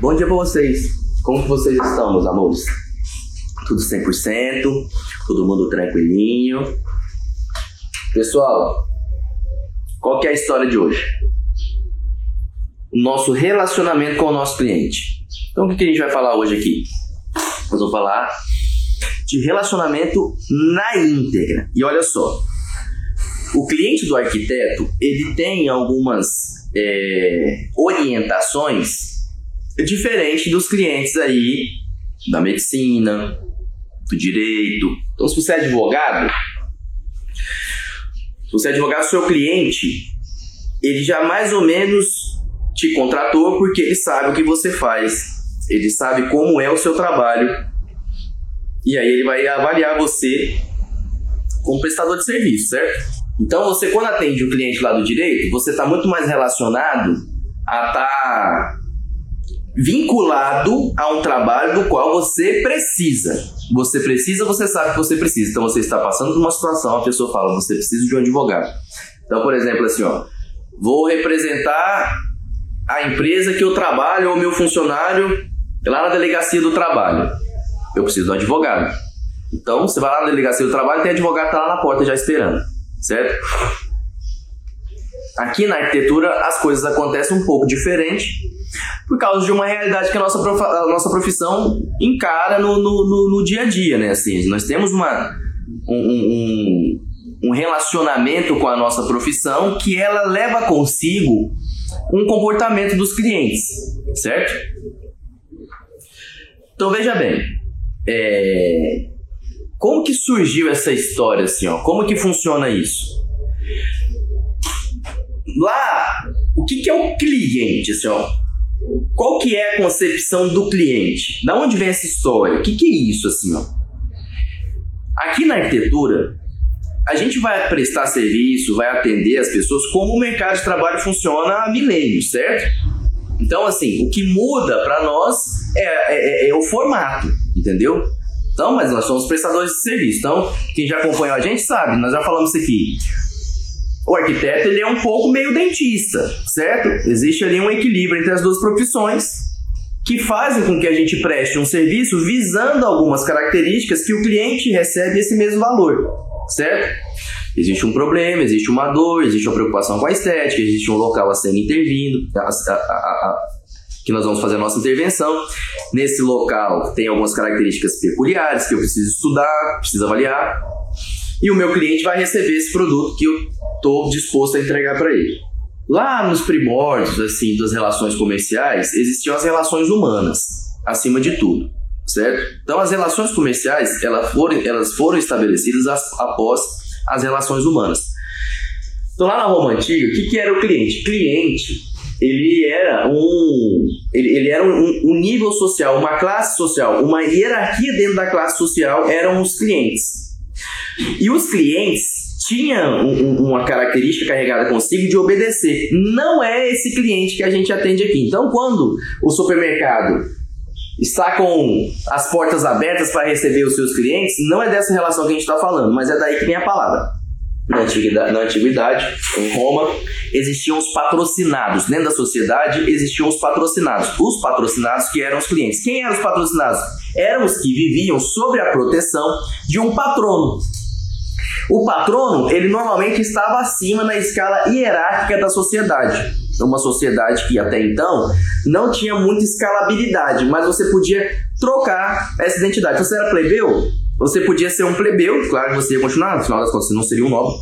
Bom 0.00 0.16
dia 0.16 0.26
pra 0.26 0.34
vocês. 0.34 0.94
Como 1.22 1.42
que 1.42 1.48
vocês 1.50 1.74
estão, 1.74 2.14
meus 2.14 2.26
amores? 2.26 2.64
Tudo 3.68 3.82
100%? 3.82 4.62
Todo 5.26 5.46
mundo 5.46 5.68
tranquilinho? 5.68 6.62
Pessoal, 8.14 8.88
qual 10.00 10.18
que 10.18 10.26
é 10.26 10.30
a 10.30 10.32
história 10.32 10.70
de 10.70 10.78
hoje? 10.78 11.04
O 12.90 12.98
nosso 12.98 13.32
relacionamento 13.32 14.16
com 14.16 14.28
o 14.28 14.32
nosso 14.32 14.56
cliente. 14.56 15.26
Então, 15.50 15.66
o 15.66 15.76
que 15.76 15.84
a 15.84 15.86
gente 15.86 15.98
vai 15.98 16.10
falar 16.10 16.34
hoje 16.34 16.56
aqui? 16.56 16.84
Nós 17.70 17.78
vamos 17.78 17.92
falar 17.92 18.30
de 19.26 19.44
relacionamento 19.44 20.34
na 20.74 20.96
íntegra. 20.96 21.70
E 21.76 21.84
olha 21.84 22.02
só, 22.02 22.42
o 23.54 23.66
cliente 23.66 24.06
do 24.06 24.16
arquiteto 24.16 24.88
ele 24.98 25.34
tem 25.34 25.68
algumas 25.68 26.26
é, 26.74 27.68
orientações 27.76 29.09
diferentes 29.84 30.50
dos 30.50 30.68
clientes 30.68 31.16
aí 31.16 31.68
da 32.30 32.40
medicina, 32.40 33.38
do 34.08 34.16
direito. 34.16 34.86
Então, 35.14 35.28
se 35.28 35.36
você 35.36 35.52
é 35.52 35.56
advogado, 35.56 36.30
se 38.44 38.52
você 38.52 38.68
é 38.68 38.72
advogado, 38.72 39.04
seu 39.04 39.26
cliente 39.26 40.10
ele 40.82 41.02
já 41.04 41.22
mais 41.24 41.52
ou 41.52 41.62
menos 41.62 42.06
te 42.74 42.94
contratou 42.94 43.58
porque 43.58 43.82
ele 43.82 43.94
sabe 43.94 44.30
o 44.30 44.34
que 44.34 44.42
você 44.42 44.72
faz, 44.72 45.26
ele 45.68 45.90
sabe 45.90 46.30
como 46.30 46.60
é 46.60 46.70
o 46.70 46.76
seu 46.76 46.94
trabalho 46.94 47.48
e 48.84 48.96
aí 48.96 49.06
ele 49.06 49.24
vai 49.24 49.46
avaliar 49.46 49.98
você 49.98 50.58
como 51.62 51.80
prestador 51.80 52.16
de 52.16 52.24
serviço, 52.24 52.68
certo? 52.68 53.20
Então, 53.38 53.64
você, 53.64 53.90
quando 53.90 54.06
atende 54.06 54.44
o 54.44 54.50
cliente 54.50 54.80
lá 54.80 54.92
do 54.92 55.04
direito, 55.04 55.50
você 55.50 55.70
está 55.70 55.86
muito 55.86 56.08
mais 56.08 56.26
relacionado 56.26 57.14
a 57.66 57.86
estar 57.86 57.92
tá 57.92 58.79
vinculado 59.74 60.92
a 60.96 61.12
um 61.12 61.22
trabalho 61.22 61.82
do 61.82 61.88
qual 61.88 62.12
você 62.12 62.60
precisa. 62.62 63.34
Você 63.74 64.00
precisa, 64.00 64.44
você 64.44 64.66
sabe 64.66 64.92
que 64.92 64.96
você 64.96 65.16
precisa. 65.16 65.50
Então, 65.50 65.62
você 65.62 65.80
está 65.80 65.98
passando 65.98 66.32
por 66.32 66.40
uma 66.40 66.50
situação, 66.50 66.96
a 66.96 67.04
pessoa 67.04 67.32
fala, 67.32 67.54
você 67.54 67.74
precisa 67.74 68.06
de 68.06 68.14
um 68.14 68.18
advogado. 68.18 68.68
Então, 69.26 69.42
por 69.42 69.54
exemplo, 69.54 69.84
assim, 69.84 70.02
ó, 70.02 70.24
vou 70.80 71.06
representar 71.06 72.14
a 72.88 73.06
empresa 73.06 73.52
que 73.52 73.62
eu 73.62 73.74
trabalho 73.74 74.30
ou 74.30 74.36
meu 74.36 74.50
funcionário 74.50 75.48
lá 75.86 76.02
na 76.02 76.08
delegacia 76.08 76.60
do 76.60 76.72
trabalho. 76.72 77.30
Eu 77.96 78.02
preciso 78.02 78.26
de 78.26 78.32
um 78.32 78.34
advogado. 78.34 78.92
Então, 79.52 79.82
você 79.82 80.00
vai 80.00 80.10
lá 80.10 80.20
na 80.22 80.30
delegacia 80.30 80.66
do 80.66 80.72
trabalho, 80.72 81.02
tem 81.02 81.12
advogado 81.12 81.50
tá 81.50 81.58
lá 81.60 81.76
na 81.76 81.80
porta 81.80 82.04
já 82.04 82.14
esperando 82.14 82.60
certo? 83.00 83.34
Aqui 85.38 85.66
na 85.66 85.76
arquitetura 85.76 86.30
as 86.46 86.60
coisas 86.60 86.84
acontecem 86.84 87.36
um 87.36 87.46
pouco 87.46 87.66
diferente 87.66 88.28
por 89.06 89.18
causa 89.18 89.44
de 89.44 89.52
uma 89.52 89.66
realidade 89.66 90.10
que 90.10 90.16
a 90.16 90.20
nossa, 90.20 90.38
a 90.38 90.86
nossa 90.88 91.10
profissão 91.10 91.80
encara 92.00 92.58
no, 92.58 92.76
no, 92.76 93.08
no, 93.08 93.30
no, 93.30 93.44
dia 93.44 93.62
a 93.62 93.64
dia, 93.64 93.98
né? 93.98 94.10
Assim, 94.10 94.46
nós 94.48 94.64
temos 94.64 94.92
uma, 94.92 95.36
um, 95.88 95.96
um, 95.96 97.00
um 97.44 97.52
relacionamento 97.52 98.56
com 98.56 98.68
a 98.68 98.76
nossa 98.76 99.06
profissão 99.06 99.78
que 99.78 99.96
ela 99.96 100.26
leva 100.26 100.66
consigo 100.66 101.52
um 102.12 102.26
comportamento 102.26 102.96
dos 102.96 103.14
clientes, 103.14 103.66
certo? 104.14 104.52
Então 106.74 106.90
veja 106.90 107.14
bem, 107.14 107.42
é, 108.08 109.10
como 109.78 110.04
que 110.04 110.14
surgiu 110.14 110.70
essa 110.70 110.92
história 110.92 111.44
assim, 111.44 111.66
ó? 111.66 111.82
Como 111.82 112.06
que 112.06 112.16
funciona 112.16 112.68
isso? 112.68 113.20
Lá, 115.58 116.06
o 116.56 116.64
que, 116.64 116.82
que 116.82 116.90
é 116.90 116.94
o 116.94 117.16
cliente, 117.16 117.90
assim, 117.90 118.08
ó? 118.08 118.28
Qual 119.14 119.38
que 119.38 119.54
é 119.54 119.74
a 119.74 119.76
concepção 119.82 120.48
do 120.48 120.70
cliente? 120.70 121.44
Da 121.44 121.60
onde 121.60 121.76
vem 121.76 121.88
essa 121.88 122.06
história? 122.06 122.58
O 122.58 122.62
que, 122.62 122.76
que 122.76 122.86
é 122.86 123.10
isso, 123.10 123.28
assim, 123.28 123.54
ó? 123.54 123.64
Aqui 125.18 125.44
na 125.44 125.56
arquitetura, 125.56 126.36
a 127.06 127.14
gente 127.14 127.38
vai 127.38 127.68
prestar 127.68 128.06
serviço, 128.06 128.76
vai 128.76 128.88
atender 128.88 129.36
as 129.36 129.48
pessoas 129.48 129.86
como 129.86 130.14
o 130.14 130.18
mercado 130.20 130.56
de 130.56 130.64
trabalho 130.64 130.98
funciona 131.00 131.64
há 131.64 131.70
milênios, 131.70 132.30
certo? 132.30 132.64
Então, 133.40 133.66
assim, 133.66 134.06
o 134.06 134.10
que 134.10 134.24
muda 134.32 134.82
para 134.84 135.02
nós 135.02 135.36
é, 135.76 136.46
é, 136.46 136.48
é, 136.48 136.54
o 136.54 136.62
formato, 136.62 137.28
entendeu? 137.56 138.02
Então, 138.52 138.74
mas 138.74 138.92
nós 138.92 139.04
somos 139.06 139.26
prestadores 139.26 139.70
de 139.70 139.82
serviço. 139.82 140.18
Então, 140.18 140.52
quem 140.74 140.86
já 140.86 140.98
acompanhou 140.98 141.34
a 141.34 141.40
gente 141.40 141.62
sabe, 141.62 141.96
nós 141.96 142.12
já 142.12 142.20
falamos 142.22 142.54
isso 142.54 142.62
aqui. 142.62 142.96
O 144.10 144.16
arquiteto 144.16 144.66
ele 144.66 144.80
é 144.80 144.86
um 144.88 145.00
pouco 145.00 145.30
meio 145.30 145.54
dentista, 145.54 146.18
certo? 146.52 147.08
Existe 147.08 147.44
ali 147.44 147.60
um 147.60 147.70
equilíbrio 147.70 148.20
entre 148.20 148.32
as 148.32 148.42
duas 148.42 148.58
profissões 148.58 149.30
que 150.04 150.18
fazem 150.18 150.64
com 150.64 150.80
que 150.80 150.88
a 150.88 150.92
gente 150.92 151.20
preste 151.20 151.60
um 151.60 151.64
serviço 151.64 152.18
visando 152.24 152.84
algumas 152.84 153.24
características 153.24 154.04
que 154.04 154.12
o 154.12 154.20
cliente 154.20 154.68
recebe 154.72 155.20
esse 155.20 155.36
mesmo 155.36 155.60
valor, 155.60 156.10
certo? 156.48 156.92
Existe 157.56 157.86
um 157.86 157.92
problema, 157.92 158.42
existe 158.42 158.68
uma 158.68 158.88
dor, 158.92 159.22
existe 159.22 159.46
uma 159.46 159.54
preocupação 159.54 160.00
com 160.00 160.06
a 160.06 160.10
estética, 160.10 160.60
existe 160.60 160.90
um 160.90 160.96
local 160.96 161.30
a 161.30 161.34
ser 161.36 161.54
intervindo, 161.54 162.18
a, 162.36 162.48
a, 162.48 162.74
a, 162.74 163.38
que 164.04 164.10
nós 164.10 164.24
vamos 164.24 164.40
fazer 164.40 164.56
a 164.56 164.58
nossa 164.58 164.80
intervenção. 164.80 165.40
Nesse 165.94 166.20
local 166.20 166.94
tem 166.96 167.06
algumas 167.06 167.32
características 167.32 168.00
peculiares 168.00 168.66
que 168.66 168.74
eu 168.74 168.78
preciso 168.78 169.08
estudar, 169.08 169.78
preciso 169.78 170.04
avaliar. 170.04 170.79
E 171.42 171.50
o 171.50 171.54
meu 171.54 171.72
cliente 171.72 172.02
vai 172.02 172.18
receber 172.18 172.56
esse 172.56 172.72
produto 172.72 173.16
que 173.16 173.24
eu 173.24 173.48
estou 173.76 174.10
disposto 174.10 174.56
a 174.56 174.60
entregar 174.60 174.98
para 174.98 175.10
ele. 175.10 175.38
Lá 175.88 176.28
nos 176.28 176.42
primórdios 176.42 177.18
assim 177.18 177.56
das 177.56 177.72
relações 177.72 178.14
comerciais 178.14 178.94
existiam 178.94 179.34
as 179.34 179.42
relações 179.42 179.88
humanas 179.88 180.44
acima 180.86 181.20
de 181.20 181.36
tudo, 181.36 181.70
certo? 182.06 182.60
Então 182.62 182.78
as 182.78 182.90
relações 182.90 183.32
comerciais 183.32 184.02
elas 184.02 184.30
foram, 184.32 184.60
elas 184.60 184.94
foram 184.94 185.18
estabelecidas 185.18 185.86
após 186.18 186.60
as 187.08 187.22
relações 187.22 187.64
humanas. 187.64 187.98
Então 189.14 189.26
lá 189.26 189.38
na 189.38 189.46
Roma 189.46 189.72
antiga, 189.72 190.06
o 190.06 190.12
que, 190.12 190.30
que 190.30 190.38
era 190.38 190.52
o 190.52 190.60
cliente? 190.60 191.02
Cliente 191.02 191.90
ele 192.20 192.66
era 192.66 193.08
um 193.10 193.86
ele, 194.12 194.28
ele 194.36 194.48
era 194.50 194.64
um, 194.64 195.10
um, 195.10 195.14
nível 195.18 195.50
social, 195.52 195.98
uma 195.98 196.18
classe 196.18 196.56
social, 196.56 197.02
uma 197.02 197.22
hierarquia 197.22 197.92
dentro 197.92 198.14
da 198.14 198.30
classe 198.30 198.58
social 198.58 199.08
eram 199.08 199.40
os 199.40 199.58
clientes. 199.58 200.29
E 201.20 201.30
os 201.30 201.50
clientes 201.50 202.38
tinham 202.46 203.06
um, 203.06 203.36
uma 203.48 203.64
característica 203.64 204.32
carregada 204.32 204.68
consigo 204.68 205.08
de 205.08 205.16
obedecer. 205.16 205.90
Não 205.92 206.42
é 206.42 206.68
esse 206.68 206.94
cliente 206.94 207.36
que 207.36 207.42
a 207.42 207.50
gente 207.50 207.72
atende 207.72 208.02
aqui. 208.02 208.26
Então, 208.26 208.50
quando 208.50 208.96
o 209.22 209.30
supermercado 209.30 210.24
está 211.00 211.36
com 211.36 211.90
as 212.08 212.30
portas 212.30 212.64
abertas 212.64 213.10
para 213.10 213.28
receber 213.28 213.64
os 213.64 213.74
seus 213.74 213.94
clientes, 213.94 214.34
não 214.48 214.62
é 214.62 214.70
dessa 214.70 214.92
relação 214.92 215.24
que 215.24 215.30
a 215.30 215.32
gente 215.32 215.42
está 215.42 215.58
falando, 215.58 215.94
mas 215.94 216.10
é 216.10 216.18
daí 216.18 216.38
que 216.38 216.44
vem 216.44 216.54
a 216.54 216.64
palavra 216.64 217.20
na 217.70 217.82
antiguidade, 217.82 218.32
na 218.32 218.40
antiguidade, 218.40 219.06
em 219.38 219.54
Roma, 219.54 219.94
existiam 220.34 220.76
os 220.76 220.92
patrocinados. 220.92 221.86
Dentro 221.86 222.06
da 222.06 222.10
sociedade 222.10 222.90
existiam 222.90 223.28
os 223.28 223.36
patrocinados. 223.36 224.18
Os 224.18 224.40
patrocinados 224.40 225.08
que 225.10 225.22
eram 225.22 225.38
os 225.38 225.46
clientes. 225.46 225.82
Quem 225.84 226.02
eram 226.02 226.16
os 226.16 226.20
patrocinados? 226.20 226.80
Eram 227.16 227.44
os 227.44 227.58
que 227.58 227.72
viviam 227.72 228.18
sob 228.18 228.58
a 228.58 228.72
proteção 228.72 229.24
de 229.68 229.78
um 229.78 229.94
patrono. 229.94 230.58
O 231.70 231.84
patrono, 231.84 232.50
ele 232.50 232.68
normalmente 232.68 233.20
estava 233.20 233.60
acima 233.60 234.02
na 234.02 234.16
escala 234.16 234.68
hierárquica 234.68 235.40
da 235.40 235.48
sociedade. 235.48 236.34
Uma 236.60 236.78
sociedade 236.78 237.48
que 237.48 237.58
até 237.58 237.80
então 237.80 238.28
não 238.66 238.90
tinha 238.90 239.14
muita 239.14 239.44
escalabilidade, 239.44 240.44
mas 240.46 240.66
você 240.66 240.90
podia 240.90 241.30
trocar 241.58 242.34
essa 242.38 242.58
identidade. 242.58 242.98
Você 242.98 243.16
era 243.16 243.30
plebeu, 243.30 243.88
você 244.18 244.42
podia 244.42 244.68
ser 244.68 244.84
um 244.84 244.92
plebeu, 244.92 245.48
claro 245.48 245.70
que 245.70 245.76
você 245.76 245.94
ia 245.94 246.00
continuar, 246.00 246.36
no 246.36 246.44
final 246.44 246.60
das 246.60 246.70
contas 246.70 246.88
você 246.88 246.94
não 246.94 247.02
seria 247.02 247.24
um 247.24 247.30
nobre. 247.30 247.54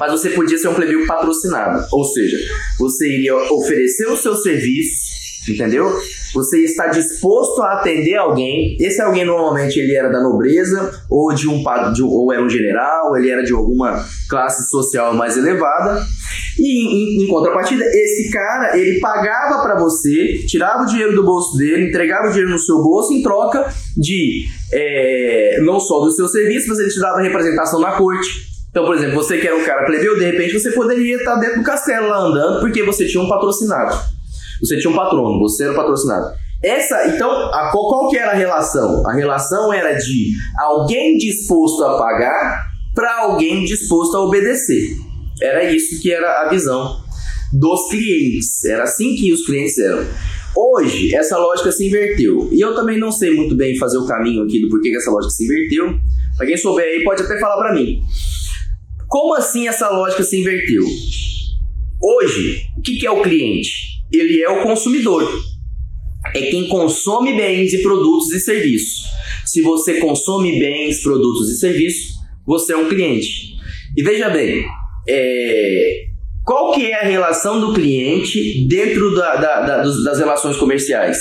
Mas 0.00 0.12
você 0.12 0.30
podia 0.30 0.56
ser 0.56 0.68
um 0.68 0.74
plebeu 0.74 1.06
patrocinado. 1.06 1.84
Ou 1.92 2.04
seja, 2.04 2.38
você 2.78 3.06
iria 3.06 3.36
oferecer 3.52 4.06
os 4.08 4.22
seus 4.22 4.42
serviços 4.42 5.14
entendeu? 5.52 5.92
Você 6.34 6.64
está 6.64 6.88
disposto 6.88 7.62
a 7.62 7.74
atender 7.74 8.16
alguém. 8.16 8.76
Esse 8.80 9.00
alguém 9.00 9.24
normalmente 9.24 9.78
ele 9.78 9.94
era 9.94 10.10
da 10.10 10.20
nobreza 10.20 10.92
ou 11.08 11.32
de 11.32 11.48
um 11.48 11.62
de, 11.94 12.02
ou 12.02 12.32
era 12.32 12.42
um 12.42 12.50
general, 12.50 13.16
ele 13.16 13.30
era 13.30 13.42
de 13.42 13.52
alguma 13.52 14.04
classe 14.28 14.68
social 14.68 15.14
mais 15.14 15.36
elevada. 15.36 16.04
E 16.58 17.22
em, 17.22 17.24
em 17.24 17.28
contrapartida, 17.28 17.84
esse 17.84 18.30
cara 18.30 18.76
ele 18.76 18.98
pagava 18.98 19.62
para 19.62 19.76
você, 19.76 20.44
tirava 20.48 20.82
o 20.82 20.86
dinheiro 20.86 21.14
do 21.14 21.24
bolso 21.24 21.56
dele, 21.56 21.88
entregava 21.88 22.26
o 22.26 22.30
dinheiro 22.30 22.50
no 22.50 22.58
seu 22.58 22.82
bolso 22.82 23.12
em 23.12 23.22
troca 23.22 23.72
de 23.96 24.44
é, 24.72 25.60
não 25.62 25.78
só 25.78 26.00
do 26.00 26.10
seu 26.10 26.26
serviço, 26.26 26.68
mas 26.68 26.80
ele 26.80 26.90
te 26.90 27.00
dava 27.00 27.22
representação 27.22 27.80
na 27.80 27.92
corte. 27.92 28.54
Então, 28.70 28.84
por 28.84 28.96
exemplo, 28.96 29.14
você 29.14 29.38
que 29.38 29.46
era 29.46 29.56
um 29.56 29.62
cara 29.62 29.86
plebeu, 29.86 30.18
de 30.18 30.24
repente 30.24 30.58
você 30.58 30.72
poderia 30.72 31.16
estar 31.16 31.36
dentro 31.36 31.60
do 31.60 31.64
castelo 31.64 32.08
lá 32.08 32.18
andando 32.18 32.60
porque 32.60 32.82
você 32.82 33.06
tinha 33.06 33.22
um 33.22 33.28
patrocinado. 33.28 34.13
Você 34.64 34.78
tinha 34.78 34.90
um 34.90 34.96
patrono, 34.96 35.38
você 35.38 35.64
era 35.64 35.72
o 35.72 35.76
patrocinado. 35.76 36.34
Essa, 36.62 37.08
então, 37.08 37.30
a, 37.30 37.70
qual, 37.70 38.08
que 38.08 38.16
era 38.16 38.32
a 38.32 38.34
relação? 38.34 39.06
A 39.06 39.12
relação 39.12 39.70
era 39.70 39.92
de 39.92 40.30
alguém 40.58 41.18
disposto 41.18 41.84
a 41.84 41.98
pagar 41.98 42.64
para 42.94 43.22
alguém 43.22 43.64
disposto 43.64 44.16
a 44.16 44.24
obedecer. 44.24 44.96
Era 45.42 45.70
isso 45.70 46.00
que 46.00 46.10
era 46.10 46.42
a 46.42 46.48
visão 46.48 47.02
dos 47.52 47.90
clientes. 47.90 48.64
Era 48.64 48.84
assim 48.84 49.14
que 49.14 49.30
os 49.32 49.44
clientes 49.44 49.76
eram. 49.78 50.06
Hoje, 50.56 51.14
essa 51.14 51.36
lógica 51.36 51.70
se 51.70 51.86
inverteu. 51.86 52.48
E 52.50 52.60
eu 52.60 52.74
também 52.74 52.98
não 52.98 53.12
sei 53.12 53.34
muito 53.34 53.54
bem 53.56 53.76
fazer 53.76 53.98
o 53.98 54.06
caminho 54.06 54.44
aqui 54.44 54.60
do 54.60 54.68
porquê 54.70 54.90
que 54.90 54.96
essa 54.96 55.10
lógica 55.10 55.32
se 55.32 55.44
inverteu. 55.44 55.98
Pra 56.38 56.46
quem 56.46 56.56
souber 56.56 56.84
aí, 56.84 57.04
pode 57.04 57.22
até 57.22 57.38
falar 57.38 57.56
para 57.56 57.74
mim. 57.74 58.00
Como 59.08 59.34
assim 59.34 59.68
essa 59.68 59.90
lógica 59.90 60.22
se 60.22 60.40
inverteu? 60.40 60.82
Hoje, 62.02 62.62
o 62.78 62.82
que 62.82 63.06
é 63.06 63.10
o 63.10 63.22
cliente? 63.22 63.93
Ele 64.18 64.42
é 64.42 64.50
o 64.50 64.62
consumidor. 64.62 65.28
É 66.34 66.42
quem 66.42 66.68
consome 66.68 67.34
bens 67.34 67.72
e 67.72 67.82
produtos 67.82 68.32
e 68.32 68.40
serviços. 68.40 69.04
Se 69.44 69.60
você 69.60 70.00
consome 70.00 70.58
bens, 70.58 71.02
produtos 71.02 71.50
e 71.50 71.58
serviços, 71.58 72.14
você 72.46 72.72
é 72.72 72.76
um 72.76 72.88
cliente. 72.88 73.54
E 73.96 74.02
veja 74.02 74.30
bem, 74.30 74.64
é, 75.08 76.06
qual 76.44 76.72
que 76.72 76.84
é 76.86 76.94
a 77.00 77.04
relação 77.04 77.60
do 77.60 77.72
cliente 77.72 78.66
dentro 78.68 79.14
da, 79.14 79.36
da, 79.36 79.60
da, 79.60 79.82
das 79.82 80.18
relações 80.18 80.56
comerciais? 80.56 81.18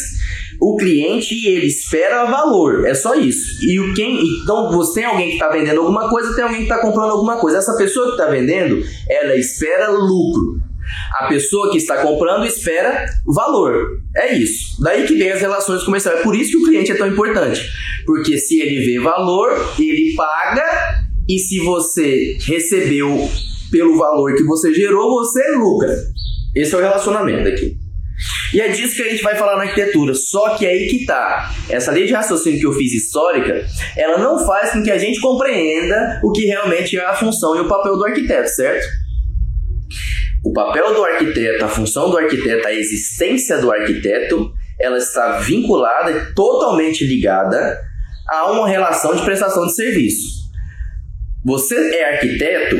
O 0.61 0.77
cliente 0.77 1.45
ele 1.47 1.67
espera 1.67 2.25
valor, 2.25 2.85
é 2.85 2.93
só 2.93 3.15
isso. 3.15 3.63
E 3.65 3.79
o 3.79 3.93
quem, 3.93 4.21
então 4.41 4.71
você 4.71 5.01
tem 5.01 5.05
alguém 5.05 5.27
que 5.27 5.33
está 5.33 5.49
vendendo 5.49 5.79
alguma 5.79 6.09
coisa, 6.09 6.33
tem 6.35 6.43
alguém 6.43 6.59
que 6.59 6.71
está 6.71 6.79
comprando 6.79 7.11
alguma 7.11 7.37
coisa. 7.37 7.57
Essa 7.57 7.75
pessoa 7.77 8.07
que 8.07 8.11
está 8.13 8.27
vendendo, 8.27 8.81
ela 9.09 9.35
espera 9.35 9.89
lucro. 9.89 10.62
A 11.19 11.27
pessoa 11.27 11.71
que 11.71 11.77
está 11.77 11.97
comprando 11.97 12.45
espera 12.45 13.05
valor. 13.25 14.01
É 14.15 14.33
isso. 14.33 14.81
Daí 14.81 15.05
que 15.05 15.15
vem 15.15 15.31
as 15.31 15.41
relações 15.41 15.83
comerciais. 15.83 16.19
É 16.19 16.23
por 16.23 16.35
isso 16.35 16.51
que 16.51 16.57
o 16.57 16.63
cliente 16.65 16.91
é 16.91 16.95
tão 16.95 17.07
importante. 17.07 17.61
Porque 18.05 18.37
se 18.37 18.59
ele 18.59 18.83
vê 18.85 18.99
valor, 18.99 19.73
ele 19.79 20.13
paga 20.15 21.03
e 21.27 21.39
se 21.39 21.59
você 21.59 22.37
recebeu 22.45 23.29
pelo 23.71 23.97
valor 23.97 24.35
que 24.35 24.43
você 24.43 24.73
gerou, 24.73 25.19
você 25.19 25.41
lucra. 25.55 25.95
Esse 26.55 26.75
é 26.75 26.77
o 26.77 26.81
relacionamento 26.81 27.47
aqui. 27.47 27.83
E 28.53 28.61
é 28.61 28.67
disso 28.67 28.95
que 28.95 29.01
a 29.01 29.09
gente 29.09 29.23
vai 29.23 29.35
falar 29.35 29.55
na 29.55 29.63
arquitetura. 29.63 30.13
Só 30.13 30.55
que 30.55 30.65
aí 30.65 30.87
que 30.87 31.05
tá. 31.05 31.51
Essa 31.67 31.91
lei 31.91 32.05
de 32.05 32.13
raciocínio 32.13 32.59
que 32.59 32.65
eu 32.67 32.73
fiz 32.73 32.93
histórica, 32.93 33.65
ela 33.97 34.19
não 34.19 34.45
faz 34.45 34.71
com 34.71 34.83
que 34.83 34.91
a 34.91 34.97
gente 34.97 35.19
compreenda 35.19 36.21
o 36.23 36.31
que 36.31 36.45
realmente 36.45 36.95
é 36.97 37.03
a 37.03 37.15
função 37.15 37.55
e 37.55 37.61
o 37.61 37.67
papel 37.67 37.97
do 37.97 38.05
arquiteto, 38.05 38.49
certo? 38.49 38.87
O 40.43 40.51
papel 40.51 40.93
do 40.93 41.03
arquiteto, 41.03 41.63
a 41.63 41.69
função 41.69 42.09
do 42.09 42.17
arquiteto, 42.17 42.67
a 42.67 42.73
existência 42.73 43.59
do 43.59 43.71
arquiteto, 43.71 44.51
ela 44.79 44.97
está 44.97 45.39
vinculada 45.39 46.11
e 46.11 46.33
totalmente 46.33 47.05
ligada 47.05 47.79
a 48.29 48.51
uma 48.51 48.67
relação 48.67 49.15
de 49.15 49.23
prestação 49.23 49.65
de 49.65 49.75
serviço. 49.75 50.43
Você 51.45 51.75
é 51.75 52.15
arquiteto 52.15 52.77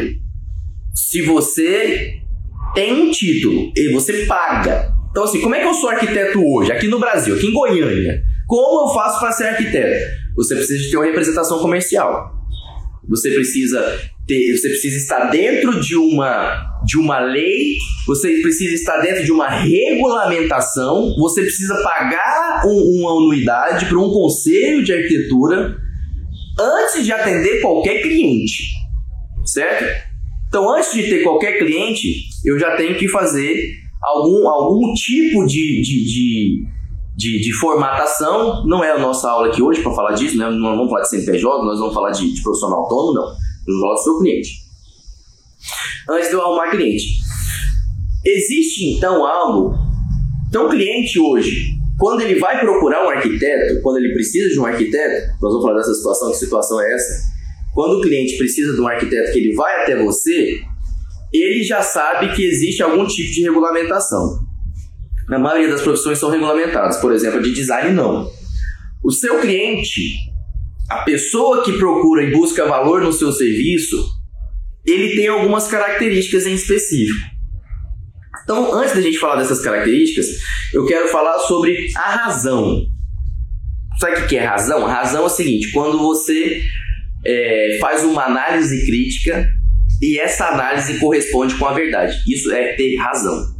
se 0.94 1.22
você 1.22 2.22
tem 2.74 2.94
um 2.94 3.12
título 3.12 3.72
e 3.76 3.92
você 3.94 4.26
paga. 4.26 4.92
Então, 5.12 5.24
assim, 5.24 5.42
como 5.42 5.56
é 5.56 5.60
que 5.60 5.68
eu 5.68 5.74
sou 5.74 5.90
arquiteto 5.90 6.44
hoje, 6.44 6.72
aqui 6.72 6.88
no 6.88 7.00
Brasil, 7.00 7.36
aqui 7.36 7.48
em 7.48 7.54
Goiânia? 7.54 8.24
Como 8.48 8.90
eu 8.90 8.94
faço 8.94 9.20
para 9.20 9.32
ser 9.32 9.46
arquiteto? 9.46 10.12
Você 10.36 10.56
precisa 10.56 10.90
ter 10.90 10.98
uma 10.98 11.06
representação 11.06 11.60
comercial. 11.60 12.32
Você 13.08 13.32
precisa 13.32 14.00
ter, 14.28 14.58
você 14.58 14.70
precisa 14.70 14.98
estar 14.98 15.30
dentro 15.30 15.80
de 15.80 15.96
uma 15.96 16.72
de 16.86 16.98
uma 16.98 17.20
lei, 17.20 17.78
você 18.06 18.42
precisa 18.42 18.74
estar 18.74 18.98
dentro 18.98 19.24
de 19.24 19.32
uma 19.32 19.48
regulamentação, 19.48 21.16
você 21.18 21.42
precisa 21.42 21.82
pagar 21.82 22.64
um, 22.66 23.00
uma 23.00 23.12
anuidade 23.12 23.86
para 23.86 23.98
um 23.98 24.12
conselho 24.12 24.84
de 24.84 24.92
arquitetura 24.92 25.78
antes 26.60 27.06
de 27.06 27.12
atender 27.12 27.62
qualquer 27.62 28.02
cliente, 28.02 28.64
certo? 29.46 29.86
Então, 30.48 30.70
antes 30.70 30.94
de 30.94 31.04
ter 31.04 31.24
qualquer 31.24 31.58
cliente, 31.58 32.26
eu 32.46 32.60
já 32.60 32.76
tenho 32.76 32.98
que 32.98 33.08
fazer 33.08 33.76
algum, 34.02 34.48
algum 34.48 34.94
tipo 34.94 35.46
de, 35.46 35.82
de, 35.82 36.06
de, 36.06 36.64
de, 37.16 37.42
de 37.42 37.54
formatação. 37.54 38.64
Não 38.68 38.84
é 38.84 38.92
a 38.92 39.00
nossa 39.00 39.30
aula 39.30 39.48
aqui 39.48 39.64
hoje 39.64 39.82
para 39.82 39.94
falar 39.94 40.12
disso, 40.12 40.38
né? 40.38 40.50
não 40.52 40.76
vamos 40.76 40.90
falar 40.90 41.02
de 41.02 41.10
CNPJ, 41.10 41.66
nós 41.66 41.80
vamos 41.80 41.94
falar 41.94 42.12
de, 42.12 42.32
de 42.32 42.42
profissional 42.42 42.82
autônomo, 42.82 43.14
não. 43.14 43.53
Do 43.66 43.98
seu 43.98 44.20
cliente. 44.20 44.64
Antes 46.10 46.30
de 46.30 46.34
eu 46.34 46.42
arrumar 46.42 46.70
cliente. 46.72 47.06
Existe 48.26 48.96
então 48.96 49.26
algo. 49.26 49.76
Então, 50.48 50.70
cliente 50.70 51.20
hoje, 51.20 51.74
quando 51.98 52.22
ele 52.22 52.40
vai 52.40 52.60
procurar 52.60 53.06
um 53.06 53.10
arquiteto, 53.10 53.82
quando 53.82 53.98
ele 53.98 54.14
precisa 54.14 54.50
de 54.50 54.60
um 54.60 54.66
arquiteto, 54.66 55.32
nós 55.42 55.52
vamos 55.52 55.64
falar 55.64 55.78
dessa 55.78 55.94
situação, 55.94 56.32
que 56.32 56.38
situação 56.38 56.82
é 56.82 56.94
essa? 56.94 57.34
Quando 57.74 57.98
o 57.98 58.02
cliente 58.02 58.38
precisa 58.38 58.74
de 58.74 58.82
um 58.82 58.88
arquiteto 58.88 59.32
que 59.32 59.40
ele 59.40 59.56
vai 59.56 59.82
até 59.82 60.02
você, 60.04 60.62
ele 61.34 61.64
já 61.64 61.82
sabe 61.82 62.36
que 62.36 62.46
existe 62.46 62.84
algum 62.84 63.08
tipo 63.08 63.32
de 63.32 63.42
regulamentação. 63.44 64.40
Na 65.28 65.40
maioria 65.40 65.70
das 65.70 65.82
profissões 65.82 66.20
são 66.20 66.30
regulamentadas, 66.30 66.98
por 66.98 67.12
exemplo, 67.12 67.42
de 67.42 67.54
design 67.54 67.94
não. 67.94 68.30
O 69.04 69.12
seu 69.12 69.40
cliente, 69.40 70.18
a 70.90 70.98
pessoa 71.00 71.64
que 71.64 71.74
procura 71.74 72.24
e 72.24 72.32
busca 72.32 72.66
valor 72.66 73.02
no 73.02 73.12
seu 73.12 73.32
serviço, 73.32 74.04
ele 74.86 75.16
tem 75.16 75.28
algumas 75.28 75.68
características 75.68 76.46
em 76.46 76.54
específico. 76.54 77.34
Então, 78.44 78.74
antes 78.74 78.94
da 78.94 79.02
gente 79.02 79.18
falar 79.18 79.38
dessas 79.38 79.62
características, 79.62 80.28
eu 80.74 80.86
quero 80.86 81.08
falar 81.08 81.40
sobre 81.40 81.88
a 81.96 82.16
razão. 82.16 82.86
Sabe 84.00 84.22
o 84.22 84.28
que 84.28 84.36
é 84.36 84.44
razão? 84.44 84.86
razão 84.86 85.24
é 85.24 85.26
o 85.26 85.30
seguinte: 85.30 85.72
quando 85.72 85.98
você 86.00 86.62
é, 87.26 87.78
faz 87.80 88.04
uma 88.04 88.26
análise 88.26 88.86
crítica 88.86 89.48
e 90.02 90.20
essa 90.20 90.48
análise 90.48 91.00
corresponde 91.00 91.56
com 91.56 91.66
a 91.66 91.74
verdade. 91.74 92.18
Isso 92.28 92.52
é 92.52 92.74
ter 92.74 92.98
razão. 92.98 93.54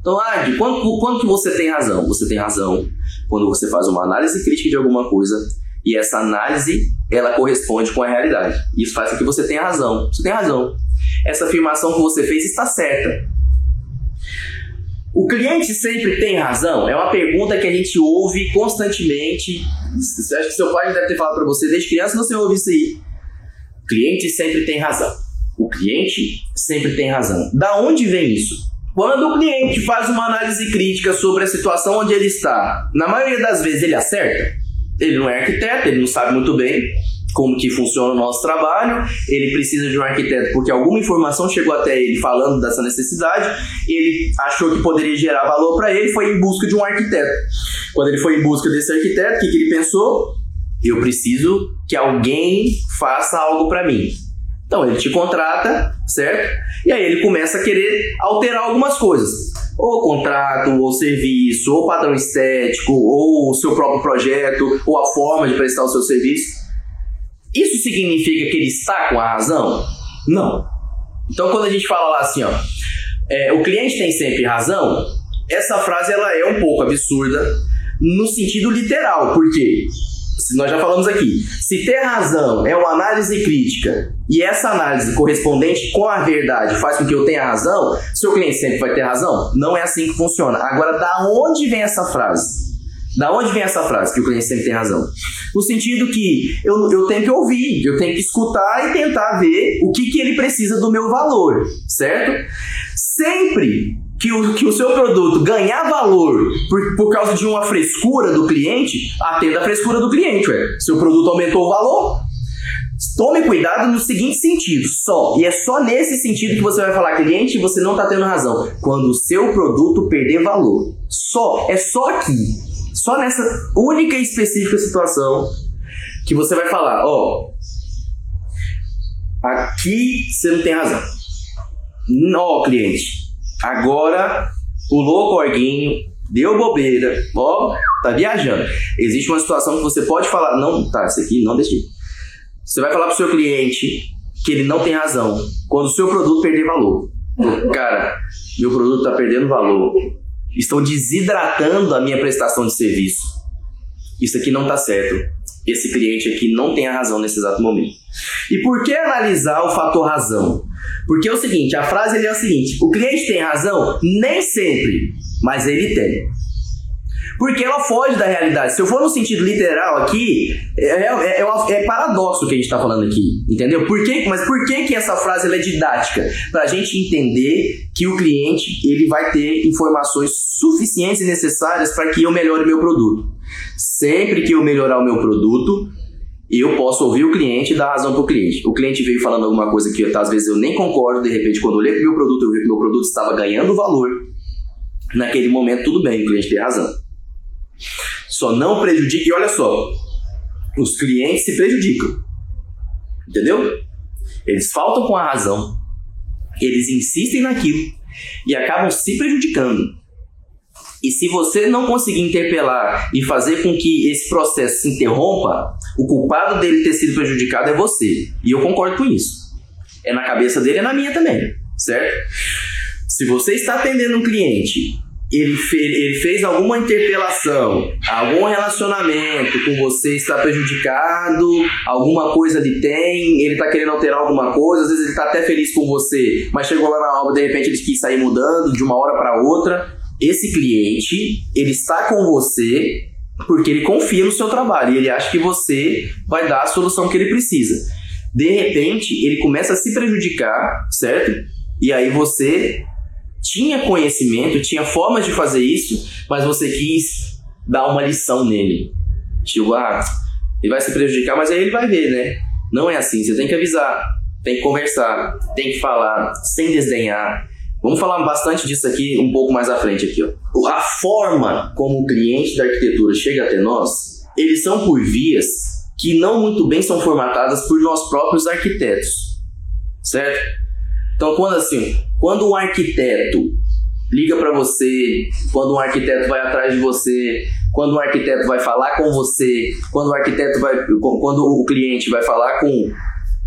Então, 0.00 0.18
ah, 0.18 0.44
quando, 0.56 0.98
quando 0.98 1.26
você 1.26 1.56
tem 1.56 1.70
razão? 1.70 2.06
Você 2.08 2.26
tem 2.26 2.38
razão 2.38 2.88
quando 3.28 3.46
você 3.46 3.68
faz 3.68 3.86
uma 3.86 4.04
análise 4.04 4.42
crítica 4.44 4.70
de 4.70 4.76
alguma 4.76 5.08
coisa 5.08 5.36
e 5.84 5.96
essa 5.96 6.18
análise 6.18 6.90
ela 7.10 7.32
corresponde 7.32 7.92
com 7.92 8.02
a 8.02 8.08
realidade. 8.08 8.58
Isso 8.76 8.94
faz 8.94 9.10
com 9.10 9.18
que 9.18 9.24
você 9.24 9.46
tenha 9.46 9.62
razão. 9.62 10.06
Você 10.12 10.22
tem 10.22 10.32
razão. 10.32 10.76
Essa 11.26 11.46
afirmação 11.46 11.92
que 11.94 12.00
você 12.00 12.22
fez 12.22 12.44
está 12.44 12.64
certa. 12.66 13.28
O 15.14 15.26
cliente 15.26 15.74
sempre 15.74 16.16
tem 16.18 16.38
razão? 16.38 16.88
É 16.88 16.96
uma 16.96 17.10
pergunta 17.10 17.58
que 17.58 17.66
a 17.66 17.72
gente 17.72 17.98
ouve 17.98 18.50
constantemente. 18.52 19.62
Acho 19.94 20.48
que 20.48 20.54
seu 20.54 20.72
pai 20.72 20.92
deve 20.94 21.06
ter 21.06 21.16
falado 21.16 21.34
para 21.34 21.44
você 21.44 21.68
desde 21.68 21.90
criança, 21.90 22.16
você 22.16 22.34
ouve 22.34 22.54
isso 22.54 22.70
aí. 22.70 22.96
O 23.82 23.86
cliente 23.86 24.28
sempre 24.30 24.64
tem 24.64 24.78
razão. 24.78 25.12
O 25.58 25.68
cliente 25.68 26.40
sempre 26.56 26.96
tem 26.96 27.10
razão. 27.10 27.50
Da 27.52 27.78
onde 27.78 28.06
vem 28.06 28.32
isso? 28.32 28.54
Quando 28.94 29.28
o 29.28 29.38
cliente 29.38 29.84
faz 29.84 30.08
uma 30.08 30.26
análise 30.26 30.70
crítica 30.70 31.12
sobre 31.12 31.44
a 31.44 31.46
situação 31.46 31.98
onde 31.98 32.14
ele 32.14 32.26
está, 32.26 32.90
na 32.94 33.08
maioria 33.08 33.40
das 33.40 33.62
vezes 33.62 33.82
ele 33.82 33.94
acerta. 33.94 34.61
Ele 35.04 35.18
não 35.18 35.28
é 35.28 35.40
arquiteto, 35.40 35.88
ele 35.88 36.00
não 36.00 36.06
sabe 36.06 36.34
muito 36.34 36.56
bem 36.56 36.80
como 37.32 37.56
que 37.56 37.70
funciona 37.70 38.12
o 38.12 38.16
nosso 38.16 38.42
trabalho, 38.42 39.08
ele 39.28 39.52
precisa 39.52 39.88
de 39.88 39.98
um 39.98 40.02
arquiteto 40.02 40.52
porque 40.52 40.70
alguma 40.70 40.98
informação 40.98 41.48
chegou 41.48 41.74
até 41.74 42.00
ele 42.00 42.18
falando 42.18 42.60
dessa 42.60 42.82
necessidade, 42.82 43.48
ele 43.88 44.32
achou 44.40 44.74
que 44.74 44.82
poderia 44.82 45.16
gerar 45.16 45.44
valor 45.44 45.76
para 45.76 45.92
ele, 45.92 46.12
foi 46.12 46.30
em 46.30 46.40
busca 46.40 46.66
de 46.66 46.74
um 46.74 46.84
arquiteto. 46.84 47.32
Quando 47.94 48.08
ele 48.08 48.18
foi 48.18 48.38
em 48.38 48.42
busca 48.42 48.68
desse 48.70 48.92
arquiteto, 48.92 49.36
o 49.36 49.40
que, 49.40 49.50
que 49.50 49.56
ele 49.56 49.70
pensou? 49.70 50.34
Eu 50.82 51.00
preciso 51.00 51.70
que 51.88 51.96
alguém 51.96 52.66
faça 52.98 53.38
algo 53.38 53.68
para 53.68 53.86
mim. 53.86 54.08
Então 54.66 54.86
ele 54.86 54.96
te 54.96 55.10
contrata, 55.10 55.92
certo? 56.06 56.48
E 56.86 56.92
aí 56.92 57.04
ele 57.04 57.20
começa 57.20 57.58
a 57.58 57.62
querer 57.62 58.14
alterar 58.20 58.64
algumas 58.64 58.96
coisas. 58.98 59.51
Ou 59.78 60.02
contrato, 60.02 60.70
ou 60.80 60.92
serviço, 60.92 61.72
ou 61.72 61.86
padrão 61.86 62.14
estético, 62.14 62.92
ou 62.92 63.50
o 63.50 63.54
seu 63.54 63.74
próprio 63.74 64.02
projeto, 64.02 64.80
ou 64.86 64.98
a 64.98 65.06
forma 65.12 65.48
de 65.48 65.54
prestar 65.54 65.84
o 65.84 65.88
seu 65.88 66.02
serviço. 66.02 66.62
Isso 67.54 67.82
significa 67.82 68.50
que 68.50 68.56
ele 68.56 68.66
está 68.66 69.08
com 69.08 69.18
a 69.18 69.32
razão? 69.32 69.84
Não. 70.28 70.64
Então, 71.30 71.50
quando 71.50 71.64
a 71.64 71.70
gente 71.70 71.86
fala 71.86 72.10
lá 72.10 72.18
assim, 72.20 72.42
ó, 72.42 72.50
é, 73.30 73.52
o 73.52 73.62
cliente 73.62 73.98
tem 73.98 74.12
sempre 74.12 74.44
razão, 74.44 75.06
essa 75.50 75.78
frase 75.78 76.12
ela 76.12 76.34
é 76.36 76.44
um 76.46 76.60
pouco 76.60 76.82
absurda 76.82 77.40
no 78.00 78.26
sentido 78.26 78.70
literal, 78.70 79.32
porque 79.32 79.86
nós 80.56 80.70
já 80.70 80.80
falamos 80.80 81.06
aqui, 81.08 81.42
se 81.60 81.84
ter 81.84 82.00
razão 82.00 82.66
é 82.66 82.76
uma 82.76 82.90
análise 82.90 83.42
crítica 83.42 84.14
e 84.28 84.42
essa 84.42 84.70
análise 84.70 85.14
correspondente 85.14 85.92
com 85.92 86.06
a 86.06 86.22
verdade 86.24 86.76
faz 86.76 86.98
com 86.98 87.06
que 87.06 87.14
eu 87.14 87.24
tenha 87.24 87.44
razão, 87.44 87.96
seu 88.14 88.32
cliente 88.32 88.56
sempre 88.56 88.78
vai 88.78 88.94
ter 88.94 89.02
razão? 89.02 89.52
Não 89.54 89.76
é 89.76 89.82
assim 89.82 90.06
que 90.06 90.16
funciona. 90.16 90.58
Agora, 90.58 90.98
da 90.98 91.28
onde 91.28 91.68
vem 91.68 91.82
essa 91.82 92.04
frase? 92.04 92.72
Da 93.16 93.30
onde 93.30 93.52
vem 93.52 93.62
essa 93.62 93.82
frase 93.82 94.14
que 94.14 94.20
o 94.20 94.24
cliente 94.24 94.44
sempre 94.44 94.64
tem 94.64 94.72
razão? 94.72 95.06
No 95.54 95.62
sentido 95.62 96.10
que 96.10 96.58
eu, 96.64 96.90
eu 96.90 97.06
tenho 97.06 97.22
que 97.22 97.30
ouvir, 97.30 97.84
eu 97.84 97.98
tenho 97.98 98.14
que 98.14 98.20
escutar 98.20 98.88
e 98.88 98.92
tentar 98.92 99.38
ver 99.38 99.80
o 99.82 99.92
que, 99.92 100.10
que 100.10 100.20
ele 100.20 100.34
precisa 100.34 100.80
do 100.80 100.90
meu 100.90 101.10
valor, 101.10 101.62
certo? 101.86 102.50
Sempre 102.96 103.98
que 104.22 104.32
o, 104.32 104.54
que 104.54 104.64
o 104.64 104.72
seu 104.72 104.92
produto 104.92 105.42
ganhar 105.42 105.90
valor 105.90 106.52
por, 106.70 106.96
por 106.96 107.10
causa 107.10 107.34
de 107.34 107.44
uma 107.44 107.62
frescura 107.62 108.32
do 108.32 108.46
cliente, 108.46 108.96
atenda 109.20 109.58
a 109.58 109.64
frescura 109.64 109.98
do 109.98 110.08
cliente, 110.08 110.48
ué. 110.48 110.78
Seu 110.78 110.96
produto 110.96 111.30
aumentou 111.30 111.66
o 111.66 111.68
valor, 111.68 112.20
Tome 113.16 113.42
cuidado 113.42 113.90
no 113.90 113.98
seguinte 113.98 114.36
sentido, 114.36 114.86
só. 114.86 115.36
E 115.36 115.44
é 115.44 115.50
só 115.50 115.82
nesse 115.82 116.18
sentido 116.18 116.54
que 116.54 116.62
você 116.62 116.80
vai 116.80 116.94
falar, 116.94 117.16
cliente, 117.16 117.58
você 117.58 117.80
não 117.80 117.90
está 117.90 118.06
tendo 118.06 118.22
razão. 118.22 118.72
Quando 118.80 119.06
o 119.06 119.14
seu 119.14 119.52
produto 119.52 120.08
perder 120.08 120.44
valor. 120.44 120.94
Só. 121.08 121.66
É 121.68 121.76
só 121.76 122.08
aqui. 122.10 122.32
Só 122.94 123.18
nessa 123.18 123.42
única 123.76 124.16
e 124.16 124.22
específica 124.22 124.78
situação 124.78 125.50
que 126.26 126.34
você 126.34 126.54
vai 126.54 126.68
falar, 126.68 127.02
ó. 127.04 127.50
Aqui 129.42 130.28
você 130.30 130.52
não 130.52 130.62
tem 130.62 130.72
razão. 130.72 131.02
Não, 132.08 132.62
cliente. 132.62 133.21
Agora 133.62 134.48
o 134.90 135.30
corguinho, 135.30 135.92
deu 136.30 136.58
bobeira, 136.58 137.16
ó, 137.36 137.74
tá 138.02 138.10
viajando. 138.10 138.64
Existe 138.98 139.30
uma 139.30 139.40
situação 139.40 139.76
que 139.76 139.82
você 139.82 140.02
pode 140.02 140.28
falar, 140.28 140.58
não, 140.58 140.90
tá, 140.90 141.06
isso 141.06 141.20
aqui 141.20 141.42
não 141.42 141.56
deixei. 141.56 141.80
Você 142.64 142.80
vai 142.80 142.92
falar 142.92 143.06
pro 143.06 143.16
seu 143.16 143.30
cliente 143.30 144.12
que 144.44 144.52
ele 144.52 144.64
não 144.64 144.82
tem 144.82 144.94
razão 144.94 145.38
quando 145.68 145.86
o 145.86 145.90
seu 145.90 146.08
produto 146.08 146.42
perder 146.42 146.64
valor. 146.64 147.10
Cara, 147.72 148.18
meu 148.58 148.70
produto 148.70 148.98
está 148.98 149.12
perdendo 149.12 149.48
valor. 149.48 149.94
Estão 150.56 150.82
desidratando 150.82 151.94
a 151.94 152.00
minha 152.00 152.18
prestação 152.18 152.66
de 152.66 152.74
serviço. 152.74 153.22
Isso 154.20 154.36
aqui 154.36 154.50
não 154.50 154.62
está 154.62 154.76
certo. 154.76 155.16
Esse 155.66 155.92
cliente 155.92 156.28
aqui 156.28 156.52
não 156.52 156.74
tem 156.74 156.86
a 156.86 156.92
razão 156.92 157.18
nesse 157.18 157.38
exato 157.38 157.62
momento. 157.62 157.94
E 158.52 158.60
por 158.60 158.82
que 158.84 158.94
analisar 158.94 159.62
o 159.62 159.70
fator 159.70 160.06
razão? 160.06 160.62
Porque 161.06 161.26
é 161.26 161.32
o 161.32 161.38
seguinte, 161.38 161.74
a 161.74 161.82
frase 161.82 162.24
é 162.24 162.30
o 162.30 162.34
seguinte: 162.34 162.76
o 162.82 162.90
cliente 162.90 163.26
tem 163.26 163.40
razão? 163.40 163.98
Nem 164.02 164.42
sempre, 164.42 165.14
mas 165.42 165.66
ele 165.66 165.94
tem. 165.94 166.26
Porque 167.38 167.64
ela 167.64 167.80
foge 167.80 168.16
da 168.16 168.26
realidade. 168.26 168.74
Se 168.74 168.82
eu 168.82 168.86
for 168.86 169.00
no 169.00 169.08
sentido 169.08 169.42
literal 169.42 170.02
aqui, 170.02 170.54
é, 170.78 170.84
é, 170.84 171.40
é, 171.40 171.72
é 171.72 171.84
paradoxo 171.84 172.44
o 172.44 172.48
que 172.48 172.54
a 172.54 172.56
gente 172.56 172.66
está 172.66 172.78
falando 172.78 173.06
aqui. 173.06 173.44
Entendeu? 173.48 173.86
Por 173.86 174.04
que, 174.04 174.28
mas 174.28 174.44
por 174.44 174.64
que, 174.66 174.84
que 174.84 174.94
essa 174.94 175.16
frase 175.16 175.52
é 175.52 175.58
didática? 175.58 176.28
Para 176.52 176.64
a 176.64 176.66
gente 176.66 176.96
entender 176.98 177.88
que 177.94 178.06
o 178.06 178.16
cliente 178.16 178.86
ele 178.86 179.06
vai 179.08 179.32
ter 179.32 179.66
informações 179.66 180.30
suficientes 180.58 181.22
e 181.22 181.24
necessárias 181.24 181.94
para 181.94 182.10
que 182.10 182.22
eu 182.22 182.30
melhore 182.30 182.66
meu 182.66 182.78
produto. 182.78 183.24
Sempre 183.76 184.42
que 184.42 184.52
eu 184.52 184.62
melhorar 184.62 184.98
o 184.98 185.04
meu 185.04 185.18
produto, 185.18 185.88
eu 186.60 186.76
posso 186.76 187.04
ouvir 187.06 187.24
o 187.24 187.32
cliente 187.32 187.72
e 187.72 187.76
dar 187.76 187.92
razão 187.92 188.12
para 188.12 188.20
o 188.20 188.26
cliente. 188.26 188.66
O 188.66 188.74
cliente 188.74 189.02
veio 189.02 189.20
falando 189.22 189.44
alguma 189.44 189.70
coisa 189.70 189.90
que 189.90 190.04
às 190.04 190.28
vezes 190.28 190.48
eu 190.48 190.56
nem 190.56 190.74
concordo, 190.74 191.22
de 191.22 191.30
repente, 191.30 191.60
quando 191.60 191.74
eu 191.74 191.78
olhei 191.78 191.92
para 191.92 192.00
o 192.00 192.04
meu 192.04 192.14
produto, 192.14 192.42
eu 192.44 192.52
vi 192.52 192.58
que 192.60 192.68
meu 192.68 192.78
produto 192.78 193.04
estava 193.04 193.34
ganhando 193.34 193.74
valor. 193.74 194.10
Naquele 195.14 195.48
momento, 195.48 195.84
tudo 195.84 196.02
bem, 196.02 196.22
o 196.22 196.26
cliente 196.26 196.50
tem 196.50 196.58
razão. 196.58 196.86
Só 198.28 198.54
não 198.54 198.80
prejudique, 198.80 199.28
e 199.28 199.32
olha 199.32 199.48
só, 199.48 199.90
os 200.78 200.98
clientes 200.98 201.44
se 201.44 201.56
prejudicam. 201.56 202.22
Entendeu? 203.28 203.78
Eles 204.46 204.70
faltam 204.70 205.06
com 205.06 205.16
a 205.16 205.32
razão, 205.32 205.76
eles 206.60 206.88
insistem 206.88 207.40
naquilo 207.40 207.78
e 208.46 208.54
acabam 208.54 208.90
se 208.90 209.16
prejudicando. 209.16 210.01
E 211.02 211.10
se 211.10 211.28
você 211.28 211.66
não 211.66 211.86
conseguir 211.86 212.20
interpelar 212.20 213.10
e 213.12 213.22
fazer 213.22 213.62
com 213.62 213.76
que 213.76 214.10
esse 214.10 214.28
processo 214.28 214.82
se 214.82 214.88
interrompa, 214.90 215.76
o 215.98 216.06
culpado 216.06 216.60
dele 216.60 216.84
ter 216.84 216.92
sido 216.92 217.14
prejudicado 217.14 217.70
é 217.70 217.74
você. 217.74 218.28
E 218.44 218.52
eu 218.52 218.60
concordo 218.60 218.96
com 218.96 219.04
isso. 219.04 219.42
É 220.04 220.12
na 220.12 220.22
cabeça 220.22 220.60
dele 220.60 220.76
e 220.76 220.78
é 220.78 220.82
na 220.82 220.92
minha 220.92 221.12
também, 221.12 221.40
certo? 221.76 222.14
Se 223.08 223.24
você 223.26 223.54
está 223.54 223.74
atendendo 223.74 224.18
um 224.18 224.22
cliente 224.22 225.02
ele, 225.32 225.56
fe 225.56 225.76
ele 225.78 226.14
fez 226.16 226.44
alguma 226.44 226.78
interpelação, 226.78 227.90
algum 228.10 228.44
relacionamento 228.44 229.64
com 229.64 229.74
você 229.76 230.16
está 230.16 230.36
prejudicado, 230.38 231.48
alguma 231.86 232.34
coisa 232.34 232.58
ele 232.58 232.80
tem, 232.80 233.42
ele 233.42 233.54
está 233.54 233.70
querendo 233.70 233.92
alterar 233.92 234.20
alguma 234.20 234.52
coisa, 234.52 234.82
às 234.82 234.88
vezes 234.90 235.04
ele 235.04 235.12
está 235.12 235.24
até 235.24 235.42
feliz 235.42 235.72
com 235.72 235.86
você, 235.86 236.50
mas 236.52 236.66
chegou 236.66 236.88
lá 236.88 237.00
na 237.00 237.22
obra, 237.22 237.32
de 237.32 237.46
repente 237.46 237.70
ele 237.70 237.78
quis 237.78 237.98
sair 237.98 238.18
mudando 238.18 238.72
de 238.72 238.84
uma 238.84 238.94
hora 238.94 239.16
para 239.16 239.42
outra. 239.42 240.01
Esse 240.22 240.52
cliente, 240.52 241.42
ele 241.54 241.70
está 241.70 242.08
com 242.08 242.30
você 242.30 243.08
porque 243.46 243.70
ele 243.70 243.82
confia 243.82 244.24
no 244.24 244.32
seu 244.32 244.48
trabalho 244.48 244.94
e 244.94 244.98
ele 244.98 245.10
acha 245.10 245.30
que 245.30 245.38
você 245.38 246.08
vai 246.28 246.48
dar 246.48 246.62
a 246.62 246.66
solução 246.66 247.08
que 247.08 247.16
ele 247.16 247.30
precisa. 247.30 247.90
De 248.34 248.50
repente, 248.50 249.26
ele 249.26 249.38
começa 249.38 249.72
a 249.72 249.76
se 249.76 249.92
prejudicar, 249.92 250.86
certo? 250.90 251.32
E 251.80 251.92
aí 251.92 252.10
você 252.10 252.84
tinha 253.42 253.80
conhecimento, 253.80 254.62
tinha 254.62 254.84
formas 254.84 255.24
de 255.24 255.32
fazer 255.32 255.62
isso, 255.62 256.08
mas 256.30 256.44
você 256.44 256.70
quis 256.70 257.32
dar 257.68 257.88
uma 257.88 258.02
lição 258.02 258.44
nele. 258.44 258.92
Tipo, 259.44 259.74
ah, 259.74 260.00
ele 260.62 260.72
vai 260.72 260.80
se 260.80 260.92
prejudicar, 260.92 261.36
mas 261.36 261.50
aí 261.50 261.62
ele 261.62 261.70
vai 261.70 261.88
ver, 261.88 262.10
né? 262.10 262.38
Não 262.72 262.88
é 262.88 262.96
assim, 262.96 263.22
você 263.22 263.34
tem 263.36 263.48
que 263.48 263.54
avisar, 263.54 264.06
tem 264.42 264.56
que 264.56 264.62
conversar, 264.62 265.36
tem 265.54 265.72
que 265.72 265.80
falar, 265.80 266.32
sem 266.36 266.70
desdenhar. 266.70 267.48
Vamos 267.82 267.98
falar 267.98 268.24
bastante 268.24 268.66
disso 268.66 268.86
aqui 268.86 269.18
um 269.18 269.32
pouco 269.32 269.52
mais 269.52 269.68
à 269.68 269.76
frente 269.76 270.06
aqui, 270.06 270.22
ó. 270.22 270.68
A 270.68 270.80
forma 270.80 271.72
como 271.76 272.02
o 272.02 272.06
cliente 272.06 272.56
da 272.56 272.64
arquitetura 272.64 273.14
chega 273.14 273.44
até 273.44 273.60
nós, 273.60 274.22
eles 274.36 274.62
são 274.62 274.86
por 274.86 275.02
vias 275.02 275.46
que 275.98 276.18
não 276.18 276.40
muito 276.40 276.68
bem 276.68 276.80
são 276.80 277.00
formatadas 277.00 277.66
por 277.66 277.80
nós 277.80 278.08
próprios 278.08 278.46
arquitetos. 278.46 279.40
Certo? 280.02 280.38
Então, 281.16 281.34
quando 281.36 281.56
assim, 281.56 281.96
quando 282.18 282.48
um 282.48 282.56
arquiteto 282.56 283.52
liga 284.12 284.36
para 284.36 284.52
você, 284.52 285.28
quando 285.52 285.74
um 285.74 285.78
arquiteto 285.78 286.28
vai 286.28 286.40
atrás 286.40 286.74
de 286.74 286.80
você, 286.80 287.46
quando 287.72 287.94
um 287.94 288.00
arquiteto 288.00 288.46
vai 288.46 288.60
falar 288.60 288.96
com 288.96 289.10
você, 289.12 289.70
quando 289.90 290.08
o 290.08 290.14
arquiteto 290.14 290.60
vai, 290.60 290.74
quando 291.00 291.44
o 291.44 291.64
cliente 291.64 292.10
vai 292.10 292.22
falar 292.22 292.60
com, 292.60 292.92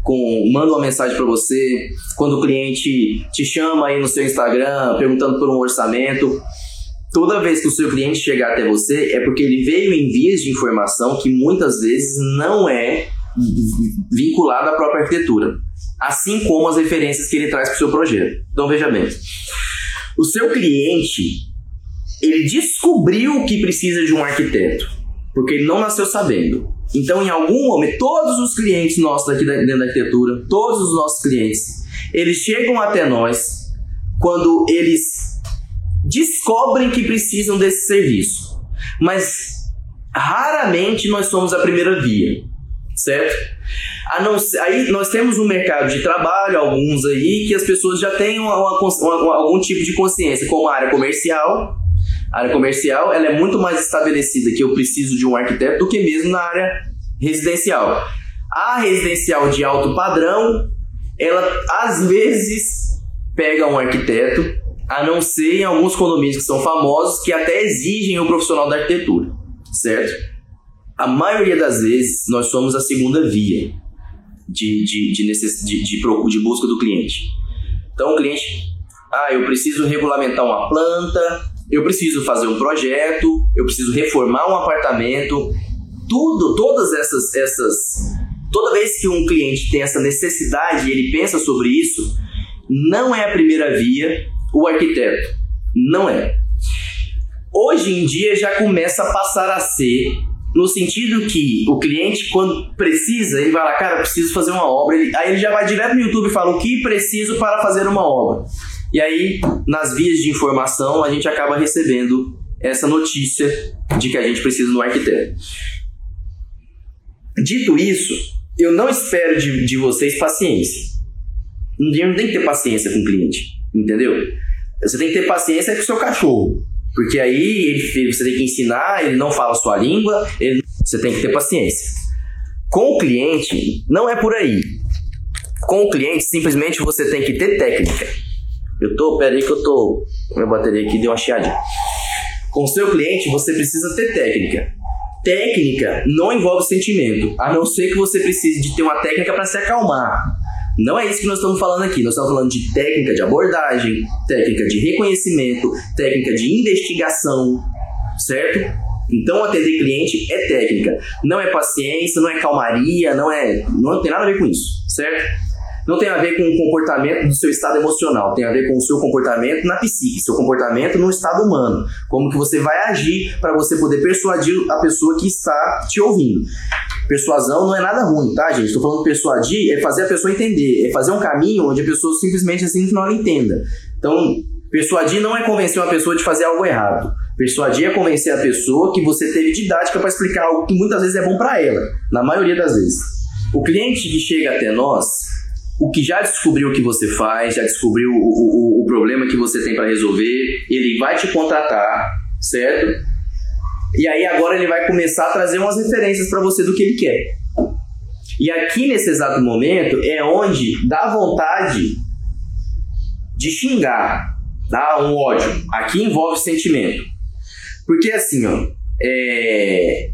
com 0.05 0.49
manda 0.53 0.71
uma 0.71 0.81
mensagem 0.81 1.17
para 1.17 1.25
você, 1.25 1.89
quando 2.15 2.37
o 2.37 2.41
cliente 2.41 3.25
te 3.33 3.43
chama 3.43 3.87
aí 3.87 3.99
no 3.99 4.07
seu 4.07 4.23
Instagram 4.23 4.97
perguntando 4.97 5.39
por 5.39 5.49
um 5.49 5.57
orçamento, 5.57 6.39
toda 7.11 7.41
vez 7.41 7.59
que 7.59 7.67
o 7.67 7.71
seu 7.71 7.89
cliente 7.89 8.19
chegar 8.19 8.53
até 8.53 8.65
você 8.65 9.13
é 9.13 9.19
porque 9.25 9.43
ele 9.43 9.65
veio 9.65 9.93
em 9.93 10.07
vias 10.09 10.41
de 10.41 10.51
informação 10.51 11.19
que 11.21 11.29
muitas 11.29 11.81
vezes 11.81 12.15
não 12.37 12.69
é 12.69 13.07
vinculada 14.11 14.69
à 14.69 14.75
própria 14.75 15.03
arquitetura 15.03 15.57
assim 15.99 16.43
como 16.43 16.67
as 16.67 16.77
referências 16.77 17.27
que 17.27 17.35
ele 17.37 17.49
traz 17.49 17.69
para 17.69 17.75
o 17.75 17.79
seu 17.79 17.91
projeto. 17.91 18.45
Então 18.51 18.67
veja 18.67 18.89
bem, 18.89 19.07
o 20.17 20.23
seu 20.23 20.51
cliente 20.51 21.21
ele 22.21 22.43
descobriu 22.45 23.45
que 23.45 23.61
precisa 23.61 24.05
de 24.05 24.13
um 24.13 24.23
arquiteto, 24.23 24.89
porque 25.33 25.55
ele 25.55 25.65
não 25.65 25.79
nasceu 25.79 26.05
sabendo. 26.05 26.74
Então, 26.93 27.23
em 27.23 27.29
algum 27.29 27.67
momento, 27.67 27.97
todos 27.97 28.37
os 28.39 28.55
clientes 28.55 28.97
nossos 28.97 29.33
aqui 29.33 29.45
dentro 29.45 29.79
da 29.79 29.85
arquitetura, 29.85 30.45
todos 30.49 30.81
os 30.81 30.95
nossos 30.95 31.21
clientes, 31.21 31.61
eles 32.13 32.37
chegam 32.37 32.79
até 32.79 33.05
nós 33.05 33.65
quando 34.19 34.65
eles 34.69 35.35
descobrem 36.07 36.91
que 36.91 37.03
precisam 37.03 37.57
desse 37.57 37.87
serviço. 37.87 38.61
Mas 39.01 39.55
raramente 40.15 41.09
nós 41.09 41.27
somos 41.27 41.53
a 41.53 41.59
primeira 41.59 42.01
via, 42.01 42.43
certo? 42.95 43.35
Não, 44.21 44.37
aí 44.63 44.89
nós 44.91 45.09
temos 45.09 45.37
um 45.37 45.45
mercado 45.45 45.89
de 45.89 46.01
trabalho, 46.01 46.59
alguns 46.59 47.03
aí, 47.05 47.45
que 47.47 47.55
as 47.55 47.63
pessoas 47.63 47.99
já 47.99 48.11
têm 48.11 48.39
uma, 48.39 48.55
uma, 48.55 48.79
uma, 48.79 49.35
algum 49.35 49.59
tipo 49.59 49.83
de 49.83 49.93
consciência, 49.93 50.47
como 50.47 50.69
a 50.69 50.75
área 50.75 50.89
comercial. 50.89 51.75
Área 52.35 52.51
comercial 52.51 53.13
ela 53.13 53.27
é 53.27 53.39
muito 53.39 53.57
mais 53.57 53.79
estabelecida 53.79 54.51
que 54.53 54.61
eu 54.61 54.73
preciso 54.73 55.17
de 55.17 55.25
um 55.25 55.37
arquiteto 55.37 55.79
do 55.79 55.87
que 55.87 56.03
mesmo 56.03 56.31
na 56.31 56.41
área 56.41 56.69
residencial. 57.21 58.05
A 58.51 58.81
residencial 58.81 59.49
de 59.49 59.63
alto 59.63 59.95
padrão, 59.95 60.69
ela 61.17 61.49
às 61.79 62.05
vezes 62.05 62.99
pega 63.33 63.65
um 63.67 63.79
arquiteto, 63.79 64.53
a 64.89 65.05
não 65.05 65.21
ser 65.21 65.61
em 65.61 65.63
alguns 65.63 65.95
condomínios 65.95 66.37
que 66.37 66.43
são 66.43 66.61
famosos, 66.61 67.23
que 67.23 67.31
até 67.31 67.63
exigem 67.63 68.19
o 68.19 68.27
profissional 68.27 68.69
da 68.69 68.75
arquitetura, 68.75 69.31
certo? 69.71 70.13
A 70.97 71.07
maioria 71.07 71.55
das 71.55 71.81
vezes 71.81 72.25
nós 72.27 72.47
somos 72.47 72.75
a 72.75 72.81
segunda 72.81 73.29
via 73.29 73.71
de, 74.47 74.83
de, 74.83 75.13
de, 75.13 75.25
necess, 75.25 75.65
de, 75.65 75.83
de, 75.83 76.01
de 76.01 76.39
busca 76.41 76.67
do 76.67 76.77
cliente. 76.79 77.29
Então, 77.93 78.11
o 78.11 78.17
cliente, 78.17 78.43
ah, 79.13 79.33
eu 79.33 79.45
preciso 79.45 79.87
regulamentar 79.87 80.43
uma 80.43 80.67
planta, 80.67 81.54
eu 81.71 81.83
preciso 81.83 82.23
fazer 82.23 82.47
um 82.47 82.57
projeto, 82.57 83.41
eu 83.55 83.65
preciso 83.65 83.93
reformar 83.93 84.49
um 84.49 84.55
apartamento, 84.55 85.51
tudo, 86.07 86.55
todas 86.55 86.93
essas, 86.93 87.33
essas, 87.33 87.75
toda 88.51 88.73
vez 88.73 88.99
que 88.99 89.07
um 89.07 89.25
cliente 89.25 89.69
tem 89.71 89.81
essa 89.81 89.99
necessidade 89.99 90.87
e 90.87 90.91
ele 90.91 91.11
pensa 91.11 91.39
sobre 91.39 91.69
isso, 91.69 92.15
não 92.69 93.15
é 93.15 93.25
a 93.25 93.31
primeira 93.31 93.77
via 93.77 94.27
o 94.53 94.67
arquiteto, 94.67 95.29
não 95.75 96.09
é. 96.09 96.35
Hoje 97.53 97.93
em 97.93 98.05
dia 98.05 98.35
já 98.35 98.55
começa 98.55 99.03
a 99.03 99.13
passar 99.13 99.49
a 99.55 99.59
ser 99.59 100.17
no 100.55 100.67
sentido 100.67 101.27
que 101.27 101.65
o 101.67 101.77
cliente, 101.79 102.29
quando 102.29 102.73
precisa, 102.75 103.41
ele 103.41 103.51
vai 103.51 103.63
lá, 103.63 103.73
cara, 103.73 103.97
preciso 103.97 104.33
fazer 104.33 104.51
uma 104.51 104.65
obra. 104.65 104.95
Ele, 104.95 105.13
aí 105.15 105.31
ele 105.31 105.37
já 105.37 105.51
vai 105.51 105.65
direto 105.65 105.95
no 105.95 106.01
YouTube 106.01 106.29
e 106.29 106.33
fala 106.33 106.55
o 106.55 106.59
que 106.59 106.81
preciso 106.81 107.37
para 107.37 107.61
fazer 107.61 107.85
uma 107.85 108.01
obra. 108.01 108.45
E 108.95 109.01
aí, 109.01 109.41
nas 109.67 109.93
vias 109.93 110.19
de 110.19 110.29
informação, 110.29 111.03
a 111.03 111.11
gente 111.11 111.27
acaba 111.27 111.57
recebendo 111.57 112.39
essa 112.61 112.87
notícia 112.87 113.45
de 113.99 114.09
que 114.09 114.17
a 114.17 114.25
gente 114.25 114.41
precisa 114.41 114.71
do 114.71 114.81
arquiteto. 114.81 115.35
Dito 117.43 117.77
isso, 117.77 118.13
eu 118.57 118.71
não 118.71 118.87
espero 118.87 119.37
de, 119.37 119.65
de 119.65 119.75
vocês 119.75 120.17
paciência. 120.17 120.81
Um 121.77 121.91
não 122.07 122.15
tem 122.15 122.27
que 122.27 122.39
ter 122.39 122.45
paciência 122.45 122.89
com 122.89 122.99
o 122.99 123.03
cliente, 123.03 123.57
entendeu? 123.75 124.13
Você 124.81 124.97
tem 124.97 125.09
que 125.09 125.15
ter 125.15 125.27
paciência 125.27 125.75
com 125.75 125.81
o 125.81 125.85
seu 125.85 125.97
cachorro. 125.97 126.65
Porque 126.93 127.19
aí 127.19 127.35
ele, 127.95 128.13
você 128.13 128.23
tem 128.23 128.35
que 128.35 128.43
ensinar, 128.43 129.05
ele 129.05 129.17
não 129.17 129.29
fala 129.29 129.51
a 129.51 129.55
sua 129.55 129.75
língua, 129.75 130.25
ele, 130.39 130.61
você 130.85 131.01
tem 131.01 131.13
que 131.13 131.21
ter 131.21 131.33
paciência. 131.33 131.89
Com 132.69 132.93
o 132.93 132.97
cliente, 132.97 133.83
não 133.89 134.09
é 134.09 134.15
por 134.15 134.33
aí. 134.33 134.61
Com 135.67 135.83
o 135.83 135.89
cliente, 135.89 136.23
simplesmente 136.23 136.79
você 136.79 137.11
tem 137.11 137.23
que 137.23 137.33
ter 137.33 137.57
técnica. 137.57 138.24
Eu 138.81 138.95
tô, 138.95 139.17
peraí 139.17 139.41
que 139.41 139.51
eu 139.51 139.63
tô. 139.63 140.05
Minha 140.35 140.47
bateria 140.47 140.87
aqui 140.87 140.99
deu 140.99 141.11
uma 141.11 141.17
chiadinha. 141.17 141.55
Com 142.51 142.67
seu 142.67 142.91
cliente, 142.91 143.29
você 143.29 143.53
precisa 143.53 143.95
ter 143.95 144.13
técnica. 144.13 144.73
Técnica 145.23 146.03
não 146.07 146.31
envolve 146.31 146.65
sentimento, 146.65 147.35
a 147.39 147.53
não 147.53 147.65
ser 147.65 147.87
que 147.87 147.95
você 147.95 148.19
precise 148.19 148.61
de 148.61 148.75
ter 148.75 148.83
uma 148.83 149.01
técnica 149.01 149.33
para 149.33 149.45
se 149.45 149.57
acalmar. 149.57 150.23
Não 150.77 150.99
é 150.99 151.05
isso 151.05 151.21
que 151.21 151.27
nós 151.27 151.37
estamos 151.37 151.59
falando 151.59 151.83
aqui. 151.83 152.03
Nós 152.03 152.13
estamos 152.13 152.31
falando 152.31 152.49
de 152.49 152.73
técnica 152.73 153.13
de 153.13 153.21
abordagem, 153.21 153.93
técnica 154.27 154.65
de 154.67 154.91
reconhecimento, 154.91 155.71
técnica 155.95 156.35
de 156.35 156.59
investigação, 156.59 157.63
certo? 158.17 158.59
Então, 159.11 159.43
atender 159.43 159.77
cliente 159.77 160.31
é 160.33 160.47
técnica, 160.47 160.97
não 161.23 161.39
é 161.39 161.51
paciência, 161.51 162.21
não 162.21 162.29
é 162.29 162.39
calmaria, 162.39 163.13
não 163.13 163.31
é, 163.31 163.65
não 163.69 164.01
tem 164.01 164.11
nada 164.11 164.23
a 164.23 164.27
ver 164.27 164.39
com 164.39 164.45
isso, 164.45 164.83
certo? 164.87 165.23
Não 165.87 165.99
tem 165.99 166.09
a 166.09 166.17
ver 166.17 166.35
com 166.35 166.43
o 166.43 166.57
comportamento 166.57 167.27
do 167.27 167.35
seu 167.35 167.49
estado 167.49 167.77
emocional, 167.77 168.33
tem 168.33 168.43
a 168.43 168.51
ver 168.51 168.67
com 168.67 168.77
o 168.77 168.81
seu 168.81 168.99
comportamento 168.99 169.65
na 169.65 169.77
psique, 169.77 170.19
seu 170.19 170.35
comportamento 170.35 170.97
no 170.97 171.09
estado 171.09 171.43
humano. 171.43 171.85
Como 172.09 172.29
que 172.29 172.37
você 172.37 172.59
vai 172.59 172.89
agir 172.89 173.37
para 173.39 173.53
você 173.53 173.77
poder 173.77 174.01
persuadir 174.01 174.55
a 174.69 174.79
pessoa 174.79 175.17
que 175.19 175.27
está 175.27 175.87
te 175.89 176.01
ouvindo. 176.01 176.41
Persuasão 177.07 177.67
não 177.67 177.75
é 177.75 177.81
nada 177.81 178.03
ruim, 178.03 178.33
tá, 178.33 178.51
gente? 178.51 178.67
Estou 178.67 178.81
falando 178.81 179.03
persuadir 179.03 179.77
é 179.77 179.81
fazer 179.81 180.05
a 180.05 180.07
pessoa 180.07 180.33
entender, 180.33 180.87
é 180.87 180.91
fazer 180.91 181.11
um 181.11 181.19
caminho 181.19 181.69
onde 181.69 181.81
a 181.81 181.85
pessoa 181.85 182.13
simplesmente 182.15 182.65
assim 182.65 182.89
ela 182.89 183.13
entenda. 183.13 183.61
Então, 183.99 184.17
persuadir 184.71 185.21
não 185.21 185.37
é 185.37 185.43
convencer 185.43 185.81
uma 185.81 185.89
pessoa 185.89 186.15
de 186.15 186.23
fazer 186.23 186.45
algo 186.45 186.65
errado. 186.65 187.11
Persuadir 187.37 187.89
é 187.89 187.93
convencer 187.93 188.33
a 188.33 188.37
pessoa 188.37 188.93
que 188.93 189.03
você 189.03 189.31
teve 189.31 189.51
didática 189.51 189.99
para 189.99 190.09
explicar 190.09 190.45
algo 190.45 190.65
que 190.65 190.73
muitas 190.73 191.01
vezes 191.01 191.15
é 191.15 191.25
bom 191.25 191.37
para 191.37 191.61
ela, 191.61 191.81
na 192.11 192.23
maioria 192.23 192.55
das 192.55 192.73
vezes. 192.73 192.95
O 193.53 193.61
cliente 193.61 194.09
que 194.09 194.19
chega 194.19 194.55
até 194.55 194.71
nós, 194.71 195.05
o 195.79 195.91
que 195.91 196.03
já 196.03 196.21
descobriu 196.21 196.69
o 196.69 196.73
que 196.73 196.81
você 196.81 197.07
faz, 197.15 197.55
já 197.55 197.63
descobriu 197.63 198.09
o, 198.09 198.13
o, 198.13 198.83
o 198.83 198.85
problema 198.85 199.27
que 199.27 199.35
você 199.35 199.63
tem 199.63 199.75
para 199.75 199.87
resolver, 199.87 200.65
ele 200.69 200.97
vai 200.97 201.15
te 201.15 201.27
contratar, 201.27 202.11
certo? 202.39 202.93
E 203.97 204.07
aí 204.07 204.25
agora 204.25 204.55
ele 204.55 204.67
vai 204.67 204.87
começar 204.87 205.29
a 205.29 205.33
trazer 205.33 205.57
umas 205.57 205.77
referências 205.77 206.29
para 206.29 206.41
você 206.41 206.63
do 206.63 206.73
que 206.75 206.83
ele 206.83 206.95
quer. 206.95 207.19
E 208.39 208.51
aqui 208.51 208.87
nesse 208.87 209.09
exato 209.09 209.41
momento 209.41 209.97
é 210.03 210.23
onde 210.23 210.87
dá 210.87 211.13
vontade 211.13 211.81
de 213.37 213.49
xingar, 213.49 214.35
dá 214.69 215.01
um 215.01 215.15
ódio. 215.15 215.49
Aqui 215.73 216.03
envolve 216.03 216.39
sentimento. 216.39 217.03
Porque 217.85 218.11
assim, 218.11 218.45
ó, 218.45 218.67
é, 219.01 220.09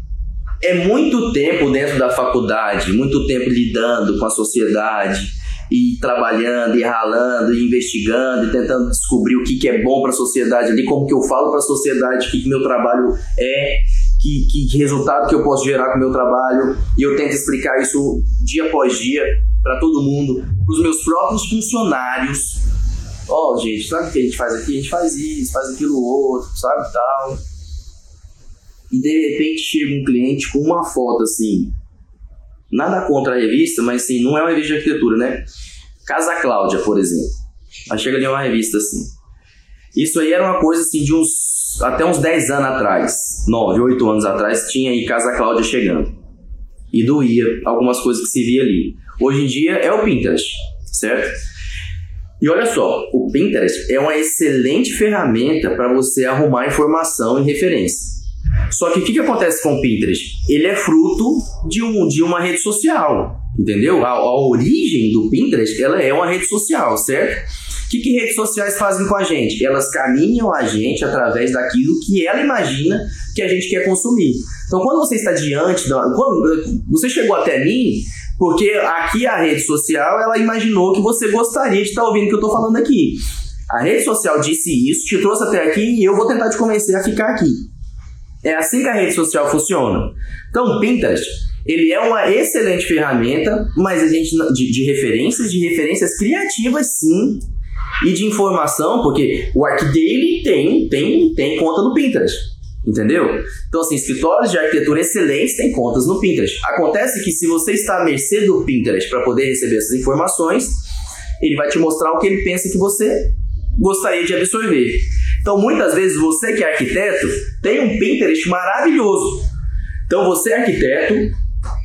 é 0.62 0.74
muito 0.86 1.32
tempo 1.32 1.70
dentro 1.70 1.98
da 1.98 2.10
faculdade, 2.10 2.92
muito 2.92 3.26
tempo 3.26 3.48
lidando 3.48 4.18
com 4.18 4.26
a 4.26 4.30
sociedade, 4.30 5.41
e 5.72 5.98
trabalhando, 5.98 6.78
e 6.78 6.82
ralando, 6.82 7.54
e 7.54 7.66
investigando, 7.66 8.46
e 8.46 8.52
tentando 8.52 8.90
descobrir 8.90 9.36
o 9.36 9.42
que, 9.42 9.56
que 9.56 9.66
é 9.66 9.82
bom 9.82 10.02
para 10.02 10.10
a 10.10 10.14
sociedade 10.14 10.70
ali, 10.70 10.84
como 10.84 11.06
que 11.06 11.14
eu 11.14 11.22
falo 11.22 11.48
para 11.48 11.60
a 11.60 11.62
sociedade 11.62 12.28
o 12.28 12.30
que, 12.30 12.42
que 12.42 12.48
meu 12.48 12.62
trabalho 12.62 13.14
é, 13.38 13.78
que, 14.20 14.68
que 14.70 14.76
resultado 14.76 15.28
que 15.28 15.34
eu 15.34 15.42
posso 15.42 15.64
gerar 15.64 15.92
com 15.92 15.96
o 15.96 16.00
meu 16.00 16.12
trabalho, 16.12 16.76
e 16.98 17.02
eu 17.02 17.16
tento 17.16 17.32
explicar 17.32 17.80
isso 17.80 18.22
dia 18.44 18.66
após 18.66 18.98
dia 18.98 19.24
para 19.62 19.80
todo 19.80 20.02
mundo, 20.02 20.44
para 20.44 20.74
os 20.74 20.82
meus 20.82 21.02
próprios 21.02 21.48
funcionários. 21.48 22.60
Ó, 23.26 23.54
oh, 23.54 23.58
gente, 23.58 23.88
sabe 23.88 24.10
o 24.10 24.12
que 24.12 24.18
a 24.18 24.22
gente 24.22 24.36
faz 24.36 24.54
aqui? 24.54 24.72
A 24.72 24.76
gente 24.76 24.90
faz 24.90 25.16
isso, 25.16 25.52
faz 25.52 25.70
aquilo 25.70 26.02
outro, 26.02 26.50
sabe 26.54 26.92
tal. 26.92 27.38
E 28.92 29.00
de 29.00 29.30
repente 29.30 29.62
chega 29.62 29.94
um 29.94 30.04
cliente 30.04 30.52
com 30.52 30.58
uma 30.58 30.84
foto 30.84 31.22
assim, 31.22 31.72
Nada 32.72 33.06
contra 33.06 33.34
a 33.34 33.38
revista, 33.38 33.82
mas 33.82 34.02
sim, 34.02 34.22
não 34.22 34.36
é 34.36 34.40
uma 34.40 34.48
revista 34.48 34.72
de 34.72 34.78
arquitetura, 34.78 35.18
né? 35.18 35.44
Casa 36.06 36.36
Cláudia, 36.36 36.80
por 36.80 36.98
exemplo. 36.98 37.30
Aí 37.90 37.98
chega 37.98 38.16
ali 38.16 38.26
uma 38.26 38.42
revista 38.42 38.76
assim. 38.76 39.04
Isso 39.96 40.20
aí 40.20 40.32
era 40.32 40.44
uma 40.44 40.60
coisa 40.60 40.82
assim 40.82 41.02
de 41.02 41.14
uns. 41.14 41.80
Até 41.82 42.04
uns 42.04 42.18
10 42.18 42.50
anos 42.50 42.66
atrás, 42.66 43.14
9, 43.48 43.80
8 43.80 44.10
anos 44.10 44.24
atrás, 44.26 44.70
tinha 44.70 44.90
aí 44.90 45.06
Casa 45.06 45.34
Cláudia 45.36 45.62
chegando. 45.62 46.12
E 46.92 47.04
doía 47.04 47.46
algumas 47.64 47.98
coisas 48.00 48.24
que 48.24 48.28
se 48.28 48.44
via 48.44 48.62
ali. 48.62 48.94
Hoje 49.18 49.44
em 49.44 49.46
dia 49.46 49.72
é 49.76 49.90
o 49.90 50.04
Pinterest, 50.04 50.52
certo? 50.92 51.30
E 52.42 52.48
olha 52.48 52.66
só, 52.66 53.08
o 53.12 53.30
Pinterest 53.32 53.90
é 53.90 53.98
uma 53.98 54.16
excelente 54.16 54.92
ferramenta 54.92 55.70
para 55.70 55.94
você 55.94 56.24
arrumar 56.24 56.66
informação 56.66 57.40
e 57.40 57.44
referência. 57.44 58.12
Só 58.70 58.90
que 58.90 58.98
o 58.98 59.04
que, 59.04 59.12
que 59.12 59.20
acontece 59.20 59.62
com 59.62 59.74
o 59.74 59.80
Pinterest? 59.80 60.24
Ele 60.48 60.66
é 60.66 60.74
fruto 60.74 61.38
de, 61.68 61.82
um, 61.82 62.08
de 62.08 62.22
uma 62.22 62.40
rede 62.40 62.58
social, 62.58 63.41
entendeu? 63.58 64.04
A, 64.04 64.10
a 64.10 64.48
origem 64.48 65.12
do 65.12 65.28
Pinterest 65.30 65.82
ela 65.82 66.00
é 66.00 66.12
uma 66.12 66.30
rede 66.30 66.46
social, 66.46 66.96
certo? 66.96 67.50
O 67.86 67.90
que, 67.90 68.00
que 68.00 68.12
redes 68.12 68.34
sociais 68.34 68.78
fazem 68.78 69.06
com 69.06 69.16
a 69.16 69.22
gente? 69.22 69.64
Elas 69.64 69.90
caminham 69.90 70.54
a 70.54 70.62
gente 70.62 71.04
através 71.04 71.52
daquilo 71.52 71.94
que 72.06 72.26
ela 72.26 72.40
imagina 72.40 72.98
que 73.34 73.42
a 73.42 73.48
gente 73.48 73.68
quer 73.68 73.84
consumir. 73.84 74.32
Então, 74.66 74.80
quando 74.80 74.98
você 74.98 75.16
está 75.16 75.32
diante, 75.32 75.88
da, 75.88 76.00
quando 76.00 76.82
você 76.88 77.08
chegou 77.10 77.36
até 77.36 77.62
mim, 77.62 78.00
porque 78.38 78.70
aqui 78.70 79.26
a 79.26 79.42
rede 79.42 79.60
social 79.60 80.18
ela 80.20 80.38
imaginou 80.38 80.94
que 80.94 81.02
você 81.02 81.30
gostaria 81.30 81.82
de 81.82 81.90
estar 81.90 82.04
ouvindo 82.04 82.24
o 82.24 82.28
que 82.28 82.34
eu 82.34 82.38
estou 82.38 82.52
falando 82.52 82.76
aqui. 82.76 83.14
A 83.70 83.82
rede 83.82 84.04
social 84.04 84.40
disse 84.40 84.90
isso, 84.90 85.06
te 85.06 85.18
trouxe 85.18 85.44
até 85.44 85.68
aqui 85.68 86.00
e 86.00 86.04
eu 86.04 86.16
vou 86.16 86.26
tentar 86.26 86.48
te 86.48 86.56
convencer 86.56 86.96
a 86.96 87.04
ficar 87.04 87.34
aqui. 87.34 87.50
É 88.42 88.54
assim 88.54 88.82
que 88.82 88.88
a 88.88 88.94
rede 88.94 89.12
social 89.12 89.50
funciona. 89.50 90.12
Então, 90.50 90.80
Pinterest, 90.80 91.26
ele 91.66 91.92
é 91.92 92.00
uma 92.00 92.30
excelente 92.30 92.86
ferramenta, 92.86 93.66
mas 93.76 94.02
a 94.02 94.08
gente 94.08 94.30
de, 94.52 94.72
de 94.72 94.84
referências, 94.84 95.50
de 95.50 95.68
referências 95.68 96.16
criativas, 96.16 96.98
sim, 96.98 97.38
e 98.06 98.12
de 98.12 98.26
informação, 98.26 99.02
porque 99.02 99.50
o 99.54 99.64
ArcDaily 99.64 100.42
tem, 100.42 100.88
tem, 100.88 101.34
tem 101.34 101.56
conta 101.58 101.82
no 101.82 101.94
Pinterest. 101.94 102.52
Entendeu? 102.84 103.24
Então, 103.68 103.80
assim, 103.80 103.94
escritórios 103.94 104.50
de 104.50 104.58
arquitetura 104.58 105.00
excelentes 105.00 105.56
têm 105.56 105.70
contas 105.70 106.04
no 106.06 106.18
Pinterest. 106.18 106.58
Acontece 106.64 107.22
que 107.22 107.30
se 107.30 107.46
você 107.46 107.72
está 107.72 108.00
à 108.00 108.04
mercê 108.04 108.40
do 108.40 108.64
Pinterest 108.64 109.08
para 109.08 109.22
poder 109.22 109.46
receber 109.46 109.76
essas 109.76 110.00
informações, 110.00 110.68
ele 111.40 111.54
vai 111.54 111.68
te 111.68 111.78
mostrar 111.78 112.10
o 112.12 112.18
que 112.18 112.26
ele 112.26 112.42
pensa 112.42 112.68
que 112.68 112.78
você 112.78 113.32
gostaria 113.78 114.24
de 114.24 114.34
absorver. 114.34 114.98
Então, 115.40 115.58
muitas 115.58 115.94
vezes, 115.94 116.18
você 116.18 116.54
que 116.54 116.64
é 116.64 116.72
arquiteto 116.72 117.26
tem 117.62 117.80
um 117.80 117.98
Pinterest 117.98 118.48
maravilhoso. 118.48 119.44
Então, 120.06 120.24
você 120.24 120.50
é 120.50 120.58
arquiteto, 120.58 121.14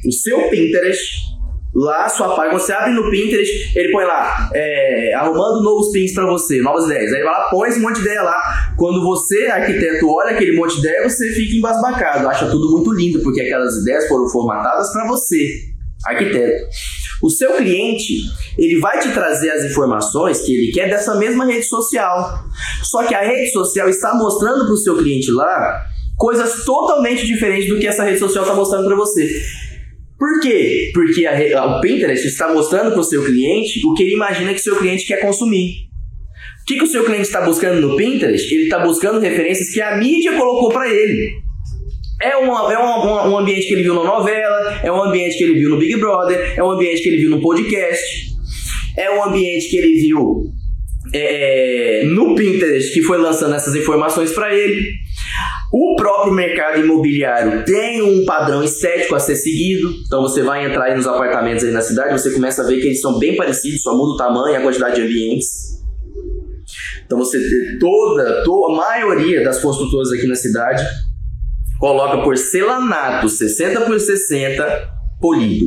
o 0.05 0.11
seu 0.11 0.49
Pinterest, 0.49 1.27
lá, 1.73 2.09
sua 2.09 2.35
página, 2.35 2.59
você 2.59 2.73
abre 2.73 2.93
no 2.93 3.09
Pinterest, 3.09 3.77
ele 3.77 3.91
põe 3.91 4.05
lá, 4.05 4.49
é, 4.53 5.13
arrumando 5.13 5.63
novos 5.63 5.91
pins 5.91 6.13
para 6.13 6.25
você, 6.25 6.61
novas 6.61 6.85
ideias. 6.85 7.13
Aí 7.13 7.23
vai 7.23 7.31
lá, 7.31 7.47
põe 7.49 7.69
esse 7.69 7.79
monte 7.79 7.95
de 7.95 8.01
ideia 8.01 8.23
lá. 8.23 8.73
Quando 8.77 9.03
você, 9.03 9.45
arquiteto, 9.45 10.09
olha 10.09 10.31
aquele 10.31 10.55
monte 10.55 10.73
de 10.75 10.79
ideia, 10.79 11.07
você 11.07 11.29
fica 11.33 11.55
embasbacado, 11.55 12.27
acha 12.27 12.47
tudo 12.49 12.71
muito 12.71 12.91
lindo, 12.91 13.19
porque 13.21 13.41
aquelas 13.41 13.75
ideias 13.77 14.07
foram 14.07 14.27
formatadas 14.29 14.91
para 14.91 15.07
você, 15.07 15.59
arquiteto. 16.05 16.65
O 17.21 17.29
seu 17.29 17.53
cliente, 17.53 18.13
ele 18.57 18.79
vai 18.79 18.99
te 18.99 19.11
trazer 19.11 19.49
as 19.49 19.65
informações 19.65 20.41
que 20.41 20.55
ele 20.55 20.71
quer 20.71 20.89
dessa 20.89 21.15
mesma 21.15 21.45
rede 21.45 21.65
social. 21.65 22.43
Só 22.83 23.03
que 23.03 23.15
a 23.15 23.21
rede 23.21 23.51
social 23.51 23.89
está 23.89 24.13
mostrando 24.13 24.65
para 24.65 24.73
o 24.73 24.77
seu 24.77 24.97
cliente 24.97 25.31
lá 25.31 25.83
coisas 26.15 26.63
totalmente 26.63 27.25
diferentes 27.25 27.69
do 27.69 27.79
que 27.79 27.87
essa 27.87 28.03
rede 28.03 28.19
social 28.19 28.43
está 28.43 28.55
mostrando 28.55 28.85
para 28.85 28.95
você. 28.95 29.27
Por 30.17 30.39
quê? 30.41 30.91
Porque 30.93 31.25
a, 31.25 31.65
o 31.65 31.81
Pinterest 31.81 32.27
está 32.27 32.51
mostrando 32.51 32.91
para 32.91 32.99
o 32.99 33.03
seu 33.03 33.23
cliente 33.23 33.85
o 33.85 33.93
que 33.93 34.03
ele 34.03 34.13
imagina 34.13 34.53
que 34.53 34.59
o 34.59 34.63
seu 34.63 34.75
cliente 34.75 35.05
quer 35.05 35.21
consumir. 35.21 35.87
O 36.61 36.65
que, 36.65 36.77
que 36.77 36.83
o 36.83 36.87
seu 36.87 37.05
cliente 37.05 37.23
está 37.23 37.41
buscando 37.41 37.79
no 37.79 37.95
Pinterest? 37.95 38.53
Ele 38.53 38.63
está 38.63 38.79
buscando 38.79 39.19
referências 39.19 39.69
que 39.69 39.79
a 39.79 39.95
mídia 39.97 40.35
colocou 40.35 40.69
para 40.69 40.91
ele. 40.91 41.31
É, 42.21 42.35
uma, 42.35 42.73
é 42.73 42.77
uma, 42.77 43.29
um 43.29 43.37
ambiente 43.37 43.67
que 43.67 43.73
ele 43.75 43.83
viu 43.83 43.93
na 43.93 44.03
novela, 44.03 44.79
é 44.83 44.91
um 44.91 45.01
ambiente 45.01 45.37
que 45.37 45.43
ele 45.43 45.59
viu 45.59 45.69
no 45.69 45.77
Big 45.77 45.95
Brother, 45.97 46.53
é 46.57 46.63
um 46.63 46.71
ambiente 46.71 47.03
que 47.03 47.09
ele 47.09 47.17
viu 47.17 47.29
no 47.29 47.39
podcast, 47.39 48.03
é 48.97 49.11
um 49.11 49.23
ambiente 49.23 49.69
que 49.69 49.77
ele 49.77 50.01
viu 50.01 50.51
é, 51.13 52.03
no 52.05 52.33
Pinterest 52.35 52.91
que 52.91 53.01
foi 53.03 53.19
lançando 53.19 53.53
essas 53.53 53.75
informações 53.75 54.31
para 54.31 54.53
ele. 54.53 54.93
Próprio 56.07 56.33
mercado 56.33 56.79
imobiliário 56.79 57.65
tem 57.65 58.01
um 58.01 58.23
padrão 58.23 58.63
estético 58.63 59.13
a 59.13 59.19
ser 59.19 59.35
seguido. 59.35 59.93
Então 60.05 60.21
você 60.21 60.41
vai 60.41 60.65
entrar 60.65 60.85
aí 60.85 60.95
nos 60.95 61.05
apartamentos 61.05 61.65
aí 61.65 61.71
na 61.71 61.81
cidade, 61.81 62.13
você 62.13 62.31
começa 62.31 62.63
a 62.63 62.65
ver 62.65 62.79
que 62.79 62.85
eles 62.87 63.01
são 63.01 63.19
bem 63.19 63.35
parecidos, 63.35 63.81
só 63.81 63.93
muda 63.93 64.13
o 64.13 64.15
tamanho 64.15 64.53
e 64.53 64.55
a 64.55 64.61
quantidade 64.61 64.95
de 64.95 65.01
ambientes. 65.01 65.83
Então 67.05 67.17
você 67.17 67.37
toda, 67.77 68.41
toda 68.45 68.73
a 68.73 68.77
maioria 68.77 69.43
das 69.43 69.61
construtoras 69.61 70.09
aqui 70.13 70.25
na 70.27 70.35
cidade 70.35 70.81
coloca 71.77 72.23
porcelanato 72.23 73.27
60 73.27 73.81
por 73.81 73.99
60 73.99 74.89
polido. 75.19 75.65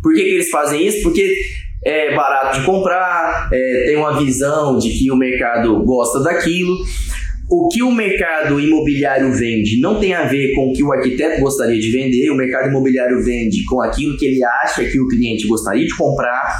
Por 0.00 0.14
que, 0.14 0.22
que 0.22 0.30
eles 0.30 0.48
fazem 0.48 0.86
isso? 0.86 1.02
Porque 1.02 1.36
é 1.84 2.14
barato 2.14 2.60
de 2.60 2.66
comprar, 2.66 3.48
é, 3.52 3.84
tem 3.86 3.96
uma 3.96 4.16
visão 4.16 4.78
de 4.78 4.90
que 4.90 5.10
o 5.10 5.16
mercado 5.16 5.82
gosta 5.82 6.20
daquilo. 6.20 6.76
O 7.48 7.68
que 7.68 7.82
o 7.82 7.92
mercado 7.92 8.60
imobiliário 8.60 9.32
vende 9.32 9.80
não 9.80 10.00
tem 10.00 10.14
a 10.14 10.24
ver 10.24 10.52
com 10.54 10.70
o 10.70 10.72
que 10.72 10.82
o 10.82 10.92
arquiteto 10.92 11.40
gostaria 11.40 11.78
de 11.78 11.90
vender, 11.90 12.30
o 12.30 12.36
mercado 12.36 12.68
imobiliário 12.68 13.22
vende 13.22 13.64
com 13.64 13.80
aquilo 13.80 14.16
que 14.16 14.26
ele 14.26 14.42
acha 14.42 14.84
que 14.84 14.98
o 14.98 15.06
cliente 15.06 15.46
gostaria 15.46 15.86
de 15.86 15.96
comprar, 15.96 16.58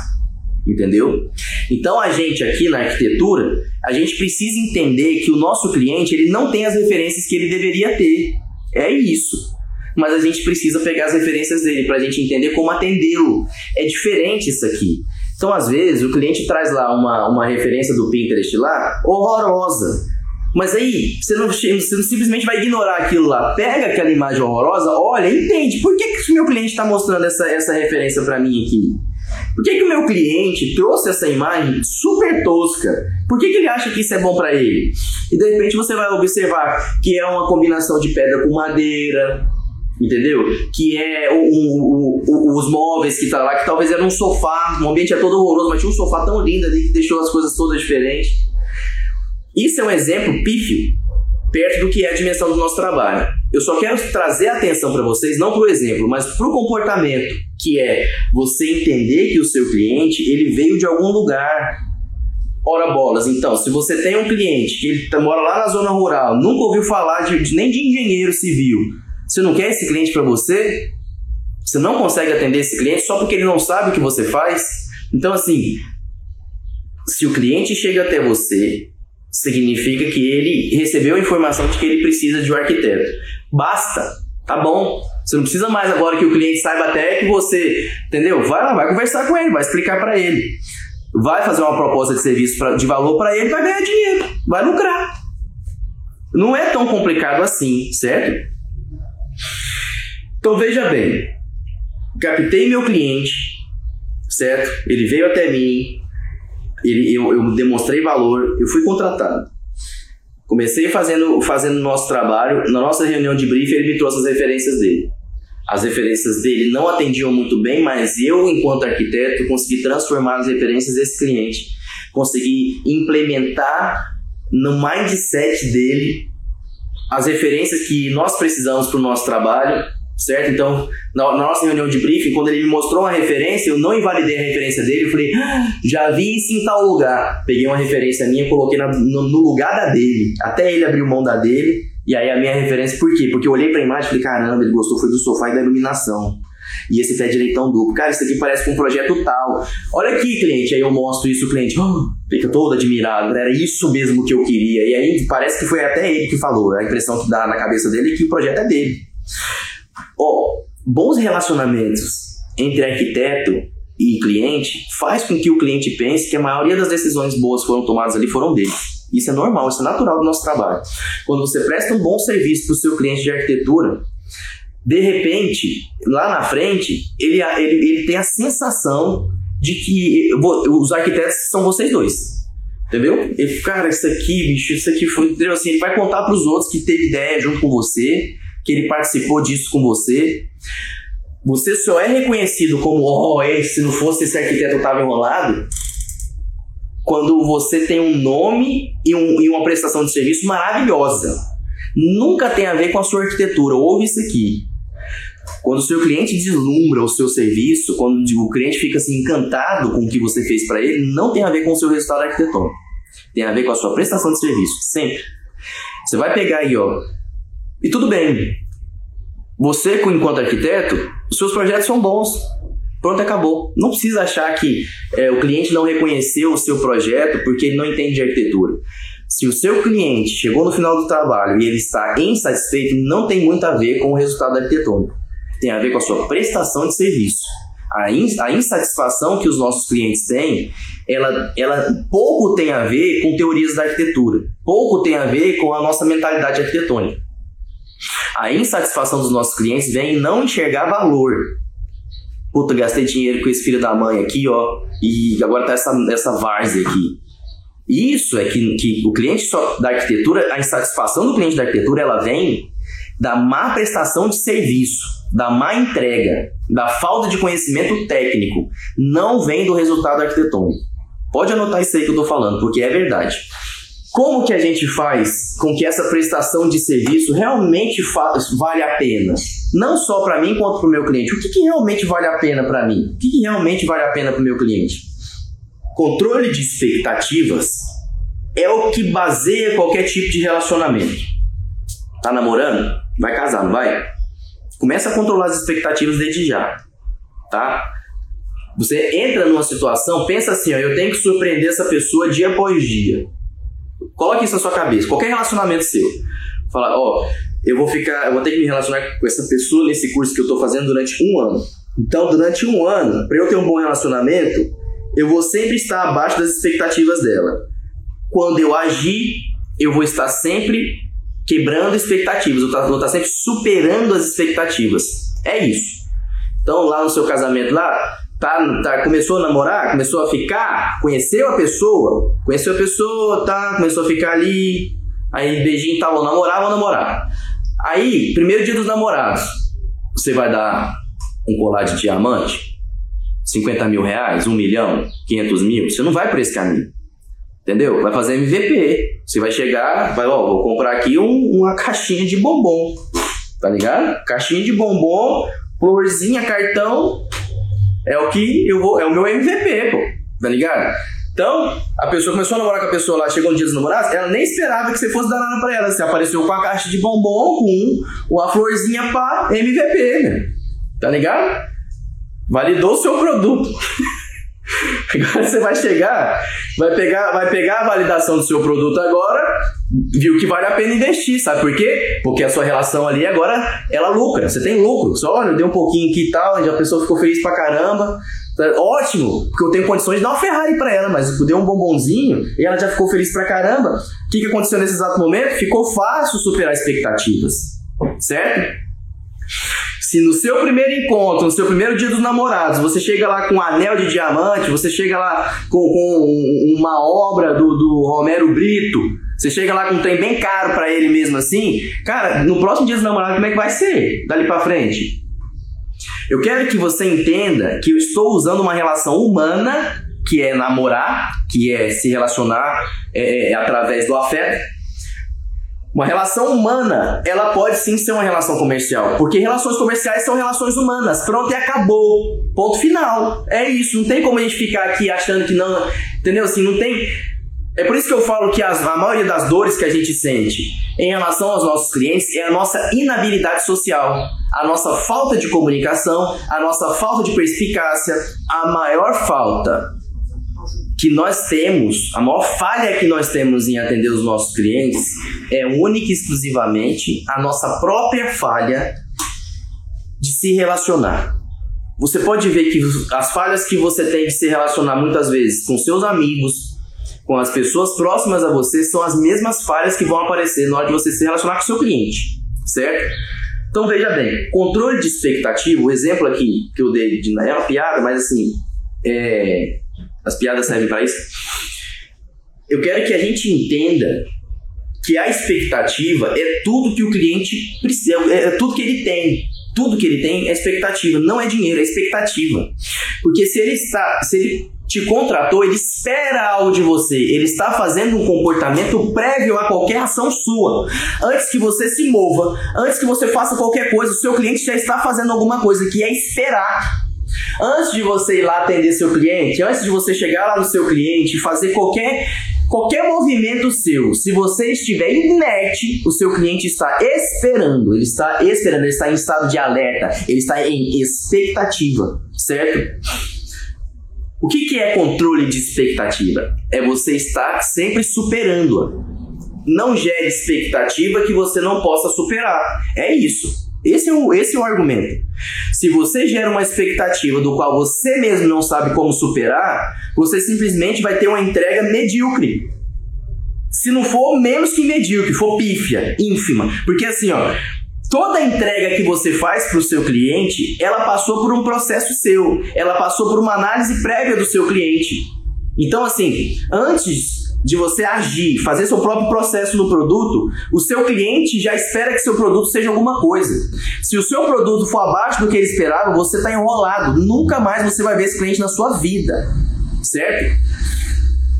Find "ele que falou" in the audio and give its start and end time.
156.12-156.72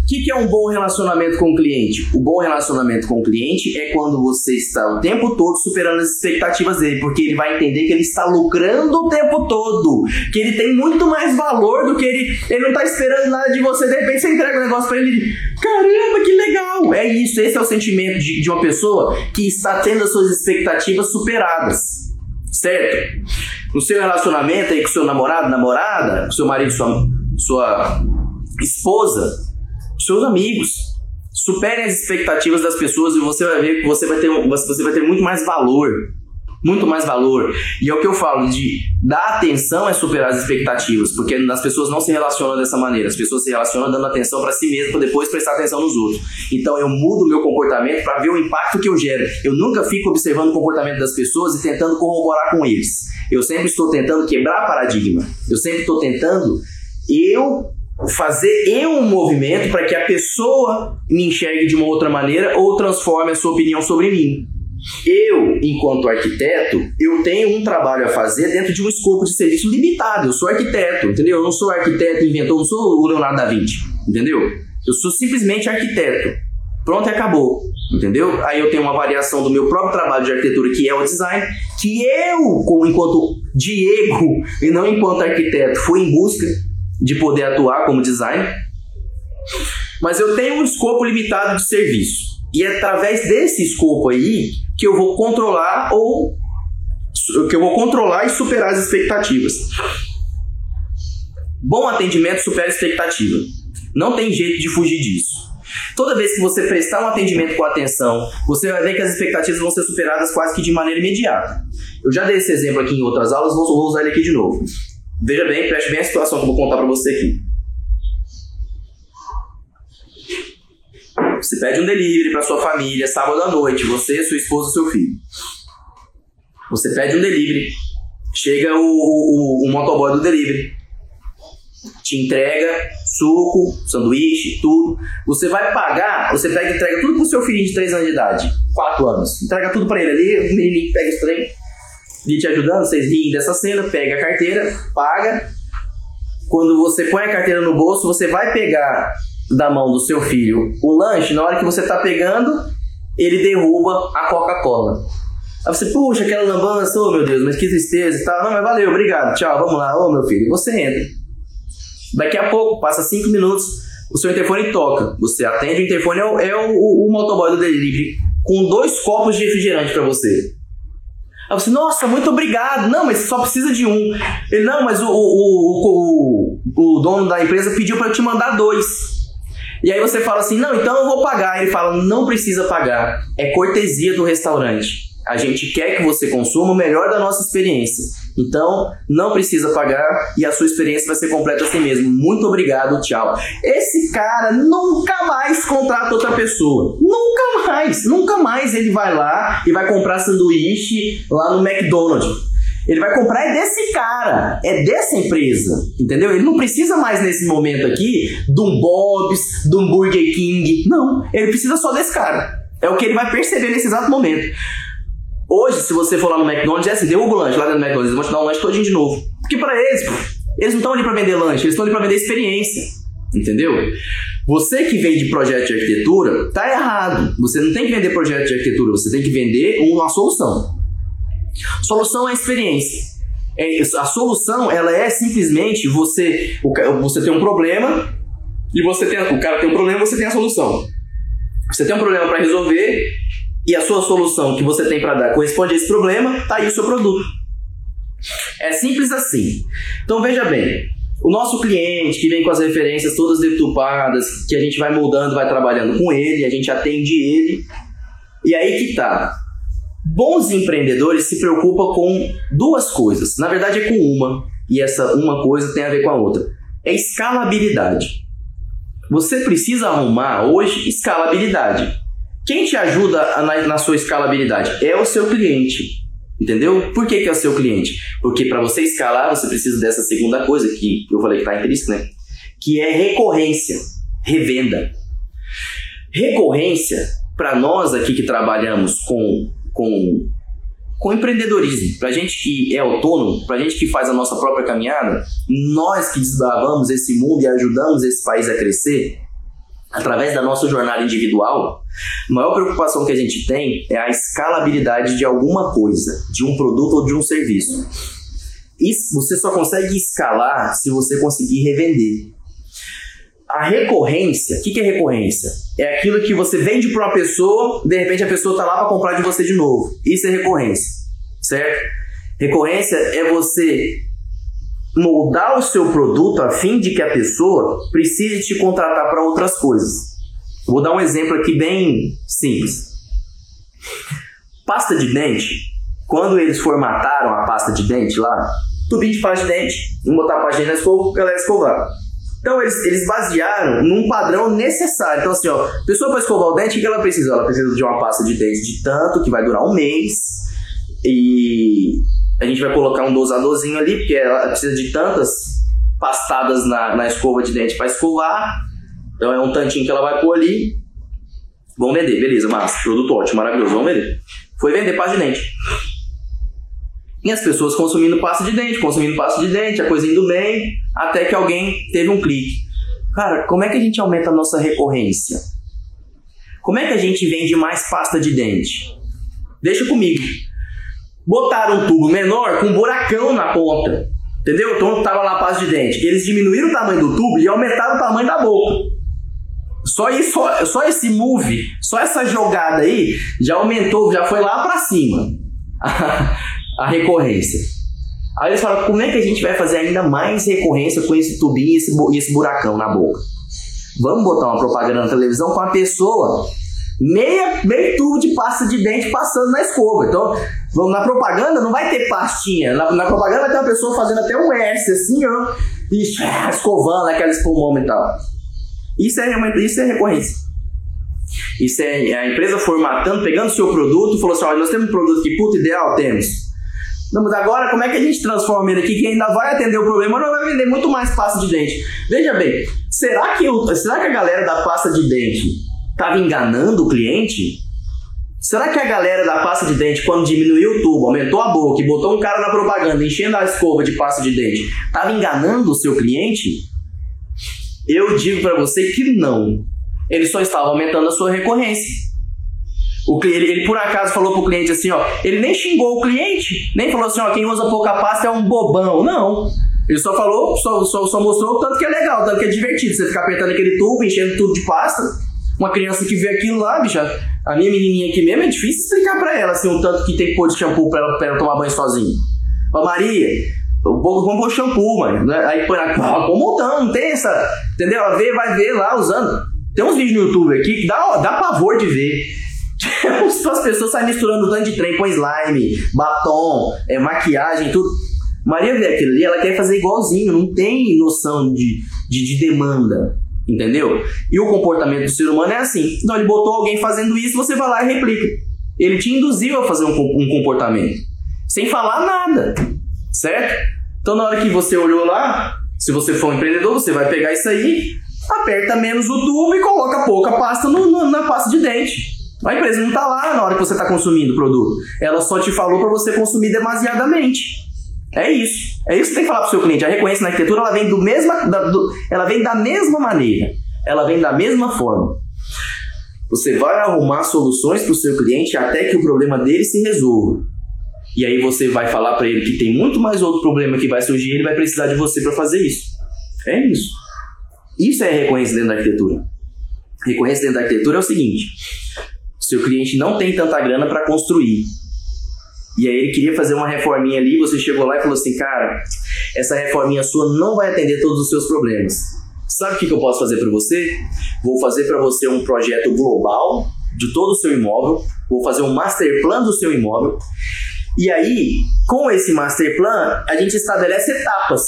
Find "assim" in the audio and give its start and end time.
180.41-180.59, 191.65-191.81, 216.93-217.07, 249.11-249.63, 345.33-345.49, 414.91-415.25, 424.37-424.45, 454.71-454.93, 457.09-457.21, 469.53-469.69, 495.59-495.99, 548.15-548.35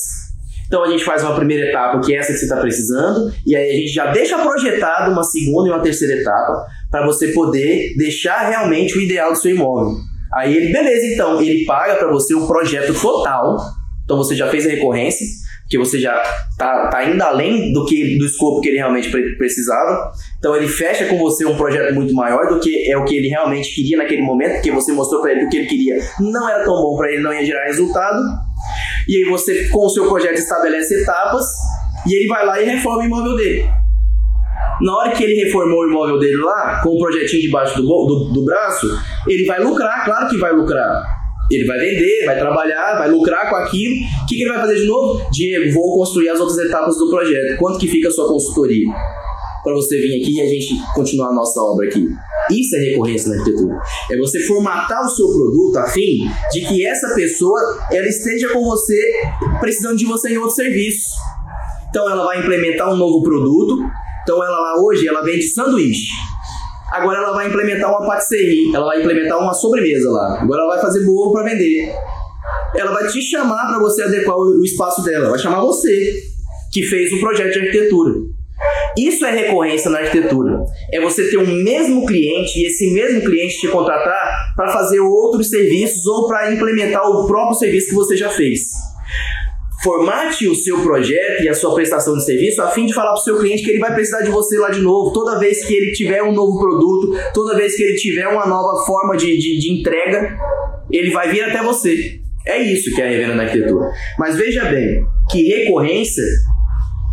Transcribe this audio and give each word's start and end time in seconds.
Então 0.67 0.85
a 0.85 0.91
gente 0.91 1.03
faz 1.03 1.23
uma 1.23 1.35
primeira 1.35 1.69
etapa, 1.69 1.99
que 2.01 2.15
é 2.15 2.19
essa 2.19 2.31
que 2.31 2.39
você 2.39 2.45
está 2.45 2.61
precisando, 2.61 3.33
e 3.47 3.57
aí 3.57 3.71
a 3.71 3.75
gente 3.75 3.89
já 3.91 4.13
deixa 4.13 4.39
projetado 4.39 5.11
uma 5.11 5.25
segunda 5.25 5.69
e 5.69 5.73
uma 5.73 5.81
terceira 5.81 6.21
etapa 6.21 6.67
para 6.91 7.07
você 7.07 7.29
poder 7.29 7.95
deixar 7.97 8.51
realmente 8.51 8.99
o 8.99 9.01
ideal 9.01 9.33
do 9.33 9.39
seu 9.39 9.51
imóvel. 9.51 9.97
Aí 10.35 10.57
ele, 10.57 10.73
beleza, 10.73 11.07
então, 11.07 11.41
ele 11.41 11.65
paga 11.65 11.97
para 11.97 12.11
você 12.11 12.35
um 12.35 12.47
projeto 12.47 12.93
total. 13.01 13.57
Então 14.05 14.17
você 14.17 14.35
já 14.35 14.49
fez 14.49 14.67
a 14.67 14.71
recorrência, 14.71 15.27
que 15.69 15.77
você 15.77 16.01
já 16.01 16.15
tá, 16.57 16.89
tá 16.89 17.05
indo 17.05 17.23
além 17.23 17.73
do 17.73 17.85
que 17.85 18.17
do 18.17 18.25
escopo 18.25 18.61
que 18.61 18.69
ele 18.69 18.79
realmente 18.79 19.11
precisava. 19.37 20.11
Então 20.39 20.57
ele 20.57 20.67
fecha 20.67 21.07
com 21.07 21.19
você 21.19 21.45
um 21.45 21.57
projeto 21.57 21.95
muito 21.95 22.15
maior 22.15 22.49
do 22.49 22.59
que 22.59 22.91
é 22.91 22.97
o 22.97 23.05
que 23.05 23.15
ele 23.15 23.29
realmente 23.29 23.75
queria 23.75 23.99
naquele 23.99 24.23
momento, 24.23 24.55
porque 24.55 24.71
você 24.71 24.93
mostrou 24.93 25.21
para 25.21 25.33
ele 25.33 25.41
que 25.41 25.47
o 25.47 25.51
que 25.51 25.57
ele 25.59 25.67
queria 25.67 25.99
não 26.21 26.49
era 26.49 26.65
tão 26.65 26.75
bom 26.75 26.97
para 26.97 27.13
ele, 27.13 27.23
não 27.23 27.35
ia 27.35 27.45
gerar 27.45 27.67
resultado. 27.67 28.19
E 29.07 29.17
aí 29.17 29.25
você 29.29 29.69
com 29.69 29.85
o 29.85 29.91
seu 29.91 30.09
projeto 30.09 30.39
estabelece 30.39 31.03
etapas 31.03 31.45
e 32.07 32.15
ele 32.15 32.29
vai 32.29 32.47
lá 32.47 32.61
e 32.63 32.65
reforma 32.65 33.03
o 33.03 33.07
imóvel 33.07 33.37
dele. 33.37 33.78
Na 34.81 34.97
hora 34.97 35.13
que 35.13 35.25
ele 35.25 35.45
reformou 35.45 35.81
o 35.81 35.89
imóvel 35.89 36.19
dele 36.19 36.37
lá, 36.37 36.81
com 36.83 36.91
o 36.91 36.97
um 36.97 36.99
projetinho 36.99 37.43
debaixo 37.43 37.81
do, 37.81 37.83
do, 37.83 38.33
do 38.33 38.45
braço, 38.45 38.87
ele 39.27 39.45
vai 39.45 39.61
lucrar, 39.63 40.05
claro 40.05 40.29
que 40.29 40.37
vai 40.37 40.53
lucrar. 40.53 41.19
Ele 41.51 41.65
vai 41.65 41.79
vender, 41.79 42.27
vai 42.27 42.39
trabalhar, 42.39 42.99
vai 42.99 43.11
lucrar 43.11 43.49
com 43.49 43.57
aquilo. 43.57 43.95
O 44.23 44.27
que, 44.27 44.37
que 44.37 44.43
ele 44.43 44.51
vai 44.51 44.61
fazer 44.61 44.77
de 44.77 44.87
novo? 44.87 45.31
Diego, 45.33 45.73
vou 45.73 45.95
construir 45.97 46.29
as 46.29 46.39
outras 46.39 46.59
etapas 46.59 46.97
do 46.97 47.09
projeto. 47.09 47.57
Quanto 47.59 47.79
que 47.79 47.89
fica 47.89 48.09
a 48.09 48.11
sua 48.11 48.29
consultoria? 48.29 48.87
Para 49.65 49.73
você 49.73 49.97
vir 49.97 50.21
aqui 50.21 50.37
e 50.37 50.41
a 50.43 50.47
gente 50.47 50.75
continuar 50.95 51.31
a 51.31 51.35
nossa 51.35 51.61
obra 51.61 51.87
aqui. 51.87 52.07
Isso 52.51 52.77
é 52.77 52.91
recorrência 52.91 53.31
na 53.31 53.37
arquitetura. 53.39 53.77
É 54.11 54.17
você 54.17 54.41
formatar 54.47 55.05
o 55.05 55.09
seu 55.09 55.27
produto 55.27 55.77
a 55.79 55.87
fim 55.89 56.29
de 56.53 56.61
que 56.67 56.85
essa 56.85 57.15
pessoa 57.15 57.59
ela 57.91 58.07
esteja 58.07 58.51
com 58.51 58.63
você 58.63 59.13
precisando 59.61 59.97
de 59.97 60.05
você 60.05 60.31
em 60.31 60.39
outro 60.39 60.55
serviço. 60.55 61.09
Então 61.89 62.09
ela 62.09 62.25
vai 62.25 62.41
implementar 62.41 62.93
um 62.93 62.97
novo 62.97 63.23
produto. 63.23 63.79
Então 64.29 64.45
ela 64.45 64.75
hoje 64.83 65.09
ela 65.09 65.23
vende 65.23 65.49
sanduíche. 65.49 66.13
Agora 66.93 67.17
ela 67.17 67.33
vai 67.33 67.49
implementar 67.49 67.89
uma 67.89 68.07
patisserie, 68.07 68.75
ela 68.75 68.85
vai 68.85 69.01
implementar 69.01 69.39
uma 69.39 69.55
sobremesa 69.55 70.11
lá. 70.11 70.43
Agora 70.43 70.65
ela 70.65 70.75
vai 70.75 70.83
fazer 70.83 71.07
bolo 71.07 71.33
para 71.33 71.45
vender. 71.45 71.95
Ela 72.77 72.93
vai 72.93 73.07
te 73.07 73.23
chamar 73.23 73.69
para 73.69 73.79
você 73.79 74.03
adequar 74.03 74.37
o 74.37 74.63
espaço 74.63 75.03
dela, 75.03 75.31
vai 75.31 75.39
chamar 75.39 75.63
você 75.63 76.13
que 76.71 76.83
fez 76.83 77.11
o 77.11 77.21
projeto 77.21 77.55
de 77.55 77.59
arquitetura. 77.59 78.17
Isso 78.99 79.25
é 79.25 79.31
recorrência 79.31 79.91
na 79.91 80.01
arquitetura. 80.01 80.63
É 80.93 81.01
você 81.01 81.31
ter 81.31 81.39
um 81.39 81.47
mesmo 81.47 82.05
cliente 82.05 82.59
e 82.59 82.67
esse 82.67 82.93
mesmo 82.93 83.23
cliente 83.23 83.59
te 83.59 83.69
contratar 83.69 84.53
para 84.55 84.71
fazer 84.71 85.01
outros 85.01 85.49
serviços 85.49 86.05
ou 86.05 86.27
para 86.27 86.53
implementar 86.53 87.03
o 87.09 87.27
próprio 87.27 87.59
serviço 87.59 87.89
que 87.89 87.95
você 87.95 88.15
já 88.15 88.29
fez. 88.29 88.61
Formate 89.83 90.49
o 90.49 90.55
seu 90.55 90.81
projeto 90.83 91.43
e 91.45 91.49
a 91.49 91.55
sua 91.55 91.73
prestação 91.73 92.15
de 92.15 92.25
serviço 92.25 92.61
a 92.61 92.71
fim 92.71 92.85
de 92.85 92.93
falar 92.93 93.13
para 93.13 93.21
o 93.21 93.25
seu 93.25 93.39
cliente 93.39 93.63
que 93.63 93.71
ele 93.71 93.79
vai 93.79 93.95
precisar 93.95 94.23
de 94.23 94.31
você 94.31 94.59
lá 94.59 94.71
de 94.71 94.81
novo. 94.81 95.13
Toda 95.13 95.39
vez 95.39 95.65
que 95.65 95.73
ele 95.73 95.93
tiver 95.93 96.23
um 96.23 96.33
novo 96.33 96.59
produto, 96.59 97.17
toda 97.33 97.57
vez 97.57 97.77
que 97.77 97.83
ele 97.85 97.97
tiver 97.97 98.27
uma 98.27 98.47
nova 98.47 98.85
forma 98.85 99.17
de, 99.17 99.39
de, 99.39 99.59
de 99.61 99.73
entrega, 99.73 100.37
ele 100.91 101.11
vai 101.11 101.31
vir 101.31 101.43
até 101.43 101.63
você. 101.63 102.19
É 102.47 102.59
isso 102.59 102.95
que 102.95 103.01
é 103.01 103.07
a 103.07 103.11
revenda 103.11 103.35
na 103.35 103.45
arquitetura. 103.45 103.91
Mas 104.19 104.37
veja 104.37 104.65
bem 104.65 105.05
que 105.31 105.45
recorrência 105.45 106.25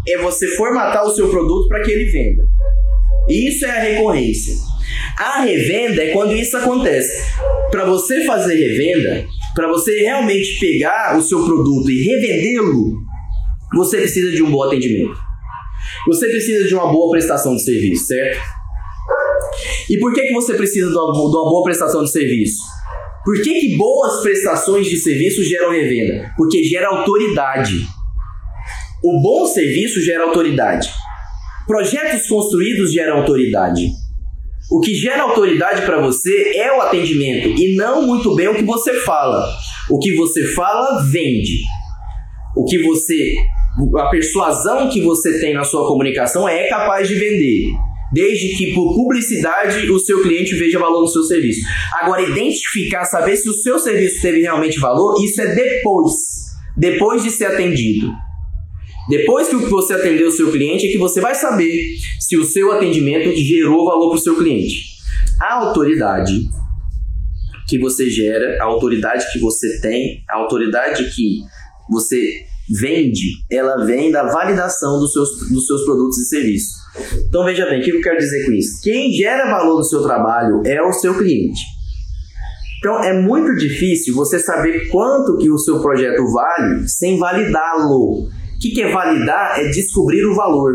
é 0.07 0.17
você 0.19 0.47
formatar 0.55 1.05
o 1.05 1.11
seu 1.11 1.29
produto 1.29 1.67
para 1.67 1.81
que 1.81 1.91
ele 1.91 2.09
venda. 2.09 2.43
Isso 3.27 3.65
é 3.65 3.71
a 3.71 3.81
recorrência. 3.81 4.53
A 5.17 5.41
revenda 5.41 6.03
é 6.03 6.11
quando 6.11 6.35
isso 6.35 6.55
acontece. 6.57 7.33
Para 7.71 7.85
você 7.85 8.25
fazer 8.25 8.55
revenda, 8.55 9.27
para 9.53 9.67
você 9.67 9.99
realmente 9.99 10.59
pegar 10.59 11.17
o 11.17 11.21
seu 11.21 11.43
produto 11.45 11.89
e 11.89 12.03
revendê-lo, 12.03 12.97
você 13.73 13.97
precisa 13.97 14.31
de 14.31 14.43
um 14.43 14.51
bom 14.51 14.63
atendimento. 14.63 15.17
Você 16.07 16.27
precisa 16.27 16.67
de 16.67 16.73
uma 16.73 16.91
boa 16.91 17.11
prestação 17.11 17.55
de 17.55 17.63
serviço, 17.63 18.07
certo? 18.07 18.39
E 19.89 19.97
por 19.99 20.13
que, 20.13 20.23
que 20.23 20.33
você 20.33 20.53
precisa 20.55 20.89
de 20.89 20.95
uma, 20.95 21.11
de 21.13 21.35
uma 21.35 21.49
boa 21.49 21.63
prestação 21.63 22.03
de 22.03 22.11
serviço? 22.11 22.57
Por 23.23 23.41
que, 23.41 23.59
que 23.59 23.77
boas 23.77 24.21
prestações 24.21 24.87
de 24.87 24.97
serviço 24.97 25.43
geram 25.43 25.71
revenda? 25.71 26.31
Porque 26.37 26.63
gera 26.63 26.89
autoridade. 26.89 27.87
O 29.03 29.21
bom 29.21 29.45
serviço 29.45 30.01
gera 30.01 30.23
autoridade. 30.25 30.89
Projetos 31.67 32.27
construídos 32.27 32.93
geram 32.93 33.17
autoridade. 33.17 33.89
O 34.69 34.79
que 34.79 34.95
gera 34.95 35.23
autoridade 35.23 35.83
para 35.83 36.01
você 36.01 36.57
é 36.57 36.75
o 36.75 36.81
atendimento 36.81 37.49
e 37.49 37.75
não 37.75 38.07
muito 38.07 38.35
bem 38.35 38.47
o 38.47 38.55
que 38.55 38.63
você 38.63 38.93
fala. 39.01 39.47
O 39.89 39.99
que 39.99 40.15
você 40.15 40.53
fala 40.53 41.03
vende. 41.11 41.61
O 42.55 42.65
que 42.65 42.81
você 42.81 43.35
a 43.97 44.09
persuasão 44.09 44.89
que 44.89 45.01
você 45.01 45.39
tem 45.39 45.53
na 45.53 45.63
sua 45.63 45.87
comunicação 45.87 46.47
é 46.47 46.67
capaz 46.67 47.07
de 47.07 47.15
vender. 47.15 47.73
Desde 48.13 48.55
que 48.55 48.73
por 48.73 48.95
publicidade 48.95 49.89
o 49.91 49.99
seu 49.99 50.23
cliente 50.23 50.55
veja 50.55 50.79
valor 50.79 51.01
no 51.01 51.07
seu 51.07 51.23
serviço. 51.23 51.59
Agora, 51.99 52.21
identificar, 52.21 53.03
saber 53.03 53.35
se 53.35 53.49
o 53.49 53.53
seu 53.53 53.77
serviço 53.77 54.21
teve 54.21 54.41
realmente 54.41 54.79
valor, 54.79 55.21
isso 55.21 55.41
é 55.41 55.53
depois. 55.53 56.13
Depois 56.77 57.23
de 57.23 57.31
ser 57.31 57.45
atendido. 57.45 58.09
Depois 59.09 59.49
que 59.49 59.55
você 59.55 59.93
atendeu 59.93 60.29
o 60.29 60.31
seu 60.31 60.51
cliente, 60.51 60.87
é 60.87 60.91
que 60.91 60.97
você 60.97 61.19
vai 61.19 61.35
saber 61.35 61.95
se 62.25 62.35
o 62.37 62.43
seu 62.43 62.71
atendimento 62.71 63.35
gerou 63.35 63.85
valor 63.85 64.09
para 64.09 64.17
o 64.17 64.21
seu 64.21 64.35
cliente. 64.35 64.95
A 65.39 65.53
autoridade 65.55 66.49
que 67.67 67.77
você 67.77 68.09
gera, 68.09 68.61
a 68.61 68.65
autoridade 68.65 69.31
que 69.31 69.39
você 69.39 69.79
tem, 69.79 70.23
a 70.27 70.37
autoridade 70.37 71.03
que 71.15 71.41
você 71.89 72.45
vende, 72.79 73.45
ela 73.51 73.85
vem 73.85 74.11
da 74.11 74.23
validação 74.23 74.99
dos 74.99 75.13
seus, 75.13 75.49
dos 75.49 75.67
seus 75.67 75.85
produtos 75.85 76.17
e 76.17 76.25
serviços. 76.25 76.73
Então 77.27 77.45
veja 77.45 77.65
bem, 77.67 77.79
o 77.79 77.83
que 77.83 77.91
eu 77.91 78.01
quero 78.01 78.17
dizer 78.17 78.45
com 78.45 78.53
isso? 78.53 78.81
Quem 78.81 79.11
gera 79.11 79.51
valor 79.51 79.77
no 79.77 79.83
seu 79.83 80.01
trabalho 80.01 80.63
é 80.65 80.81
o 80.81 80.93
seu 80.93 81.15
cliente. 81.15 81.61
Então 82.79 83.03
é 83.03 83.21
muito 83.21 83.53
difícil 83.55 84.15
você 84.15 84.39
saber 84.39 84.89
quanto 84.89 85.37
que 85.37 85.51
o 85.51 85.59
seu 85.59 85.79
projeto 85.79 86.23
vale 86.31 86.87
sem 86.87 87.19
validá-lo. 87.19 88.23
O 88.23 88.59
que, 88.59 88.71
que 88.71 88.81
é 88.81 88.91
validar? 88.91 89.59
É 89.59 89.67
descobrir 89.69 90.25
o 90.25 90.35
valor. 90.35 90.73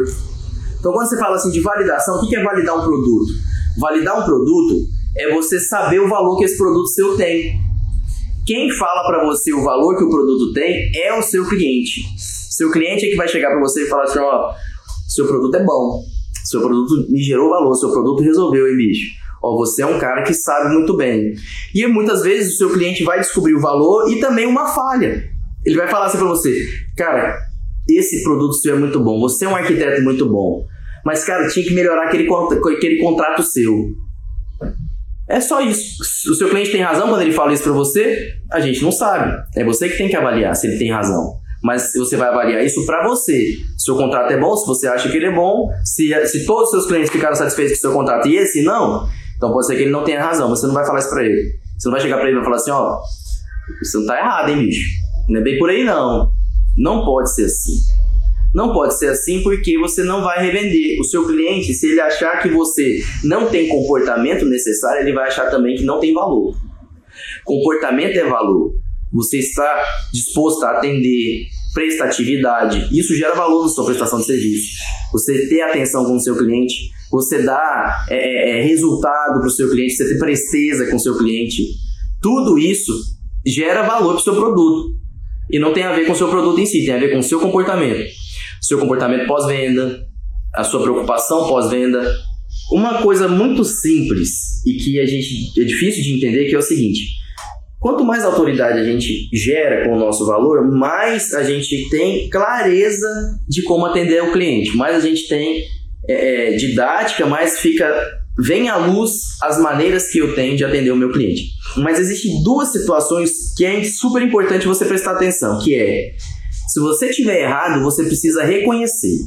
Então, 0.81 0.93
quando 0.93 1.09
você 1.09 1.19
fala 1.19 1.37
assim 1.37 1.51
de 1.51 1.61
validação, 1.61 2.17
o 2.17 2.29
que, 2.29 2.35
é 2.35 2.43
validar 2.43 2.75
um 2.75 2.83
produto? 2.83 3.33
Validar 3.79 4.19
um 4.19 4.25
produto 4.25 4.89
é 5.17 5.31
você 5.31 5.61
saber 5.61 6.01
o 6.01 6.09
valor 6.09 6.39
que 6.39 6.45
esse 6.45 6.57
produto 6.57 6.89
seu 6.89 7.17
tem. 7.17 7.61
Quem 8.47 8.71
fala 8.73 9.07
para 9.07 9.25
você 9.27 9.53
o 9.53 9.63
valor 9.63 9.97
que 9.97 10.05
o 10.05 10.09
produto 10.09 10.55
tem 10.55 10.91
é 10.97 11.17
o 11.17 11.23
seu 11.23 11.47
cliente. 11.47 12.01
Seu 12.17 12.71
cliente 12.71 13.07
é 13.07 13.11
que 13.11 13.17
vai 13.17 13.29
chegar 13.29 13.51
para 13.51 13.61
você 13.61 13.85
e 13.85 13.89
falar 13.89 14.05
assim: 14.05 14.19
ó, 14.21 14.53
seu 15.07 15.27
produto 15.27 15.55
é 15.55 15.63
bom, 15.63 16.03
seu 16.45 16.63
produto 16.63 17.07
me 17.11 17.23
gerou 17.23 17.51
valor, 17.51 17.75
seu 17.75 17.93
produto 17.93 18.23
resolveu, 18.23 18.67
hein, 18.67 18.77
bicho? 18.77 19.21
Ó, 19.43 19.57
você 19.57 19.83
é 19.83 19.87
um 19.87 19.99
cara 19.99 20.23
que 20.23 20.33
sabe 20.33 20.75
muito 20.75 20.97
bem. 20.97 21.35
E 21.75 21.87
muitas 21.87 22.23
vezes 22.23 22.55
o 22.55 22.57
seu 22.57 22.71
cliente 22.71 23.05
vai 23.05 23.21
descobrir 23.21 23.55
o 23.55 23.61
valor 23.61 24.11
e 24.11 24.19
também 24.19 24.47
uma 24.47 24.67
falha. 24.67 25.31
Ele 25.65 25.77
vai 25.77 25.89
falar 25.89 26.07
assim 26.07 26.19
para 26.19 26.29
você: 26.29 26.51
cara, 26.97 27.39
esse 27.99 28.23
produto 28.23 28.55
seu 28.55 28.77
é 28.77 28.79
muito 28.79 29.01
bom, 29.01 29.21
você 29.21 29.45
é 29.45 29.49
um 29.49 29.57
arquiteto 29.57 30.03
muito 30.03 30.27
bom. 30.29 30.65
Mas, 31.05 31.25
cara, 31.25 31.49
tinha 31.49 31.65
que 31.65 31.75
melhorar 31.75 32.07
aquele, 32.07 32.29
aquele 32.77 32.99
contrato 33.01 33.43
seu. 33.43 33.73
É 35.29 35.41
só 35.41 35.61
isso. 35.61 36.03
O 36.31 36.35
seu 36.35 36.49
cliente 36.51 36.73
tem 36.73 36.83
razão 36.83 37.09
quando 37.09 37.23
ele 37.23 37.33
fala 37.33 37.53
isso 37.53 37.63
para 37.63 37.73
você? 37.73 38.33
A 38.51 38.61
gente 38.61 38.83
não 38.83 38.91
sabe. 38.91 39.33
É 39.57 39.65
você 39.65 39.89
que 39.89 39.97
tem 39.97 40.09
que 40.09 40.17
avaliar 40.17 40.55
se 40.57 40.67
ele 40.67 40.79
tem 40.79 40.91
razão. 40.91 41.39
Mas 41.63 41.93
você 41.95 42.17
vai 42.17 42.29
avaliar 42.29 42.65
isso 42.65 42.85
para 42.85 43.07
você. 43.07 43.39
Se 43.79 43.85
seu 43.85 43.97
contrato 43.97 44.33
é 44.33 44.39
bom, 44.39 44.57
se 44.57 44.67
você 44.67 44.89
acha 44.89 45.09
que 45.09 45.17
ele 45.17 45.27
é 45.27 45.35
bom, 45.35 45.69
se, 45.85 46.13
se 46.27 46.45
todos 46.47 46.65
os 46.65 46.71
seus 46.71 46.87
clientes 46.87 47.11
ficaram 47.11 47.37
satisfeitos 47.37 47.75
com 47.75 47.79
o 47.79 47.81
seu 47.81 47.93
contrato 47.93 48.27
e 48.29 48.37
esse 48.37 48.63
não, 48.63 49.07
então 49.37 49.53
pode 49.53 49.67
ser 49.67 49.77
que 49.77 49.83
ele 49.83 49.91
não 49.91 50.03
tenha 50.03 50.23
razão. 50.23 50.49
Você 50.49 50.67
não 50.67 50.75
vai 50.75 50.85
falar 50.85 50.99
isso 50.99 51.11
para 51.11 51.25
ele. 51.25 51.41
Você 51.79 51.89
não 51.89 51.93
vai 51.93 52.01
chegar 52.01 52.19
para 52.19 52.29
ele 52.29 52.41
e 52.41 52.45
falar 52.45 52.57
assim: 52.57 52.71
ó, 52.73 52.99
você 53.83 53.99
não 53.99 54.07
tá 54.07 54.19
errado, 54.19 54.51
hein, 54.51 54.59
bicho? 54.59 54.89
Não 55.29 55.41
é 55.41 55.45
bem 55.45 55.59
por 55.59 55.71
aí 55.71 55.85
não. 55.85 56.31
Não 56.81 57.05
pode 57.05 57.35
ser 57.35 57.45
assim. 57.45 57.79
Não 58.55 58.73
pode 58.73 58.99
ser 58.99 59.09
assim 59.09 59.43
porque 59.43 59.79
você 59.79 60.03
não 60.03 60.23
vai 60.23 60.45
revender. 60.45 60.99
O 60.99 61.05
seu 61.05 61.27
cliente, 61.27 61.75
se 61.75 61.91
ele 61.91 62.01
achar 62.01 62.41
que 62.43 62.49
você 62.49 63.03
não 63.23 63.51
tem 63.51 63.69
comportamento 63.69 64.47
necessário, 64.47 65.03
ele 65.03 65.13
vai 65.13 65.29
achar 65.29 65.51
também 65.51 65.77
que 65.77 65.85
não 65.85 66.01
tem 66.01 66.15
valor. 66.15 66.57
Comportamento 67.45 68.17
é 68.17 68.25
valor. 68.25 68.73
Você 69.13 69.39
está 69.39 69.85
disposto 70.13 70.65
a 70.65 70.79
atender, 70.79 71.49
prestatividade. 71.75 72.89
Isso 72.99 73.15
gera 73.15 73.35
valor 73.35 73.63
na 73.63 73.69
sua 73.69 73.85
prestação 73.85 74.19
de 74.19 74.27
serviço. 74.27 74.79
Você 75.13 75.49
ter 75.49 75.61
atenção 75.61 76.07
com 76.07 76.17
o 76.17 76.21
seu 76.21 76.37
cliente, 76.37 76.91
você 77.11 77.43
dar 77.43 78.07
é, 78.09 78.17
é, 78.17 78.61
é 78.61 78.63
resultado 78.63 79.39
para 79.39 79.49
o 79.49 79.51
seu 79.51 79.69
cliente, 79.71 79.97
você 79.97 80.09
ter 80.09 80.19
presteza 80.19 80.89
com 80.89 80.97
o 80.97 81.01
seu 81.01 81.19
cliente. 81.19 81.63
Tudo 82.23 82.59
isso 82.59 82.93
gera 83.45 83.83
valor 83.83 84.15
para 84.15 84.21
o 84.21 84.25
seu 84.25 84.35
produto. 84.35 85.00
E 85.53 85.59
não 85.59 85.73
tem 85.73 85.83
a 85.83 85.95
ver 85.95 86.07
com 86.07 86.13
o 86.13 86.17
seu 86.17 86.29
produto 86.29 86.61
em 86.61 86.67
si, 86.67 86.85
tem 86.85 86.95
a 86.95 86.99
ver 86.99 87.13
com 87.13 87.19
o 87.19 87.23
seu 87.23 87.41
comportamento. 87.41 88.09
Seu 88.61 88.79
comportamento 88.79 89.27
pós-venda, 89.27 90.07
a 90.55 90.65
sua 90.65 90.83
preocupação 90.83 91.49
pós-venda. 91.49 92.01
Uma 92.73 93.03
coisa 93.03 93.27
muito 93.27 93.65
simples 93.65 94.65
e 94.67 94.75
que 94.75 95.01
a 95.01 95.07
gente 95.07 95.61
é 95.61 95.65
difícil 95.65 96.03
de 96.03 96.17
entender 96.17 96.49
que 96.49 96.55
é 96.55 96.59
o 96.59 96.63
seguinte: 96.63 97.01
quanto 97.81 98.05
mais 98.05 98.25
autoridade 98.25 98.79
a 98.79 98.85
gente 98.85 99.29
gera 99.33 99.85
com 99.85 99.97
o 99.97 99.99
nosso 99.99 100.27
valor, 100.27 100.71
mais 100.71 101.33
a 101.35 101.43
gente 101.43 101.89
tem 101.89 102.29
clareza 102.29 103.09
de 103.49 103.63
como 103.63 103.87
atender 103.87 104.23
o 104.23 104.33
cliente, 104.33 104.77
mais 104.77 104.97
a 104.97 105.01
gente 105.01 105.27
tem 105.29 105.65
é, 106.09 106.55
é 106.55 106.57
didática, 106.57 107.27
mais 107.27 107.59
fica 107.59 108.20
vem 108.39 108.69
à 108.69 108.77
luz 108.77 109.13
as 109.43 109.59
maneiras 109.61 110.11
que 110.11 110.19
eu 110.19 110.35
tenho 110.35 110.57
de 110.57 110.65
atender 110.65 110.91
o 110.91 110.97
meu 110.97 111.13
cliente. 111.13 111.51
Mas 111.79 111.99
existem 111.99 112.43
duas 112.43 112.69
situações 112.69 113.55
que 113.57 113.65
é 113.65 113.83
super 113.85 114.23
importante 114.23 114.67
você 114.67 114.85
prestar 114.85 115.13
atenção, 115.13 115.61
que 115.61 115.75
é 115.75 116.15
se 116.69 116.79
você 116.79 117.11
tiver 117.11 117.43
errado, 117.43 117.83
você 117.83 118.05
precisa 118.05 118.45
reconhecer. 118.45 119.19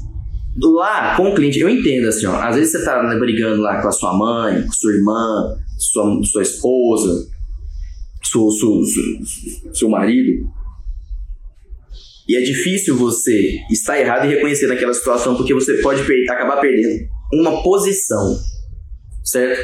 Lá 0.62 1.18
com 1.18 1.30
o 1.30 1.36
cliente, 1.36 1.60
eu 1.60 1.68
entendo 1.68 2.08
assim, 2.08 2.26
ó, 2.26 2.36
às 2.36 2.56
vezes 2.56 2.72
você 2.72 2.86
tá 2.86 3.04
né, 3.04 3.18
brigando 3.18 3.62
lá 3.62 3.82
com 3.82 3.88
a 3.88 3.92
sua 3.92 4.14
mãe, 4.14 4.62
com 4.62 4.72
sua 4.72 4.94
irmã, 4.94 5.58
sua, 5.78 6.24
sua 6.24 6.42
esposa, 6.42 7.28
seu, 8.24 8.50
seu, 8.52 8.84
seu, 8.86 9.74
seu 9.74 9.90
marido, 9.90 10.48
e 12.28 12.38
é 12.38 12.42
difícil 12.42 12.96
você 12.96 13.60
estar 13.70 14.00
errado 14.00 14.26
e 14.26 14.30
reconhecer 14.30 14.68
naquela 14.68 14.94
situação 14.94 15.36
porque 15.36 15.54
você 15.54 15.82
pode 15.82 16.04
per 16.04 16.32
acabar 16.32 16.62
perdendo 16.62 17.06
uma 17.34 17.62
posição, 17.62 18.40
certo? 19.24 19.62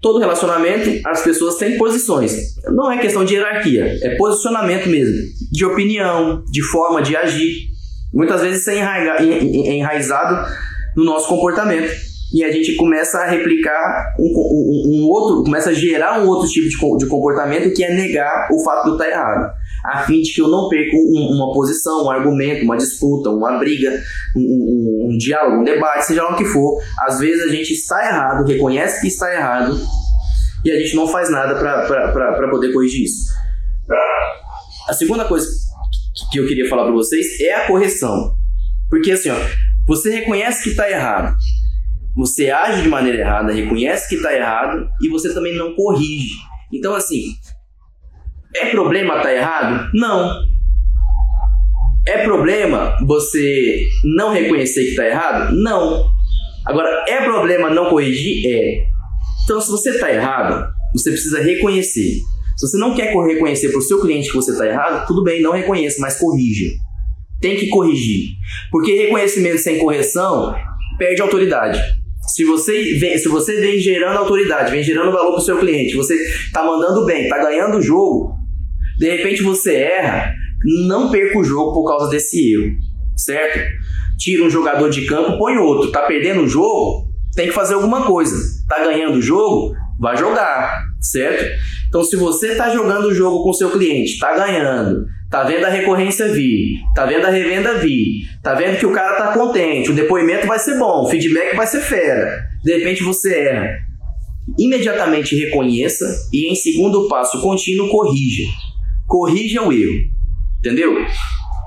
Todo 0.00 0.18
relacionamento, 0.18 1.00
as 1.06 1.22
pessoas 1.22 1.56
têm 1.56 1.78
posições. 1.78 2.54
Não 2.66 2.92
é 2.92 2.98
questão 2.98 3.24
de 3.24 3.34
hierarquia, 3.34 3.98
é 4.02 4.16
posicionamento 4.16 4.88
mesmo, 4.88 5.14
de 5.50 5.64
opinião, 5.64 6.44
de 6.50 6.62
forma 6.62 7.00
de 7.00 7.16
agir. 7.16 7.68
Muitas 8.12 8.42
vezes 8.42 8.60
isso 8.60 8.70
é 8.70 9.74
enraizado 9.74 10.46
no 10.94 11.04
nosso 11.04 11.26
comportamento 11.26 11.90
e 12.34 12.42
a 12.42 12.50
gente 12.50 12.74
começa 12.74 13.18
a 13.18 13.26
replicar 13.30 14.14
um, 14.18 14.24
um, 14.24 15.04
um, 15.04 15.08
outro, 15.08 15.44
começa 15.44 15.70
a 15.70 15.72
gerar 15.72 16.20
um 16.20 16.26
outro 16.26 16.48
tipo 16.48 16.98
de, 16.98 17.06
comportamento 17.06 17.72
que 17.72 17.84
é 17.84 17.94
negar 17.94 18.48
o 18.50 18.62
fato 18.64 18.86
de 18.86 18.92
estar 18.92 19.08
errado, 19.08 19.52
a 19.84 19.98
fim 20.04 20.22
de 20.22 20.32
que 20.32 20.40
eu 20.40 20.48
não 20.48 20.68
perca 20.68 20.96
uma 20.96 21.52
posição, 21.52 22.04
um 22.04 22.10
argumento, 22.10 22.64
uma 22.64 22.76
disputa, 22.76 23.28
uma 23.28 23.58
briga, 23.58 23.92
um, 24.34 25.10
um, 25.10 25.18
diálogo, 25.18 25.60
um 25.60 25.64
debate, 25.64 26.06
seja 26.06 26.22
lá 26.22 26.32
o 26.32 26.36
que 26.36 26.44
for. 26.46 26.80
Às 27.06 27.18
vezes 27.18 27.44
a 27.44 27.48
gente 27.48 27.72
está 27.72 28.06
errado, 28.06 28.46
reconhece 28.46 29.02
que 29.02 29.08
está 29.08 29.32
errado 29.32 29.78
e 30.64 30.70
a 30.70 30.78
gente 30.78 30.96
não 30.96 31.06
faz 31.06 31.30
nada 31.30 31.54
para 31.56 32.48
poder 32.50 32.72
corrigir 32.72 33.04
isso. 33.04 33.30
A 34.88 34.94
segunda 34.94 35.26
coisa 35.26 35.46
que 36.32 36.38
eu 36.38 36.46
queria 36.46 36.68
falar 36.68 36.84
para 36.84 36.92
vocês 36.92 37.40
é 37.40 37.52
a 37.52 37.66
correção. 37.66 38.34
Porque 38.88 39.10
assim, 39.10 39.28
ó, 39.28 39.36
você 39.86 40.10
reconhece 40.10 40.62
que 40.62 40.70
está 40.70 40.90
errado, 40.90 41.36
você 42.16 42.50
age 42.50 42.82
de 42.82 42.88
maneira 42.88 43.18
errada, 43.18 43.52
reconhece 43.52 44.08
que 44.08 44.14
está 44.14 44.34
errado 44.34 44.88
e 45.02 45.08
você 45.10 45.34
também 45.34 45.56
não 45.56 45.74
corrige. 45.74 46.36
Então, 46.72 46.94
assim, 46.94 47.36
é 48.56 48.66
problema 48.66 49.16
estar 49.16 49.28
tá 49.28 49.34
errado? 49.34 49.90
Não. 49.94 50.42
É 52.06 52.18
problema 52.18 52.96
você 53.06 53.86
não 54.04 54.32
reconhecer 54.32 54.82
que 54.84 54.90
está 54.90 55.06
errado? 55.06 55.54
Não. 55.56 56.10
Agora, 56.64 57.04
é 57.08 57.24
problema 57.24 57.70
não 57.70 57.90
corrigir? 57.90 58.46
É. 58.46 58.86
Então, 59.44 59.60
se 59.60 59.70
você 59.70 59.90
está 59.90 60.12
errado, 60.12 60.66
você 60.92 61.10
precisa 61.10 61.42
reconhecer. 61.42 62.20
Se 62.56 62.68
você 62.68 62.78
não 62.78 62.94
quer 62.94 63.12
reconhecer 63.12 63.70
para 63.70 63.78
o 63.78 63.82
seu 63.82 64.00
cliente 64.00 64.28
que 64.28 64.36
você 64.36 64.52
está 64.52 64.66
errado, 64.66 65.06
tudo 65.06 65.24
bem, 65.24 65.42
não 65.42 65.52
reconheça, 65.52 66.00
mas 66.00 66.18
corrija. 66.18 66.70
Tem 67.40 67.56
que 67.56 67.68
corrigir. 67.68 68.28
Porque 68.70 68.94
reconhecimento 68.94 69.58
sem 69.58 69.78
correção 69.78 70.54
perde 70.98 71.20
autoridade. 71.20 71.80
Se 72.28 72.44
você 72.44 72.94
vem, 72.98 73.18
se 73.18 73.28
você 73.28 73.60
vem 73.60 73.78
gerando 73.78 74.18
autoridade, 74.18 74.70
vem 74.70 74.82
gerando 74.82 75.12
valor 75.12 75.32
para 75.32 75.40
o 75.40 75.44
seu 75.44 75.58
cliente, 75.58 75.94
você 75.94 76.14
está 76.14 76.64
mandando 76.64 77.04
bem, 77.04 77.24
está 77.24 77.38
ganhando 77.38 77.78
o 77.78 77.82
jogo, 77.82 78.34
de 78.98 79.10
repente 79.10 79.42
você 79.42 79.74
erra, 79.74 80.32
não 80.86 81.10
perca 81.10 81.38
o 81.38 81.44
jogo 81.44 81.72
por 81.72 81.88
causa 81.88 82.10
desse 82.10 82.54
erro, 82.54 82.72
certo? 83.16 83.60
Tira 84.18 84.44
um 84.44 84.50
jogador 84.50 84.88
de 84.90 85.06
campo, 85.06 85.38
põe 85.38 85.56
outro. 85.56 85.90
Tá 85.90 86.02
perdendo 86.02 86.42
o 86.42 86.48
jogo, 86.48 87.08
tem 87.34 87.48
que 87.48 87.52
fazer 87.52 87.74
alguma 87.74 88.06
coisa. 88.06 88.36
Tá 88.68 88.84
ganhando 88.84 89.18
o 89.18 89.22
jogo, 89.22 89.74
vai 89.98 90.16
jogar, 90.16 90.84
certo? 91.00 91.44
Então, 91.88 92.02
se 92.02 92.16
você 92.16 92.52
está 92.52 92.70
jogando 92.70 93.06
o 93.06 93.14
jogo 93.14 93.42
com 93.42 93.52
seu 93.52 93.70
cliente, 93.70 94.12
está 94.12 94.34
ganhando, 94.34 95.04
Tá 95.34 95.42
vendo 95.42 95.64
a 95.64 95.68
recorrência 95.68 96.28
vir, 96.28 96.76
tá 96.94 97.06
vendo 97.06 97.26
a 97.26 97.28
revenda 97.28 97.74
vir, 97.78 98.20
tá 98.40 98.54
vendo 98.54 98.78
que 98.78 98.86
o 98.86 98.92
cara 98.92 99.16
tá 99.16 99.32
contente, 99.32 99.90
o 99.90 99.94
depoimento 99.94 100.46
vai 100.46 100.60
ser 100.60 100.78
bom, 100.78 101.02
o 101.02 101.08
feedback 101.08 101.56
vai 101.56 101.66
ser 101.66 101.80
fera. 101.80 102.40
De 102.62 102.76
repente 102.76 103.02
você 103.02 103.40
erra. 103.40 103.68
Imediatamente 104.56 105.34
reconheça 105.34 106.06
e 106.32 106.52
em 106.52 106.54
segundo 106.54 107.08
passo 107.08 107.42
contínuo 107.42 107.88
corrija. 107.88 108.44
Corrija 109.06 109.62
o 109.62 109.72
erro. 109.72 110.04
Entendeu? 110.58 111.04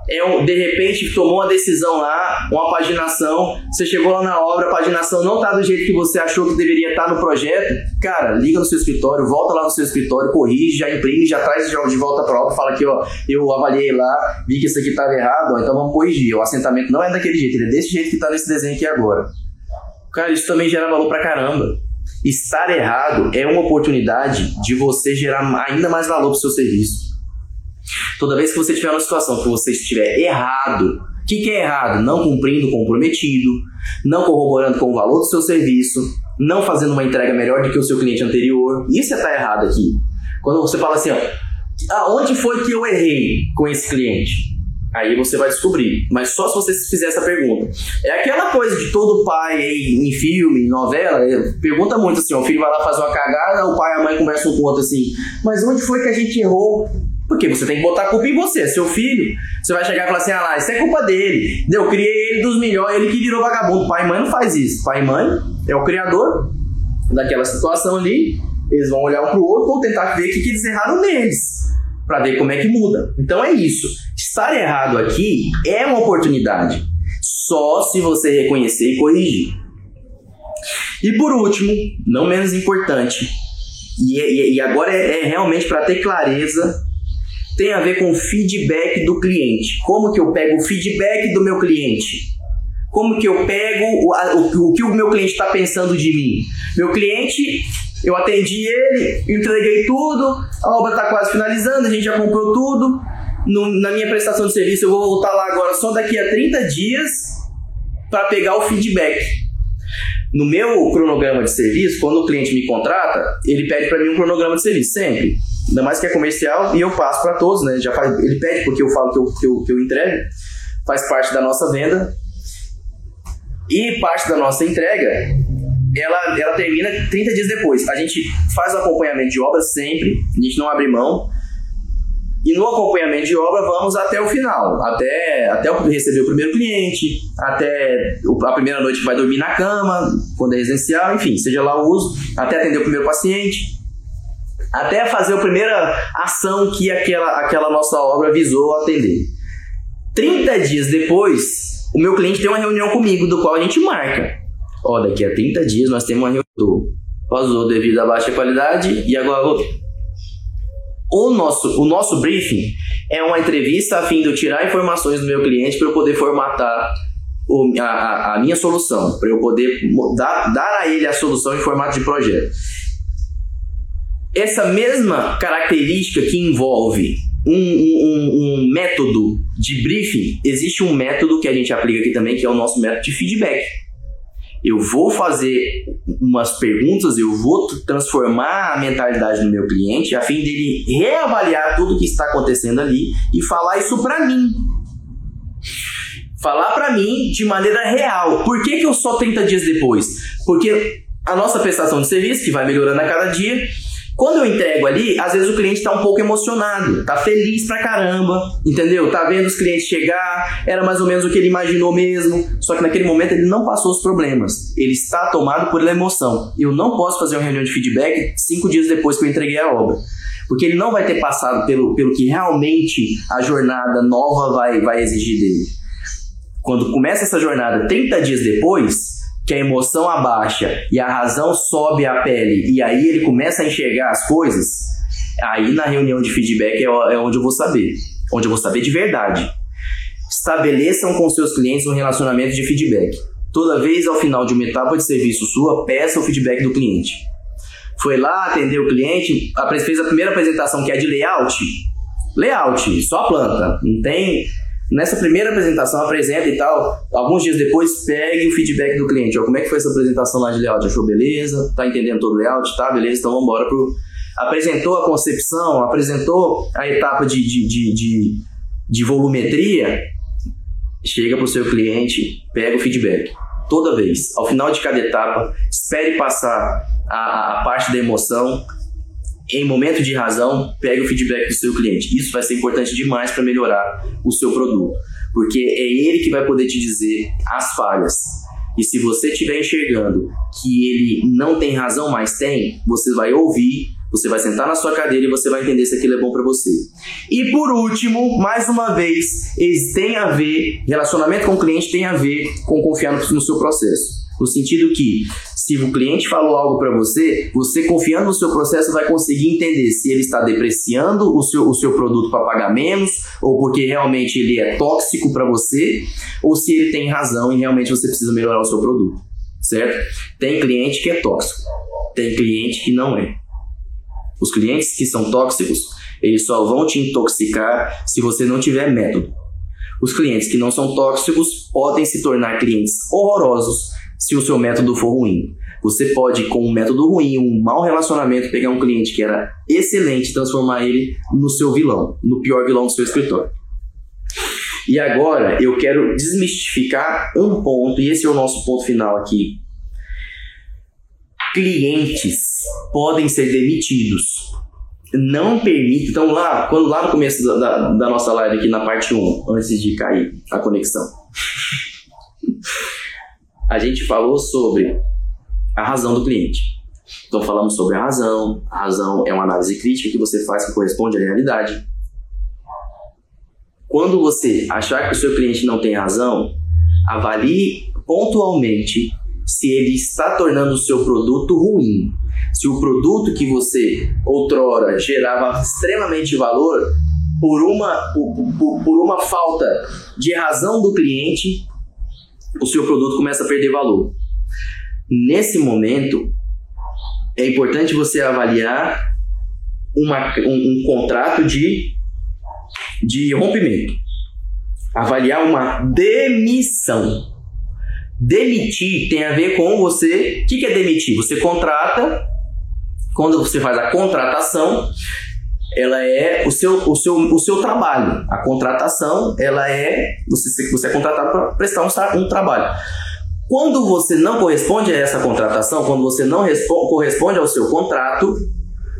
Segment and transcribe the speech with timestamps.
[0.09, 4.67] é um, de repente tomou uma decisão lá, uma paginação, você chegou lá na obra,
[4.67, 7.75] a paginação não tá do jeito que você achou que deveria estar tá no projeto,
[8.01, 11.69] cara, liga no seu escritório, volta lá no seu escritório, corrige, já imprime, já traz
[11.69, 15.11] de volta para obra, fala aqui, ó, eu avaliei lá, vi que isso aqui estava
[15.13, 16.33] errado, ó, então vamos corrigir.
[16.35, 18.85] O assentamento não é daquele jeito, ele é desse jeito que está nesse desenho aqui
[18.85, 19.25] agora.
[20.13, 21.65] Cara, isso também gera valor pra caramba.
[22.23, 27.06] Estar errado é uma oportunidade de você gerar ainda mais valor pro seu serviço.
[28.19, 31.63] Toda vez que você tiver uma situação que você estiver errado, o que, que é
[31.63, 32.01] errado?
[32.01, 33.49] Não cumprindo o comprometido,
[34.05, 36.01] não corroborando com o valor do seu serviço,
[36.39, 38.85] não fazendo uma entrega melhor do que o seu cliente anterior.
[38.89, 39.93] Isso é estar tá errado aqui.
[40.43, 41.17] Quando você fala assim, ó,
[41.91, 44.57] aonde foi que eu errei com esse cliente?
[44.95, 46.07] Aí você vai descobrir.
[46.11, 47.69] Mas só se você fizer essa pergunta.
[48.03, 52.43] É aquela coisa de todo pai em filme, em novela, é, pergunta muito assim: o
[52.43, 54.81] filho vai lá fazer uma cagada, o pai e a mãe conversam com o outro
[54.81, 55.11] assim.
[55.43, 56.87] Mas onde foi que a gente errou?
[57.27, 59.35] Porque você tem que botar a culpa em você, é seu filho.
[59.61, 61.65] Você vai chegar e falar assim: ah lá, isso é culpa dele.
[61.71, 63.87] Eu criei ele dos melhores, ele que virou vagabundo.
[63.87, 64.83] Pai e mãe não faz isso.
[64.83, 65.27] Pai e mãe
[65.67, 66.51] é o criador
[67.11, 68.39] daquela situação ali.
[68.71, 71.67] Eles vão olhar um pro outro, vão tentar ver o que, que eles erraram neles.
[72.05, 73.13] para ver como é que muda.
[73.19, 73.87] Então é isso.
[74.17, 76.85] Estar errado aqui é uma oportunidade.
[77.21, 79.53] Só se você reconhecer e corrigir.
[81.03, 81.73] E por último,
[82.05, 83.29] não menos importante,
[83.99, 86.86] e, e, e agora é, é realmente para ter clareza
[87.57, 89.79] tem a ver com feedback do cliente.
[89.83, 92.37] Como que eu pego o feedback do meu cliente?
[92.91, 96.43] Como que eu pego o, o, o que o meu cliente está pensando de mim?
[96.77, 97.61] Meu cliente,
[98.05, 103.01] eu atendi ele, entreguei tudo, a obra está quase finalizando, a gente já comprou tudo.
[103.47, 106.63] No, na minha prestação de serviço, eu vou voltar lá agora só daqui a 30
[106.67, 107.11] dias
[108.11, 109.19] para pegar o feedback.
[110.33, 114.15] No meu cronograma de serviço, quando o cliente me contrata, ele pede para mim um
[114.15, 115.37] cronograma de serviço, sempre
[115.69, 117.79] ainda mais que é comercial, e eu passo para todos, né?
[117.79, 120.23] Já faz, ele pede porque eu falo que eu, que, eu, que eu entrego,
[120.85, 122.13] faz parte da nossa venda.
[123.69, 125.09] E parte da nossa entrega,
[125.95, 127.87] ela, ela termina 30 dias depois.
[127.89, 128.21] A gente
[128.55, 131.29] faz o acompanhamento de obra sempre, a gente não abre mão.
[132.45, 137.19] E no acompanhamento de obra vamos até o final, até, até receber o primeiro cliente,
[137.39, 138.13] até
[138.45, 141.89] a primeira noite que vai dormir na cama, quando é residencial, enfim, seja lá o
[141.89, 143.76] uso, até atender o primeiro paciente
[144.81, 149.25] até fazer a primeira ação que aquela, aquela nossa obra visou atender.
[150.15, 151.41] 30 dias depois,
[151.95, 154.37] o meu cliente tem uma reunião comigo, do qual a gente marca.
[154.85, 156.87] Ó, daqui a 30 dias nós temos uma reunião.
[157.29, 159.57] Pausou devido à baixa qualidade e agora
[161.11, 162.71] o nosso, o nosso briefing
[163.11, 166.15] é uma entrevista a fim de eu tirar informações do meu cliente para eu poder
[166.15, 166.93] formatar
[167.49, 169.67] o, a, a minha solução, para eu poder
[170.15, 172.51] dar, dar a ele a solução em formato de projeto
[174.37, 181.47] essa mesma característica que envolve um, um, um, método de briefing, existe um método que
[181.47, 183.63] a gente aplica aqui também, que é o nosso método de feedback.
[184.63, 185.85] eu vou fazer
[186.21, 191.97] umas perguntas, eu vou transformar a mentalidade do meu cliente a fim dele reavaliar tudo
[191.97, 194.49] que está acontecendo ali e falar isso para mim.
[196.41, 198.43] Falar para mim de maneira real.
[198.43, 200.05] Por que, que eu só 30 dias depois?
[200.45, 203.67] Porque a nossa prestação de serviço, que vai melhorando a cada dia,
[204.17, 207.83] quando eu entrego ali, às vezes o cliente está um pouco emocionado, tá feliz pra
[207.83, 209.11] caramba, entendeu?
[209.11, 212.75] Tá vendo os clientes chegar, era mais ou menos o que ele imaginou mesmo, só
[212.75, 214.75] que naquele momento ele não passou os problemas.
[214.75, 216.51] Ele está tomado por emoção.
[216.57, 219.71] Eu não posso fazer uma reunião de feedback cinco dias depois que eu entreguei a
[219.71, 219.95] obra.
[220.49, 225.03] Porque ele não vai ter passado pelo, pelo que realmente a jornada nova vai, vai
[225.03, 225.65] exigir dele.
[226.63, 229.16] Quando começa essa jornada 30 dias depois,
[229.47, 233.65] que a emoção abaixa e a razão sobe a pele e aí ele começa a
[233.65, 234.67] enxergar as coisas,
[235.41, 237.93] aí na reunião de feedback é, é onde eu vou saber.
[238.33, 239.49] Onde eu vou saber de verdade.
[240.29, 243.15] Estabeleçam com seus clientes um relacionamento de feedback.
[243.53, 247.13] Toda vez ao final de uma etapa de serviço sua, peça o feedback do cliente.
[248.01, 249.53] Foi lá, atendeu o cliente,
[249.85, 251.55] fez a primeira apresentação que é de layout.
[252.35, 253.79] Layout, só planta.
[253.81, 254.45] Não tem
[254.89, 257.07] Nessa primeira apresentação, apresenta e tal.
[257.13, 259.37] Alguns dias depois, pegue o feedback do cliente.
[259.37, 260.85] Ó, como é que foi essa apresentação lá de layout?
[260.85, 261.73] Achou beleza?
[261.75, 262.75] Tá entendendo todo o layout?
[262.77, 263.19] Tá, beleza?
[263.19, 263.93] Então vamos embora pro.
[264.37, 268.33] Apresentou a concepção, apresentou a etapa de, de, de, de,
[268.89, 269.99] de volumetria.
[271.05, 273.31] Chega pro seu cliente, pega o feedback.
[273.69, 274.35] Toda vez.
[274.37, 278.63] Ao final de cada etapa, espere passar a, a parte da emoção
[279.51, 282.17] em momento de razão, pegue o feedback do seu cliente.
[282.17, 284.93] Isso vai ser importante demais para melhorar o seu produto,
[285.33, 288.15] porque é ele que vai poder te dizer as falhas.
[288.77, 290.29] E se você estiver enxergando
[290.61, 294.93] que ele não tem razão, mas tem, você vai ouvir, você vai sentar na sua
[294.93, 296.69] cadeira e você vai entender se aquilo é bom para você.
[297.31, 299.53] E por último, mais uma vez,
[299.93, 304.27] tem a ver, relacionamento com o cliente tem a ver com confiar no seu processo.
[304.39, 305.23] No sentido que,
[305.67, 309.91] se o cliente falou algo para você, você confiando no seu processo vai conseguir entender
[309.91, 313.11] se ele está depreciando o seu, o seu produto para pagar menos,
[313.41, 316.05] ou porque realmente ele é tóxico para você,
[316.41, 319.19] ou se ele tem razão e realmente você precisa melhorar o seu produto,
[319.59, 319.93] certo?
[320.39, 321.59] Tem cliente que é tóxico,
[322.15, 323.35] tem cliente que não é.
[324.41, 325.79] Os clientes que são tóxicos,
[326.23, 329.33] eles só vão te intoxicar se você não tiver método.
[330.01, 333.97] Os clientes que não são tóxicos podem se tornar clientes horrorosos
[334.27, 335.55] se o seu método for ruim.
[335.81, 340.31] Você pode, com um método ruim, um mau relacionamento, pegar um cliente que era excelente
[340.31, 343.49] e transformar ele no seu vilão, no pior vilão do seu escritório.
[344.85, 349.61] E agora eu quero desmistificar um ponto, e esse é o nosso ponto final aqui.
[351.53, 354.51] Clientes podem ser demitidos.
[355.13, 356.11] Não permite.
[356.11, 359.45] Então, lá, quando lá no começo da, da, da nossa live, aqui na parte 1,
[359.55, 361.16] antes de cair a conexão
[363.69, 364.99] a gente falou sobre
[365.75, 366.77] a razão do cliente.
[367.27, 368.63] Então falamos sobre a razão.
[368.69, 371.87] A razão é uma análise crítica que você faz que corresponde à realidade.
[373.87, 376.53] Quando você achar que o seu cliente não tem razão,
[377.07, 379.09] avalie pontualmente
[379.45, 382.11] se ele está tornando o seu produto ruim.
[382.53, 386.81] Se o produto que você outrora gerava extremamente valor
[387.39, 389.65] por uma, por, por, por uma falta
[390.17, 391.65] de razão do cliente,
[392.61, 394.13] o seu produto começa a perder valor.
[395.09, 396.31] Nesse momento,
[397.37, 399.15] é importante você avaliar
[399.95, 401.93] uma, um, um contrato de,
[403.03, 403.93] de rompimento.
[404.95, 407.35] Avaliar uma demissão.
[408.19, 410.41] Demitir tem a ver com você.
[410.43, 411.15] O que, que é demitir?
[411.15, 412.27] Você contrata,
[413.15, 414.89] quando você faz a contratação,
[415.77, 418.25] ela é o seu, o seu, o seu trabalho.
[418.29, 422.75] A contratação, ela é você, você é contratado para prestar um, um trabalho.
[423.47, 426.45] Quando você não corresponde a essa contratação, quando você não
[426.89, 428.35] corresponde ao seu contrato,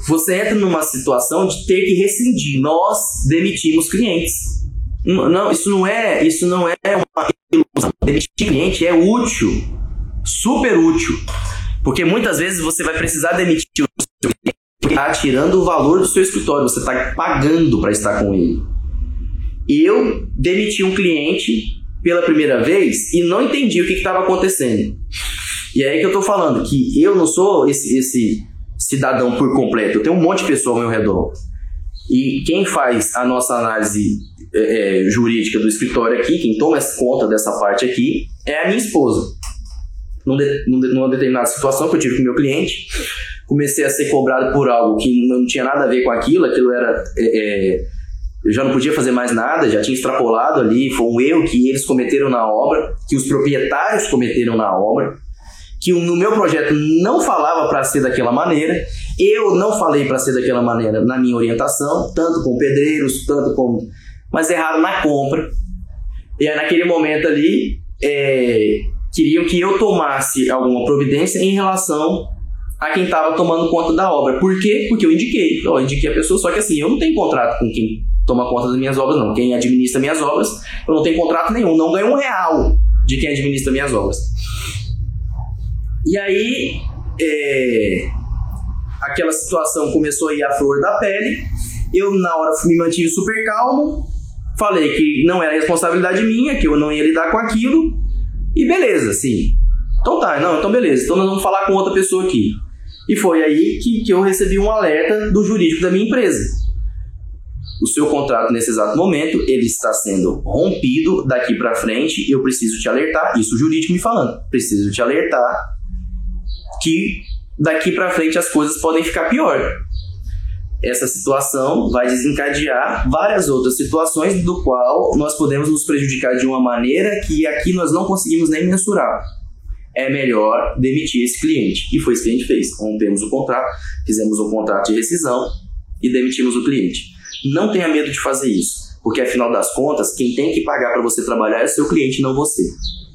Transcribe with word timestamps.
você 0.08 0.36
entra 0.36 0.56
numa 0.56 0.84
situação 0.84 1.48
de 1.48 1.66
ter 1.66 1.82
que 1.82 1.96
rescindir. 1.96 2.62
Nós 2.62 2.98
demitimos 3.28 3.90
clientes. 3.90 4.34
Não, 5.06 5.52
isso 5.52 5.70
não 5.70 5.88
é, 5.88 6.24
isso 6.26 6.46
não 6.46 6.68
é 6.68 6.76
uma 6.84 7.30
ilusão. 7.52 7.92
Demitir 8.04 8.30
cliente 8.38 8.86
é 8.86 8.94
útil, 8.94 9.50
super 10.26 10.78
útil, 10.78 11.18
porque 11.84 12.04
muitas 12.04 12.40
vezes 12.40 12.62
você 12.62 12.84
vai 12.84 12.98
precisar 12.98 13.34
demitir 13.34 13.86
o 13.86 14.04
seu 14.22 14.32
cliente 14.44 14.57
está 14.88 15.12
tirando 15.12 15.62
o 15.62 15.66
valor 15.66 16.00
do 16.00 16.08
seu 16.08 16.24
escritório, 16.24 16.68
você 16.68 16.80
está 16.80 17.14
pagando 17.16 17.80
para 17.80 17.92
estar 17.92 18.24
com 18.24 18.34
ele. 18.34 18.62
Eu 19.68 20.28
demiti 20.36 20.84
um 20.84 20.96
cliente 20.96 21.64
pela 22.02 22.22
primeira 22.22 22.64
vez 22.64 23.14
e 23.14 23.24
não 23.24 23.44
entendi 23.44 23.82
o 23.82 23.88
que 23.88 23.94
estava 23.94 24.20
acontecendo. 24.20 24.98
E 25.76 25.84
é 25.84 25.90
aí 25.90 26.00
que 26.00 26.06
eu 26.06 26.10
estou 26.10 26.22
falando 26.22 26.68
que 26.68 27.02
eu 27.02 27.16
não 27.16 27.28
sou 27.28 27.68
esse, 27.68 27.98
esse 27.98 28.42
cidadão 28.78 29.36
por 29.38 29.54
completo, 29.54 29.98
eu 29.98 30.04
tenho 30.04 30.16
um 30.16 30.22
monte 30.22 30.40
de 30.40 30.48
pessoa 30.48 30.76
ao 30.76 30.82
meu 30.82 30.90
redor. 30.90 31.34
E 32.10 32.44
quem 32.46 32.66
faz 32.66 33.14
a 33.16 33.26
nossa 33.26 33.56
análise 33.56 34.18
é, 34.54 35.06
é 35.06 35.10
jurídica 35.10 35.60
do 35.60 35.68
escritório 35.68 36.20
aqui, 36.20 36.40
quem 36.40 36.58
toma 36.58 36.80
conta 36.98 37.28
dessa 37.28 37.52
parte 37.60 37.86
aqui, 37.86 38.28
é 38.46 38.64
a 38.64 38.68
minha 38.68 38.78
esposa. 38.78 39.36
Numa 40.26 41.10
determinada 41.10 41.46
situação 41.46 41.90
que 41.90 41.96
eu 41.96 42.00
tive 42.00 42.18
com 42.18 42.24
meu 42.24 42.36
cliente, 42.36 42.88
comecei 43.48 43.86
a 43.86 43.90
ser 43.90 44.10
cobrado 44.10 44.54
por 44.54 44.70
algo 44.70 44.98
que 44.98 45.28
não 45.28 45.46
tinha 45.46 45.64
nada 45.64 45.86
a 45.86 45.88
ver 45.88 46.04
com 46.04 46.12
aquilo, 46.12 46.46
aquilo 46.46 46.72
era. 46.74 47.04
É, 47.18 47.40
é, 47.40 47.80
eu 48.46 48.54
já 48.54 48.64
não 48.64 48.72
podia 48.72 48.94
fazer 48.94 49.12
mais 49.12 49.34
nada, 49.34 49.70
já 49.70 49.82
tinha 49.82 49.96
extrapolado 49.96 50.62
ali, 50.62 50.92
foi 50.92 51.08
um 51.08 51.20
erro 51.20 51.44
que 51.44 51.70
eles 51.70 51.86
cometeram 51.86 52.30
na 52.30 52.46
obra, 52.48 52.94
que 53.10 53.16
os 53.16 53.28
proprietários 53.28 54.08
cometeram 54.08 54.56
na 54.56 54.78
obra. 54.78 55.16
que 55.82 55.92
no 55.92 56.16
meu 56.16 56.34
projeto 56.34 56.74
não 56.74 57.22
falava 57.22 57.70
para 57.70 57.84
ser 57.84 58.02
daquela 58.02 58.32
maneira, 58.32 58.76
eu 59.18 59.56
não 59.56 59.78
falei 59.80 60.06
para 60.06 60.20
ser 60.20 60.34
daquela 60.34 60.62
maneira 60.62 61.04
na 61.04 61.18
minha 61.18 61.36
orientação, 61.36 62.12
tanto 62.14 62.44
com 62.44 62.58
pedreiros, 62.58 63.26
tanto 63.26 63.56
com. 63.56 63.80
Mas 64.32 64.50
erraram 64.50 64.82
na 64.82 65.02
compra. 65.02 65.50
E 66.40 66.48
aí, 66.48 66.56
naquele 66.56 66.84
momento 66.84 67.28
ali, 67.28 67.80
é, 68.04 68.80
queriam 69.14 69.46
que 69.46 69.60
eu 69.60 69.80
tomasse 69.80 70.50
alguma 70.50 70.86
providência 70.86 71.40
em 71.40 71.54
relação 71.54 72.28
a 72.80 72.92
quem 72.92 73.06
estava 73.06 73.36
tomando 73.36 73.70
conta 73.70 73.94
da 73.94 74.12
obra. 74.12 74.40
Por 74.40 74.60
quê? 74.60 74.86
Porque 74.90 75.06
eu 75.06 75.12
indiquei. 75.12 75.62
Eu 75.66 75.80
indiquei 75.80 76.12
a 76.12 76.14
pessoa, 76.14 76.40
só 76.40 76.52
que 76.52 76.60
assim, 76.60 76.80
eu 76.80 76.90
não 76.90 77.00
tenho 77.00 77.16
contrato 77.16 77.60
com 77.60 77.72
quem 77.72 78.06
toma 78.26 78.48
conta 78.50 78.68
das 78.68 78.78
minhas 78.78 78.98
obras, 78.98 79.18
não. 79.18 79.34
Quem 79.34 79.54
administra 79.54 80.00
minhas 80.00 80.22
obras, 80.22 80.50
eu 80.88 80.94
não 80.94 81.02
tenho 81.02 81.18
contrato 81.18 81.54
nenhum, 81.54 81.76
não 81.76 81.92
ganho 81.92 82.12
um 82.12 82.16
real 82.16 82.78
de 83.06 83.18
quem 83.18 83.30
administra 83.30 83.72
minhas 83.72 83.94
obras. 83.94 84.18
E 86.06 86.18
aí, 86.18 86.82
é, 87.20 88.10
aquela 89.02 89.32
situação 89.32 89.92
começou 89.92 90.30
a 90.30 90.34
ir 90.34 90.44
à 90.44 90.52
flor 90.52 90.80
da 90.82 90.98
pele. 91.00 91.38
Eu, 91.94 92.14
na 92.14 92.36
hora, 92.36 92.52
me 92.66 92.76
mantive 92.76 93.10
super 93.10 93.46
calmo. 93.46 94.06
Falei 94.60 94.96
que 94.96 95.24
não 95.26 95.42
era 95.42 95.54
responsabilidade 95.54 96.22
minha, 96.24 96.58
que 96.60 96.68
eu 96.68 96.78
não 96.78 96.92
ia 96.92 97.04
lidar 97.04 97.32
com 97.32 97.38
aquilo. 97.38 97.94
E 98.56 98.68
beleza, 98.68 99.14
sim. 99.14 99.54
Então 100.02 100.20
tá, 100.20 100.40
não, 100.40 100.60
então 100.60 100.72
beleza. 100.72 101.04
Então 101.04 101.16
nós 101.16 101.28
vamos 101.28 101.44
falar 101.44 101.66
com 101.66 101.74
outra 101.74 101.94
pessoa 101.94 102.26
aqui. 102.26 102.52
E 103.10 103.16
foi 103.16 103.42
aí 103.42 103.80
que, 103.82 104.04
que 104.04 104.12
eu 104.12 104.22
recebi 104.22 104.60
um 104.60 104.70
alerta 104.70 105.32
do 105.32 105.44
jurídico 105.44 105.82
da 105.82 105.92
minha 105.92 106.06
empresa. 106.06 106.44
O 107.82 107.88
seu 107.88 108.08
contrato 108.08 108.52
nesse 108.52 108.72
exato 108.72 108.98
momento, 108.98 109.40
ele 109.48 109.66
está 109.66 109.94
sendo 109.94 110.42
rompido 110.42 111.24
daqui 111.26 111.56
para 111.56 111.76
frente, 111.76 112.30
eu 112.30 112.42
preciso 112.42 112.80
te 112.80 112.90
alertar, 112.90 113.40
isso 113.40 113.56
o 113.56 113.58
jurídico 113.58 113.94
me 113.94 114.00
falando, 114.00 114.40
preciso 114.50 114.92
te 114.92 115.02
alertar 115.02 115.56
que 116.82 117.22
daqui 117.58 117.92
para 117.92 118.10
frente 118.10 118.38
as 118.38 118.50
coisas 118.50 118.82
podem 118.82 119.04
ficar 119.04 119.30
pior. 119.30 119.62
Essa 120.84 121.08
situação 121.08 121.90
vai 121.90 122.08
desencadear 122.08 123.10
várias 123.10 123.50
outras 123.50 123.78
situações 123.78 124.44
do 124.44 124.64
qual 124.64 125.16
nós 125.18 125.36
podemos 125.36 125.70
nos 125.70 125.84
prejudicar 125.86 126.36
de 126.36 126.46
uma 126.46 126.62
maneira 126.62 127.20
que 127.26 127.46
aqui 127.48 127.74
nós 127.74 127.92
não 127.92 128.06
conseguimos 128.06 128.50
nem 128.50 128.66
mensurar 128.66 129.24
é 129.98 130.12
melhor 130.12 130.80
demitir 130.80 131.24
esse 131.24 131.42
cliente. 131.42 131.88
E 131.92 132.00
foi 132.00 132.14
isso 132.14 132.24
que 132.24 132.30
a 132.30 132.34
gente 132.34 132.46
fez. 132.46 132.68
Rompemos 132.80 133.24
o 133.24 133.30
contrato, 133.32 133.68
fizemos 134.06 134.40
um 134.40 134.52
contrato 134.52 134.92
de 134.92 134.96
rescisão 134.96 135.44
e 136.02 136.12
demitimos 136.12 136.56
o 136.56 136.64
cliente. 136.64 137.18
Não 137.54 137.72
tenha 137.72 137.88
medo 137.88 138.12
de 138.12 138.20
fazer 138.20 138.52
isso, 138.52 139.00
porque 139.04 139.22
afinal 139.22 139.52
das 139.52 139.74
contas, 139.74 140.14
quem 140.16 140.36
tem 140.36 140.54
que 140.54 140.62
pagar 140.62 140.94
para 140.94 141.02
você 141.02 141.26
trabalhar 141.26 141.62
é 141.62 141.66
o 141.66 141.68
seu 141.68 141.90
cliente, 141.90 142.22
não 142.22 142.36
você. 142.36 142.62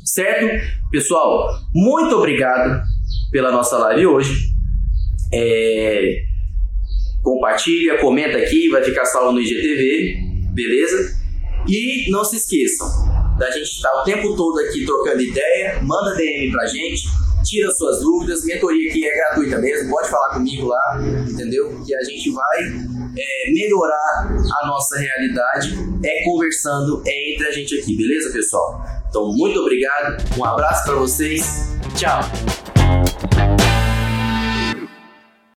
Certo? 0.04 0.46
Pessoal, 0.90 1.48
muito 1.72 2.16
obrigado 2.16 2.82
pela 3.30 3.52
nossa 3.52 3.78
live 3.78 4.06
hoje. 4.06 4.48
É... 5.32 6.24
Compartilha, 7.22 7.98
comenta 7.98 8.36
aqui, 8.38 8.68
vai 8.68 8.82
ficar 8.82 9.04
salvo 9.04 9.32
no 9.32 9.40
IGTV, 9.40 10.16
beleza? 10.52 11.22
E 11.68 12.10
não 12.10 12.24
se 12.24 12.36
esqueçam, 12.36 12.88
da 13.42 13.50
gente 13.50 13.68
estar 13.68 13.88
tá 13.88 14.00
o 14.00 14.04
tempo 14.04 14.36
todo 14.36 14.60
aqui 14.60 14.86
trocando 14.86 15.20
ideia, 15.20 15.80
manda 15.82 16.14
DM 16.14 16.52
pra 16.52 16.64
gente, 16.66 17.08
tira 17.42 17.68
suas 17.72 18.00
dúvidas, 18.00 18.44
mentoria 18.44 18.88
aqui 18.88 19.04
é 19.04 19.16
gratuita 19.16 19.58
mesmo, 19.58 19.90
pode 19.90 20.08
falar 20.08 20.34
comigo 20.34 20.68
lá, 20.68 21.02
entendeu? 21.28 21.82
Que 21.84 21.92
a 21.92 22.04
gente 22.04 22.30
vai 22.30 22.60
é, 23.18 23.52
melhorar 23.52 24.30
a 24.60 24.66
nossa 24.68 24.96
realidade 24.96 25.76
é 26.04 26.24
conversando 26.24 27.02
é 27.04 27.32
entre 27.32 27.48
a 27.48 27.50
gente 27.50 27.80
aqui, 27.80 27.96
beleza, 27.96 28.32
pessoal? 28.32 28.80
Então, 29.08 29.26
muito 29.32 29.58
obrigado, 29.58 30.38
um 30.38 30.44
abraço 30.44 30.84
para 30.84 30.94
vocês, 30.94 31.68
tchau! 31.96 32.71